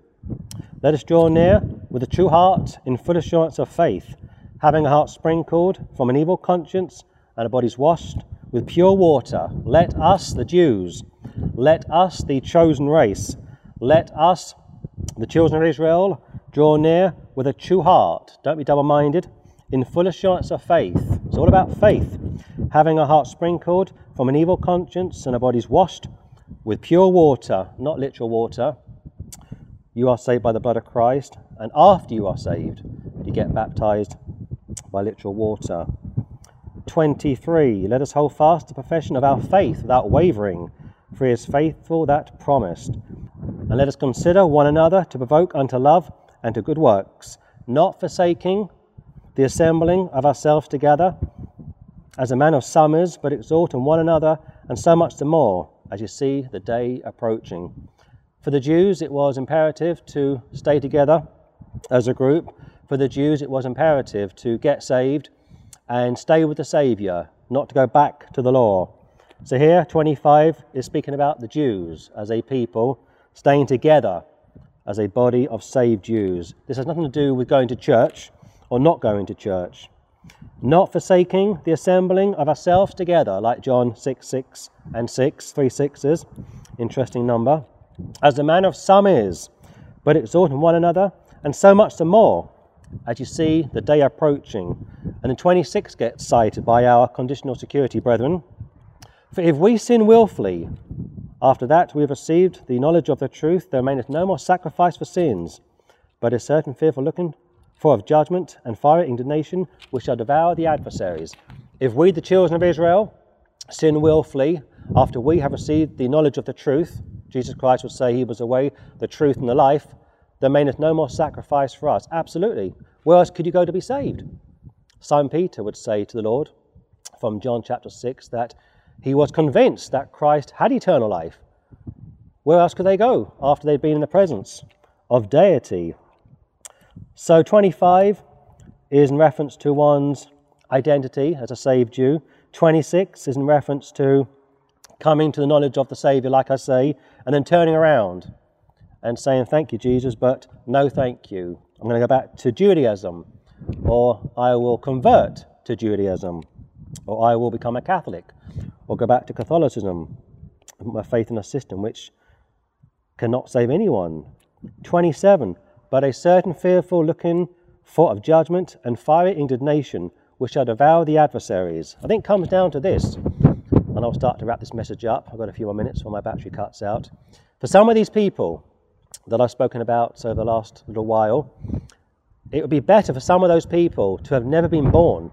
Let 0.81 0.93
us 0.93 1.03
draw 1.03 1.27
near 1.27 1.61
with 1.89 2.03
a 2.03 2.07
true 2.07 2.29
heart 2.29 2.77
in 2.85 2.97
full 2.97 3.17
assurance 3.17 3.59
of 3.59 3.69
faith, 3.69 4.15
having 4.61 4.85
a 4.85 4.89
heart 4.89 5.09
sprinkled 5.09 5.85
from 5.95 6.09
an 6.09 6.17
evil 6.17 6.37
conscience 6.37 7.03
and 7.37 7.45
a 7.45 7.49
bodies 7.49 7.77
washed 7.77 8.17
with 8.51 8.67
pure 8.67 8.93
water. 8.93 9.49
Let 9.63 9.95
us, 9.95 10.33
the 10.33 10.45
Jews, 10.45 11.03
let 11.55 11.89
us, 11.89 12.23
the 12.23 12.41
chosen 12.41 12.89
race, 12.89 13.35
let 13.79 14.11
us, 14.11 14.55
the 15.17 15.25
children 15.25 15.61
of 15.61 15.67
Israel, 15.67 16.23
draw 16.51 16.75
near 16.75 17.13
with 17.35 17.47
a 17.47 17.53
true 17.53 17.81
heart. 17.81 18.37
Don't 18.43 18.57
be 18.57 18.63
double 18.63 18.83
minded 18.83 19.27
in 19.71 19.83
full 19.83 20.07
assurance 20.07 20.51
of 20.51 20.61
faith. 20.61 21.19
It's 21.27 21.37
all 21.37 21.47
about 21.47 21.79
faith. 21.79 22.19
Having 22.71 22.99
our 22.99 23.07
hearts 23.07 23.31
sprinkled 23.31 23.91
from 24.15 24.29
an 24.29 24.35
evil 24.35 24.57
conscience 24.57 25.25
and 25.25 25.35
our 25.35 25.39
bodies 25.39 25.67
washed 25.67 26.07
with 26.63 26.81
pure 26.81 27.07
water, 27.07 27.69
not 27.79 27.99
literal 27.99 28.29
water. 28.29 28.75
You 29.95 30.09
are 30.09 30.17
saved 30.17 30.41
by 30.41 30.51
the 30.51 30.59
blood 30.59 30.77
of 30.77 30.85
Christ, 30.85 31.37
and 31.59 31.71
after 31.75 32.15
you 32.15 32.25
are 32.25 32.37
saved, 32.37 32.81
you 33.23 33.31
get 33.31 33.53
baptized 33.53 34.15
by 34.91 35.03
literal 35.03 35.35
water. 35.35 35.85
23. 36.87 37.87
Let 37.87 38.01
us 38.01 38.13
hold 38.13 38.35
fast 38.35 38.67
the 38.67 38.73
profession 38.73 39.15
of 39.15 39.23
our 39.23 39.39
faith 39.39 39.83
without 39.83 40.09
wavering, 40.09 40.71
for 41.15 41.27
he 41.27 41.31
is 41.31 41.45
faithful 41.45 42.07
that 42.07 42.39
promised. 42.39 42.95
And 43.43 43.77
let 43.77 43.87
us 43.87 43.95
consider 43.95 44.47
one 44.47 44.65
another 44.65 45.05
to 45.11 45.17
provoke 45.19 45.53
unto 45.53 45.77
love 45.77 46.11
and 46.41 46.55
to 46.55 46.63
good 46.63 46.79
works, 46.79 47.37
not 47.67 47.99
forsaking 47.99 48.69
the 49.35 49.43
assembling 49.43 50.09
of 50.09 50.25
ourselves 50.25 50.67
together, 50.67 51.15
as 52.17 52.31
a 52.31 52.35
man 52.35 52.55
of 52.55 52.63
summers, 52.63 53.15
but 53.15 53.31
exhorting 53.31 53.83
one 53.83 53.99
another, 53.99 54.39
and 54.69 54.79
so 54.79 54.95
much 54.95 55.17
the 55.17 55.25
more 55.25 55.69
as 55.91 56.01
you 56.01 56.07
see 56.07 56.47
the 56.51 56.59
day 56.59 56.99
approaching. 57.05 57.89
For 58.43 58.51
the 58.51 58.59
Jews, 58.59 59.01
it 59.01 59.09
was 59.09 59.37
imperative 59.37 60.05
to 60.07 60.41
stay 60.51 60.77
together 60.77 61.25
as 61.89 62.09
a 62.09 62.13
group. 62.13 62.53
For 62.89 62.97
the 62.97 63.07
Jews, 63.07 63.41
it 63.41 63.49
was 63.49 63.65
imperative 63.65 64.35
to 64.35 64.57
get 64.57 64.83
saved 64.83 65.29
and 65.87 66.19
stay 66.19 66.43
with 66.43 66.57
the 66.57 66.65
Saviour, 66.65 67.29
not 67.49 67.69
to 67.69 67.75
go 67.75 67.87
back 67.87 68.33
to 68.33 68.41
the 68.41 68.51
law. 68.51 68.93
So 69.45 69.57
here, 69.57 69.85
25 69.85 70.61
is 70.73 70.85
speaking 70.85 71.13
about 71.13 71.39
the 71.39 71.47
Jews 71.47 72.09
as 72.17 72.29
a 72.31 72.41
people 72.41 72.99
staying 73.33 73.67
together 73.67 74.25
as 74.85 74.99
a 74.99 75.07
body 75.07 75.47
of 75.47 75.63
saved 75.63 76.03
Jews. 76.03 76.53
This 76.67 76.75
has 76.75 76.85
nothing 76.85 77.03
to 77.03 77.09
do 77.09 77.33
with 77.33 77.47
going 77.47 77.69
to 77.69 77.77
church 77.77 78.29
or 78.69 78.77
not 78.77 78.99
going 78.99 79.25
to 79.27 79.33
church. 79.33 79.89
Not 80.61 80.91
forsaking 80.91 81.61
the 81.63 81.71
assembling 81.71 82.35
of 82.35 82.49
ourselves 82.49 82.93
together, 82.93 83.39
like 83.39 83.61
John 83.61 83.95
6 83.95 84.27
6 84.27 84.69
and 84.93 85.09
6, 85.09 85.51
three 85.53 85.69
sixes, 85.69 86.25
interesting 86.77 87.25
number, 87.25 87.63
as 88.21 88.35
the 88.35 88.43
man 88.43 88.65
of 88.65 88.75
some 88.75 89.07
is, 89.07 89.49
but 90.03 90.17
exhorting 90.17 90.59
one 90.59 90.75
another, 90.75 91.11
and 91.43 91.55
so 91.55 91.73
much 91.75 91.97
the 91.97 92.05
more, 92.05 92.49
as 93.07 93.19
you 93.19 93.25
see 93.25 93.67
the 93.73 93.81
day 93.81 94.01
approaching. 94.01 94.85
And 95.21 95.31
the 95.31 95.35
26 95.35 95.95
gets 95.95 96.25
cited 96.25 96.65
by 96.65 96.85
our 96.85 97.07
conditional 97.07 97.55
security 97.55 97.99
brethren. 97.99 98.43
For 99.33 99.41
if 99.41 99.55
we 99.55 99.77
sin 99.77 100.05
wilfully, 100.05 100.69
after 101.41 101.67
that 101.67 101.93
we 101.93 102.01
have 102.03 102.09
received 102.09 102.67
the 102.67 102.79
knowledge 102.79 103.09
of 103.09 103.19
the 103.19 103.27
truth, 103.27 103.71
there 103.71 103.81
remaineth 103.81 104.09
no 104.09 104.25
more 104.25 104.39
sacrifice 104.39 104.95
for 104.95 105.05
sins, 105.05 105.61
but 106.19 106.33
a 106.33 106.39
certain 106.39 106.73
fearful 106.73 107.03
looking 107.03 107.33
for 107.75 107.93
of 107.93 108.05
judgment 108.05 108.57
and 108.63 108.79
fiery 108.79 109.09
indignation 109.09 109.67
which 109.89 110.05
shall 110.05 110.15
devour 110.15 110.55
the 110.55 110.65
adversaries. 110.65 111.33
If 111.79 111.93
we, 111.93 112.11
the 112.11 112.21
children 112.21 112.55
of 112.55 112.63
Israel, 112.63 113.13
sin 113.69 113.99
wilfully, 113.99 114.61
after 114.95 115.19
we 115.19 115.39
have 115.39 115.51
received 115.51 115.97
the 115.97 116.07
knowledge 116.07 116.37
of 116.37 116.45
the 116.45 116.53
truth, 116.53 117.01
Jesus 117.33 117.55
Christ 117.55 117.83
would 117.83 117.91
say 117.91 118.13
he 118.13 118.23
was 118.23 118.37
the 118.37 118.45
way, 118.45 118.71
the 118.99 119.07
truth, 119.07 119.37
and 119.37 119.49
the 119.49 119.55
life, 119.55 119.87
there 120.39 120.51
remaineth 120.51 120.77
no 120.77 120.93
more 120.93 121.09
sacrifice 121.09 121.73
for 121.73 121.89
us. 121.89 122.07
Absolutely. 122.11 122.75
Where 123.01 123.17
else 123.17 123.31
could 123.31 123.47
you 123.47 123.51
go 123.51 123.65
to 123.65 123.73
be 123.73 123.81
saved? 123.81 124.21
Simon 124.99 125.29
Peter 125.29 125.63
would 125.63 125.75
say 125.75 126.05
to 126.05 126.15
the 126.15 126.21
Lord 126.21 126.51
from 127.19 127.39
John 127.39 127.63
chapter 127.65 127.89
6 127.89 128.27
that 128.27 128.53
he 129.01 129.15
was 129.15 129.31
convinced 129.31 129.91
that 129.93 130.11
Christ 130.11 130.51
had 130.51 130.71
eternal 130.71 131.09
life. 131.09 131.39
Where 132.43 132.59
else 132.59 132.75
could 132.75 132.85
they 132.85 132.97
go 132.97 133.33
after 133.41 133.65
they'd 133.65 133.81
been 133.81 133.95
in 133.95 134.01
the 134.01 134.07
presence 134.07 134.63
of 135.09 135.31
deity? 135.31 135.95
So 137.15 137.41
25 137.41 138.21
is 138.91 139.09
in 139.09 139.17
reference 139.17 139.57
to 139.57 139.73
one's 139.73 140.27
identity 140.71 141.35
as 141.35 141.49
a 141.49 141.55
saved 141.55 141.93
Jew. 141.93 142.21
26 142.51 143.27
is 143.27 143.35
in 143.35 143.45
reference 143.45 143.91
to 143.93 144.27
coming 144.99 145.31
to 145.31 145.41
the 145.41 145.47
knowledge 145.47 145.77
of 145.77 145.89
the 145.89 145.95
Saviour, 145.95 146.29
like 146.29 146.51
I 146.51 146.55
say, 146.55 146.95
and 147.25 147.33
then 147.33 147.43
turning 147.43 147.75
around 147.75 148.33
and 149.01 149.17
saying, 149.17 149.45
Thank 149.45 149.71
you, 149.71 149.77
Jesus, 149.77 150.15
but 150.15 150.47
no 150.65 150.89
thank 150.89 151.31
you. 151.31 151.59
I'm 151.79 151.87
going 151.87 151.99
to 151.99 152.07
go 152.07 152.07
back 152.07 152.35
to 152.37 152.51
Judaism, 152.51 153.25
or 153.83 154.31
I 154.37 154.55
will 154.55 154.77
convert 154.77 155.45
to 155.65 155.75
Judaism, 155.75 156.43
or 157.05 157.27
I 157.29 157.35
will 157.35 157.51
become 157.51 157.75
a 157.75 157.81
Catholic, 157.81 158.25
or 158.87 158.95
go 158.95 159.05
back 159.05 159.27
to 159.27 159.33
Catholicism, 159.33 160.17
my 160.83 161.03
faith 161.03 161.29
in 161.29 161.37
a 161.37 161.43
system 161.43 161.81
which 161.81 162.11
cannot 163.17 163.49
save 163.49 163.69
anyone. 163.69 164.25
27. 164.83 165.55
But 165.89 166.03
a 166.03 166.13
certain 166.13 166.53
fearful 166.53 167.05
looking 167.05 167.49
for 167.83 168.11
of 168.11 168.21
judgment 168.21 168.77
and 168.83 168.99
fiery 168.99 169.35
indignation 169.35 170.11
which 170.37 170.53
shall 170.53 170.65
devour 170.65 171.05
the 171.05 171.17
adversaries. 171.17 171.95
I 172.03 172.07
think 172.07 172.25
comes 172.25 172.47
down 172.47 172.71
to 172.71 172.79
this, 172.79 173.17
and 173.95 174.03
I'll 174.03 174.13
start 174.13 174.39
to 174.39 174.45
wrap 174.45 174.59
this 174.59 174.73
message 174.73 175.05
up. 175.05 175.29
I've 175.31 175.37
got 175.37 175.49
a 175.49 175.53
few 175.53 175.65
more 175.65 175.75
minutes 175.75 175.99
before 175.99 176.11
my 176.11 176.21
battery 176.21 176.51
cuts 176.51 176.81
out. 176.81 177.09
For 177.59 177.67
some 177.67 177.89
of 177.89 177.95
these 177.95 178.09
people 178.09 178.65
that 179.27 179.39
I've 179.39 179.51
spoken 179.51 179.81
about 179.81 180.23
over 180.25 180.33
the 180.33 180.45
last 180.45 180.83
little 180.87 181.05
while, 181.05 181.51
it 182.51 182.61
would 182.61 182.69
be 182.69 182.79
better 182.79 183.13
for 183.13 183.19
some 183.19 183.43
of 183.43 183.49
those 183.49 183.65
people 183.65 184.17
to 184.19 184.33
have 184.33 184.45
never 184.45 184.67
been 184.67 184.91
born. 184.91 185.31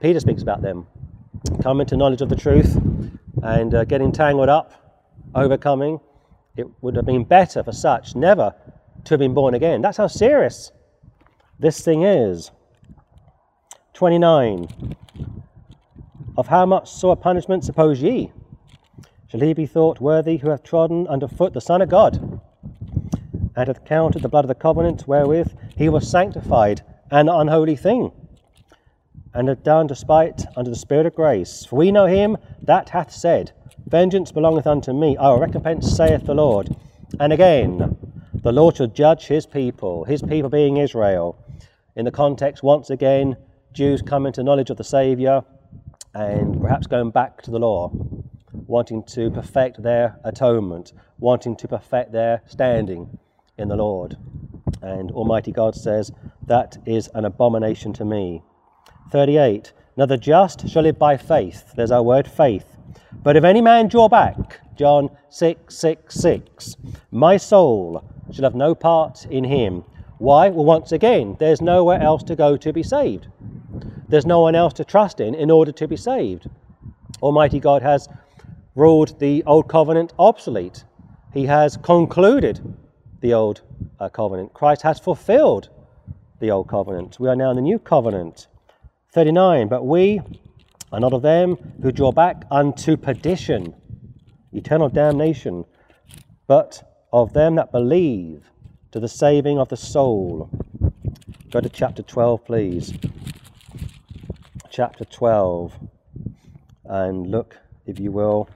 Peter 0.00 0.20
speaks 0.20 0.42
about 0.42 0.62
them 0.62 0.86
coming 1.62 1.86
to 1.86 1.96
knowledge 1.96 2.22
of 2.22 2.28
the 2.28 2.36
truth 2.36 2.76
and 3.42 3.74
uh, 3.74 3.84
getting 3.84 4.12
tangled 4.12 4.48
up, 4.48 4.72
overcoming. 5.34 6.00
It 6.56 6.66
would 6.82 6.96
have 6.96 7.06
been 7.06 7.24
better 7.24 7.62
for 7.62 7.72
such 7.72 8.14
never 8.14 8.54
to 9.04 9.14
have 9.14 9.20
been 9.20 9.34
born 9.34 9.54
again. 9.54 9.80
That's 9.82 9.96
how 9.96 10.06
serious 10.06 10.72
this 11.58 11.80
thing 11.80 12.02
is. 12.02 12.50
29. 13.94 14.68
Of 16.40 16.48
how 16.48 16.64
much 16.64 16.90
sore 16.90 17.16
punishment 17.16 17.64
suppose 17.64 18.00
ye? 18.00 18.32
Shall 19.28 19.40
he 19.40 19.52
be 19.52 19.66
thought 19.66 20.00
worthy 20.00 20.38
who 20.38 20.48
hath 20.48 20.62
trodden 20.62 21.06
under 21.06 21.28
foot 21.28 21.52
the 21.52 21.60
Son 21.60 21.82
of 21.82 21.90
God, 21.90 22.40
and 23.54 23.68
hath 23.68 23.84
counted 23.84 24.22
the 24.22 24.28
blood 24.30 24.46
of 24.46 24.48
the 24.48 24.54
covenant 24.54 25.06
wherewith 25.06 25.52
he 25.76 25.90
was 25.90 26.10
sanctified 26.10 26.80
an 27.10 27.28
unholy 27.28 27.76
thing, 27.76 28.10
and 29.34 29.48
hath 29.48 29.62
done 29.62 29.86
despite 29.86 30.46
unto 30.56 30.70
the 30.70 30.78
Spirit 30.78 31.04
of 31.04 31.14
grace? 31.14 31.66
For 31.66 31.76
we 31.76 31.92
know 31.92 32.06
him 32.06 32.38
that 32.62 32.88
hath 32.88 33.12
said, 33.12 33.52
Vengeance 33.86 34.32
belongeth 34.32 34.66
unto 34.66 34.94
me, 34.94 35.18
I 35.18 35.28
will 35.28 35.40
recompense, 35.40 35.94
saith 35.94 36.24
the 36.24 36.32
Lord. 36.32 36.74
And 37.20 37.34
again, 37.34 37.98
the 38.32 38.52
Lord 38.52 38.78
shall 38.78 38.86
judge 38.86 39.26
his 39.26 39.44
people, 39.44 40.04
his 40.04 40.22
people 40.22 40.48
being 40.48 40.78
Israel. 40.78 41.36
In 41.96 42.06
the 42.06 42.10
context, 42.10 42.62
once 42.62 42.88
again, 42.88 43.36
Jews 43.74 44.00
come 44.00 44.24
into 44.24 44.42
knowledge 44.42 44.70
of 44.70 44.78
the 44.78 44.84
Saviour 44.84 45.44
and 46.14 46.60
perhaps 46.60 46.86
going 46.86 47.10
back 47.10 47.42
to 47.42 47.50
the 47.50 47.58
law, 47.58 47.90
wanting 48.52 49.02
to 49.04 49.30
perfect 49.30 49.82
their 49.82 50.18
atonement, 50.24 50.92
wanting 51.18 51.56
to 51.56 51.68
perfect 51.68 52.12
their 52.12 52.42
standing 52.46 53.18
in 53.58 53.68
the 53.68 53.76
Lord. 53.76 54.16
And 54.82 55.10
Almighty 55.10 55.52
God 55.52 55.74
says, 55.74 56.10
That 56.46 56.78
is 56.86 57.08
an 57.14 57.24
abomination 57.24 57.92
to 57.94 58.04
me. 58.04 58.42
38. 59.12 59.72
Now 59.96 60.06
the 60.06 60.16
just 60.16 60.68
shall 60.68 60.82
live 60.82 60.98
by 60.98 61.16
faith. 61.16 61.72
There's 61.76 61.90
our 61.90 62.02
word 62.02 62.28
faith. 62.28 62.76
But 63.12 63.36
if 63.36 63.44
any 63.44 63.60
man 63.60 63.88
draw 63.88 64.08
back, 64.08 64.60
John 64.76 65.10
6 65.28 65.74
6 65.74 66.14
6, 66.14 66.76
my 67.10 67.36
soul 67.36 68.04
shall 68.32 68.44
have 68.44 68.54
no 68.54 68.74
part 68.74 69.26
in 69.26 69.44
him. 69.44 69.84
Why? 70.18 70.48
Well, 70.48 70.64
once 70.64 70.92
again, 70.92 71.36
there's 71.38 71.60
nowhere 71.60 72.00
else 72.00 72.22
to 72.24 72.36
go 72.36 72.56
to 72.56 72.72
be 72.72 72.82
saved. 72.82 73.26
There's 74.10 74.26
no 74.26 74.40
one 74.40 74.56
else 74.56 74.72
to 74.72 74.84
trust 74.84 75.20
in 75.20 75.36
in 75.36 75.52
order 75.52 75.70
to 75.70 75.86
be 75.86 75.96
saved. 75.96 76.50
Almighty 77.22 77.60
God 77.60 77.80
has 77.82 78.08
ruled 78.74 79.16
the 79.20 79.44
old 79.44 79.68
covenant 79.68 80.12
obsolete. 80.18 80.82
He 81.32 81.46
has 81.46 81.76
concluded 81.76 82.58
the 83.20 83.34
old 83.34 83.60
uh, 84.00 84.08
covenant. 84.08 84.52
Christ 84.52 84.82
has 84.82 84.98
fulfilled 84.98 85.68
the 86.40 86.50
old 86.50 86.66
covenant. 86.66 87.20
We 87.20 87.28
are 87.28 87.36
now 87.36 87.50
in 87.50 87.56
the 87.56 87.62
new 87.62 87.78
covenant. 87.78 88.48
39. 89.12 89.68
But 89.68 89.86
we 89.86 90.20
are 90.90 90.98
not 90.98 91.12
of 91.12 91.22
them 91.22 91.56
who 91.80 91.92
draw 91.92 92.10
back 92.10 92.42
unto 92.50 92.96
perdition, 92.96 93.76
eternal 94.52 94.88
damnation, 94.88 95.64
but 96.48 96.82
of 97.12 97.32
them 97.32 97.54
that 97.54 97.70
believe 97.70 98.42
to 98.90 98.98
the 98.98 99.08
saving 99.08 99.60
of 99.60 99.68
the 99.68 99.76
soul. 99.76 100.50
Go 101.52 101.60
to 101.60 101.68
chapter 101.68 102.02
12, 102.02 102.44
please 102.44 102.92
chapter 104.70 105.04
12 105.04 105.72
and 106.84 107.28
look, 107.28 107.56
if 107.86 107.98
you 107.98 108.12
will, 108.12 108.48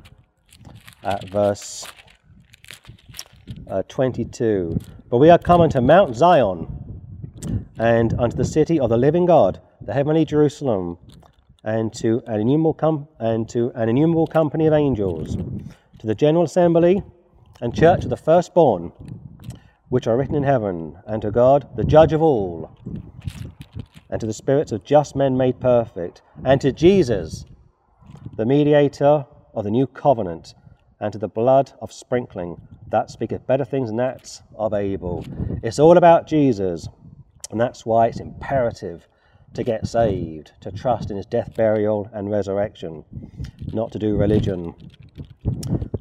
at 1.03 1.29
verse 1.29 1.87
uh, 3.69 3.83
22. 3.89 4.79
But 5.11 5.19
we 5.19 5.29
are 5.31 5.39
come 5.39 5.61
unto 5.61 5.81
Mount 5.81 6.15
Zion 6.15 7.69
and 7.79 8.15
unto 8.19 8.37
the 8.37 8.45
city 8.45 8.79
of 8.79 8.91
the 8.91 8.97
living 8.97 9.27
God, 9.27 9.61
the 9.81 9.93
heavenly 9.93 10.25
Jerusalem, 10.25 10.99
and 11.65 11.93
to 11.95 12.23
an 12.27 12.41
innumerable, 12.41 12.75
com- 12.75 13.09
and 13.19 13.49
to 13.49 13.73
an 13.75 13.89
innumerable 13.89 14.29
company 14.29 14.67
of 14.67 14.73
angels, 14.73 15.37
to 15.99 16.07
the 16.07 16.15
general 16.15 16.45
assembly 16.45 17.03
and 17.61 17.75
church 17.75 18.05
of 18.05 18.11
the 18.11 18.17
firstborn, 18.17 18.93
which 19.89 20.07
are 20.07 20.17
written 20.17 20.37
in 20.37 20.45
heaven, 20.45 20.97
and 21.07 21.23
to 21.23 21.33
God, 21.33 21.77
the 21.77 21.85
judge 21.85 22.13
of 22.13 22.23
all, 22.23 22.71
and 24.11 24.21
to 24.21 24.27
the 24.27 24.33
spirits 24.33 24.73
of 24.73 24.85
just 24.85 25.17
men 25.17 25.37
made 25.37 25.61
perfect, 25.61 26.23
and 26.45 26.61
to 26.61 26.73
Jesus, 26.73 27.45
the 28.37 28.47
mediator 28.47 29.27
of 29.55 29.65
the 29.65 29.71
new 29.71 29.87
covenant, 29.87 30.55
and 31.01 31.13
to 31.13 31.19
the 31.19 31.29
blood 31.29 31.73
of 31.81 31.93
sprinkling 31.93 32.61
that 32.89 33.11
speaketh 33.11 33.47
better 33.47 33.65
things 33.65 33.89
than 33.89 33.97
that 33.97 34.41
of 34.57 34.73
Abel. 34.73 35.25
It's 35.63 35.79
all 35.79 35.97
about 35.97 36.27
Jesus, 36.27 36.89
and 37.51 37.61
that's 37.61 37.85
why 37.85 38.07
it's 38.07 38.21
imperative 38.21 39.09
to 39.55 39.65
get 39.65 39.87
saved, 39.87 40.53
to 40.61 40.71
trust 40.71 41.11
in 41.11 41.17
his 41.17 41.27
death, 41.27 41.55
burial, 41.57 42.11
and 42.13 42.31
resurrection, 42.31 43.05
not 43.73 43.93
to 43.93 43.99
do 43.99 44.17
religion. 44.17 44.75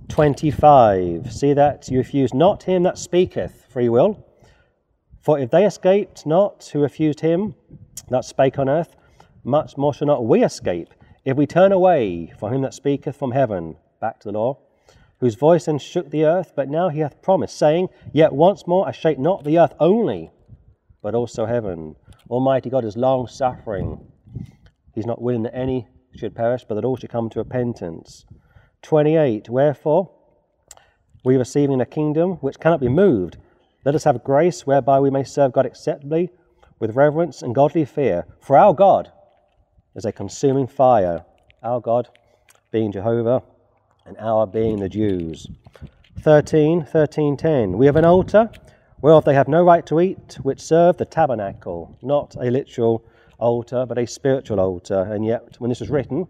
25. 0.09 1.31
See 1.31 1.53
that 1.53 1.89
you 1.89 1.97
refuse 1.97 2.33
not 2.33 2.63
him 2.63 2.83
that 2.83 2.97
speaketh 2.97 3.65
free 3.69 3.89
will. 3.89 4.23
For 5.21 5.39
if 5.39 5.49
they 5.49 5.65
escaped 5.65 6.25
not 6.25 6.69
who 6.73 6.81
refused 6.81 7.21
him, 7.21 7.55
that 8.09 8.25
spake 8.25 8.59
on 8.59 8.69
earth, 8.69 8.95
much 9.43 9.77
more 9.77 9.93
shall 9.93 10.07
not 10.07 10.25
we 10.25 10.43
escape 10.43 10.93
if 11.25 11.37
we 11.37 11.45
turn 11.45 11.71
away 11.71 12.33
from 12.39 12.53
him 12.53 12.61
that 12.61 12.73
speaketh 12.73 13.15
from 13.15 13.31
heaven. 13.31 13.75
Back 13.99 14.19
to 14.21 14.29
the 14.29 14.37
law. 14.37 14.59
Whose 15.19 15.35
voice 15.35 15.65
then 15.65 15.79
shook 15.79 16.09
the 16.09 16.25
earth, 16.25 16.51
but 16.55 16.69
now 16.69 16.89
he 16.89 16.99
hath 16.99 17.21
promised, 17.21 17.57
saying, 17.57 17.87
Yet 18.11 18.33
once 18.33 18.67
more 18.67 18.87
I 18.87 18.91
shake 18.91 19.19
not 19.19 19.45
the 19.45 19.57
earth 19.57 19.73
only, 19.79 20.31
but 21.01 21.15
also 21.15 21.45
heaven. 21.45 21.95
Almighty 22.29 22.69
God 22.69 22.83
is 22.83 22.97
long 22.97 23.27
suffering. 23.27 24.05
He's 24.93 25.05
not 25.05 25.21
willing 25.21 25.43
that 25.43 25.55
any 25.55 25.87
should 26.15 26.35
perish, 26.35 26.65
but 26.67 26.75
that 26.75 26.85
all 26.85 26.97
should 26.97 27.09
come 27.09 27.29
to 27.29 27.39
repentance. 27.39 28.25
28. 28.81 29.49
Wherefore, 29.49 30.11
we 31.23 31.37
receiving 31.37 31.79
a 31.79 31.85
kingdom 31.85 32.33
which 32.41 32.59
cannot 32.59 32.81
be 32.81 32.89
moved, 32.89 33.37
let 33.85 33.95
us 33.95 34.03
have 34.03 34.23
grace 34.23 34.67
whereby 34.67 34.99
we 34.99 35.09
may 35.09 35.23
serve 35.23 35.53
God 35.53 35.65
acceptably 35.65 36.29
with 36.83 36.97
reverence 36.97 37.41
and 37.41 37.55
godly 37.55 37.85
fear, 37.85 38.25
for 38.41 38.57
our 38.57 38.73
God 38.73 39.09
is 39.95 40.03
a 40.03 40.11
consuming 40.11 40.67
fire, 40.67 41.23
our 41.63 41.79
God 41.79 42.09
being 42.71 42.91
Jehovah, 42.91 43.41
and 44.05 44.17
our 44.19 44.45
being 44.45 44.81
the 44.81 44.89
Jews. 44.89 45.47
13, 46.19 46.83
13, 46.83 47.37
10. 47.37 47.77
We 47.77 47.85
have 47.85 47.95
an 47.95 48.03
altar 48.03 48.51
whereof 48.99 49.23
they 49.23 49.33
have 49.33 49.47
no 49.47 49.63
right 49.63 49.85
to 49.85 50.01
eat, 50.01 50.37
which 50.41 50.59
serve 50.59 50.97
the 50.97 51.05
tabernacle, 51.05 51.97
not 52.01 52.35
a 52.35 52.51
literal 52.51 53.05
altar, 53.39 53.85
but 53.85 53.97
a 53.97 54.05
spiritual 54.05 54.59
altar. 54.59 55.03
And 55.03 55.25
yet, 55.25 55.55
when 55.59 55.69
this 55.69 55.79
was 55.79 55.89
written, 55.89 56.27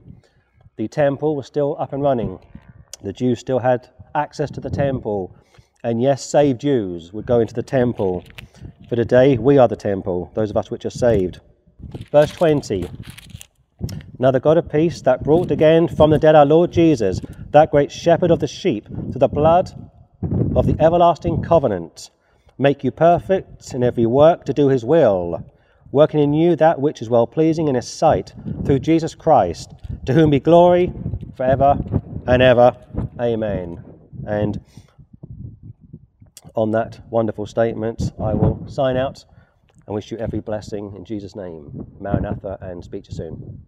the 0.75 0.87
temple 0.87 1.35
was 1.35 1.47
still 1.47 1.75
up 1.79 1.93
and 1.93 2.03
running. 2.03 2.37
The 3.01 3.11
Jews 3.11 3.39
still 3.39 3.57
had 3.57 3.89
access 4.13 4.51
to 4.51 4.61
the 4.61 4.69
temple. 4.69 5.35
And 5.83 5.99
yes, 5.99 6.23
saved 6.23 6.61
Jews 6.61 7.11
would 7.11 7.25
go 7.25 7.39
into 7.39 7.55
the 7.55 7.63
temple. 7.63 8.23
For 8.89 8.97
today, 8.97 9.37
we 9.37 9.57
are 9.57 9.67
the 9.67 9.77
temple, 9.77 10.29
those 10.35 10.49
of 10.49 10.57
us 10.57 10.69
which 10.69 10.85
are 10.85 10.89
saved. 10.89 11.39
Verse 12.11 12.31
20 12.31 12.89
Now 14.19 14.31
the 14.31 14.41
God 14.41 14.57
of 14.57 14.69
peace 14.69 15.01
that 15.03 15.23
brought 15.23 15.51
again 15.51 15.87
from 15.87 16.09
the 16.09 16.19
dead 16.19 16.35
our 16.35 16.45
Lord 16.45 16.71
Jesus, 16.71 17.21
that 17.51 17.71
great 17.71 17.91
shepherd 17.91 18.29
of 18.29 18.39
the 18.39 18.47
sheep, 18.47 18.87
to 19.11 19.19
the 19.19 19.29
blood 19.29 19.71
of 20.55 20.65
the 20.65 20.75
everlasting 20.79 21.41
covenant, 21.41 22.09
make 22.57 22.83
you 22.83 22.91
perfect 22.91 23.73
in 23.73 23.83
every 23.83 24.05
work 24.05 24.45
to 24.45 24.53
do 24.53 24.67
his 24.67 24.83
will, 24.83 25.43
working 25.91 26.19
in 26.19 26.33
you 26.33 26.55
that 26.57 26.81
which 26.81 27.01
is 27.01 27.09
well 27.09 27.25
pleasing 27.25 27.69
in 27.69 27.75
his 27.75 27.87
sight, 27.87 28.33
through 28.65 28.79
Jesus 28.79 29.15
Christ, 29.15 29.73
to 30.05 30.13
whom 30.13 30.29
be 30.29 30.39
glory 30.39 30.91
forever 31.35 31.77
and 32.27 32.41
ever. 32.41 32.75
Amen. 33.19 33.83
And 34.27 34.59
on 36.55 36.71
that 36.71 37.01
wonderful 37.09 37.45
statement, 37.45 38.11
I 38.19 38.33
will 38.33 38.67
sign 38.67 38.97
out 38.97 39.25
and 39.85 39.95
wish 39.95 40.11
you 40.11 40.17
every 40.17 40.39
blessing 40.39 40.93
in 40.95 41.05
Jesus' 41.05 41.35
name. 41.35 41.87
Maranatha 41.99 42.57
and 42.61 42.83
speak 42.83 43.05
to 43.05 43.11
you 43.11 43.17
soon. 43.17 43.59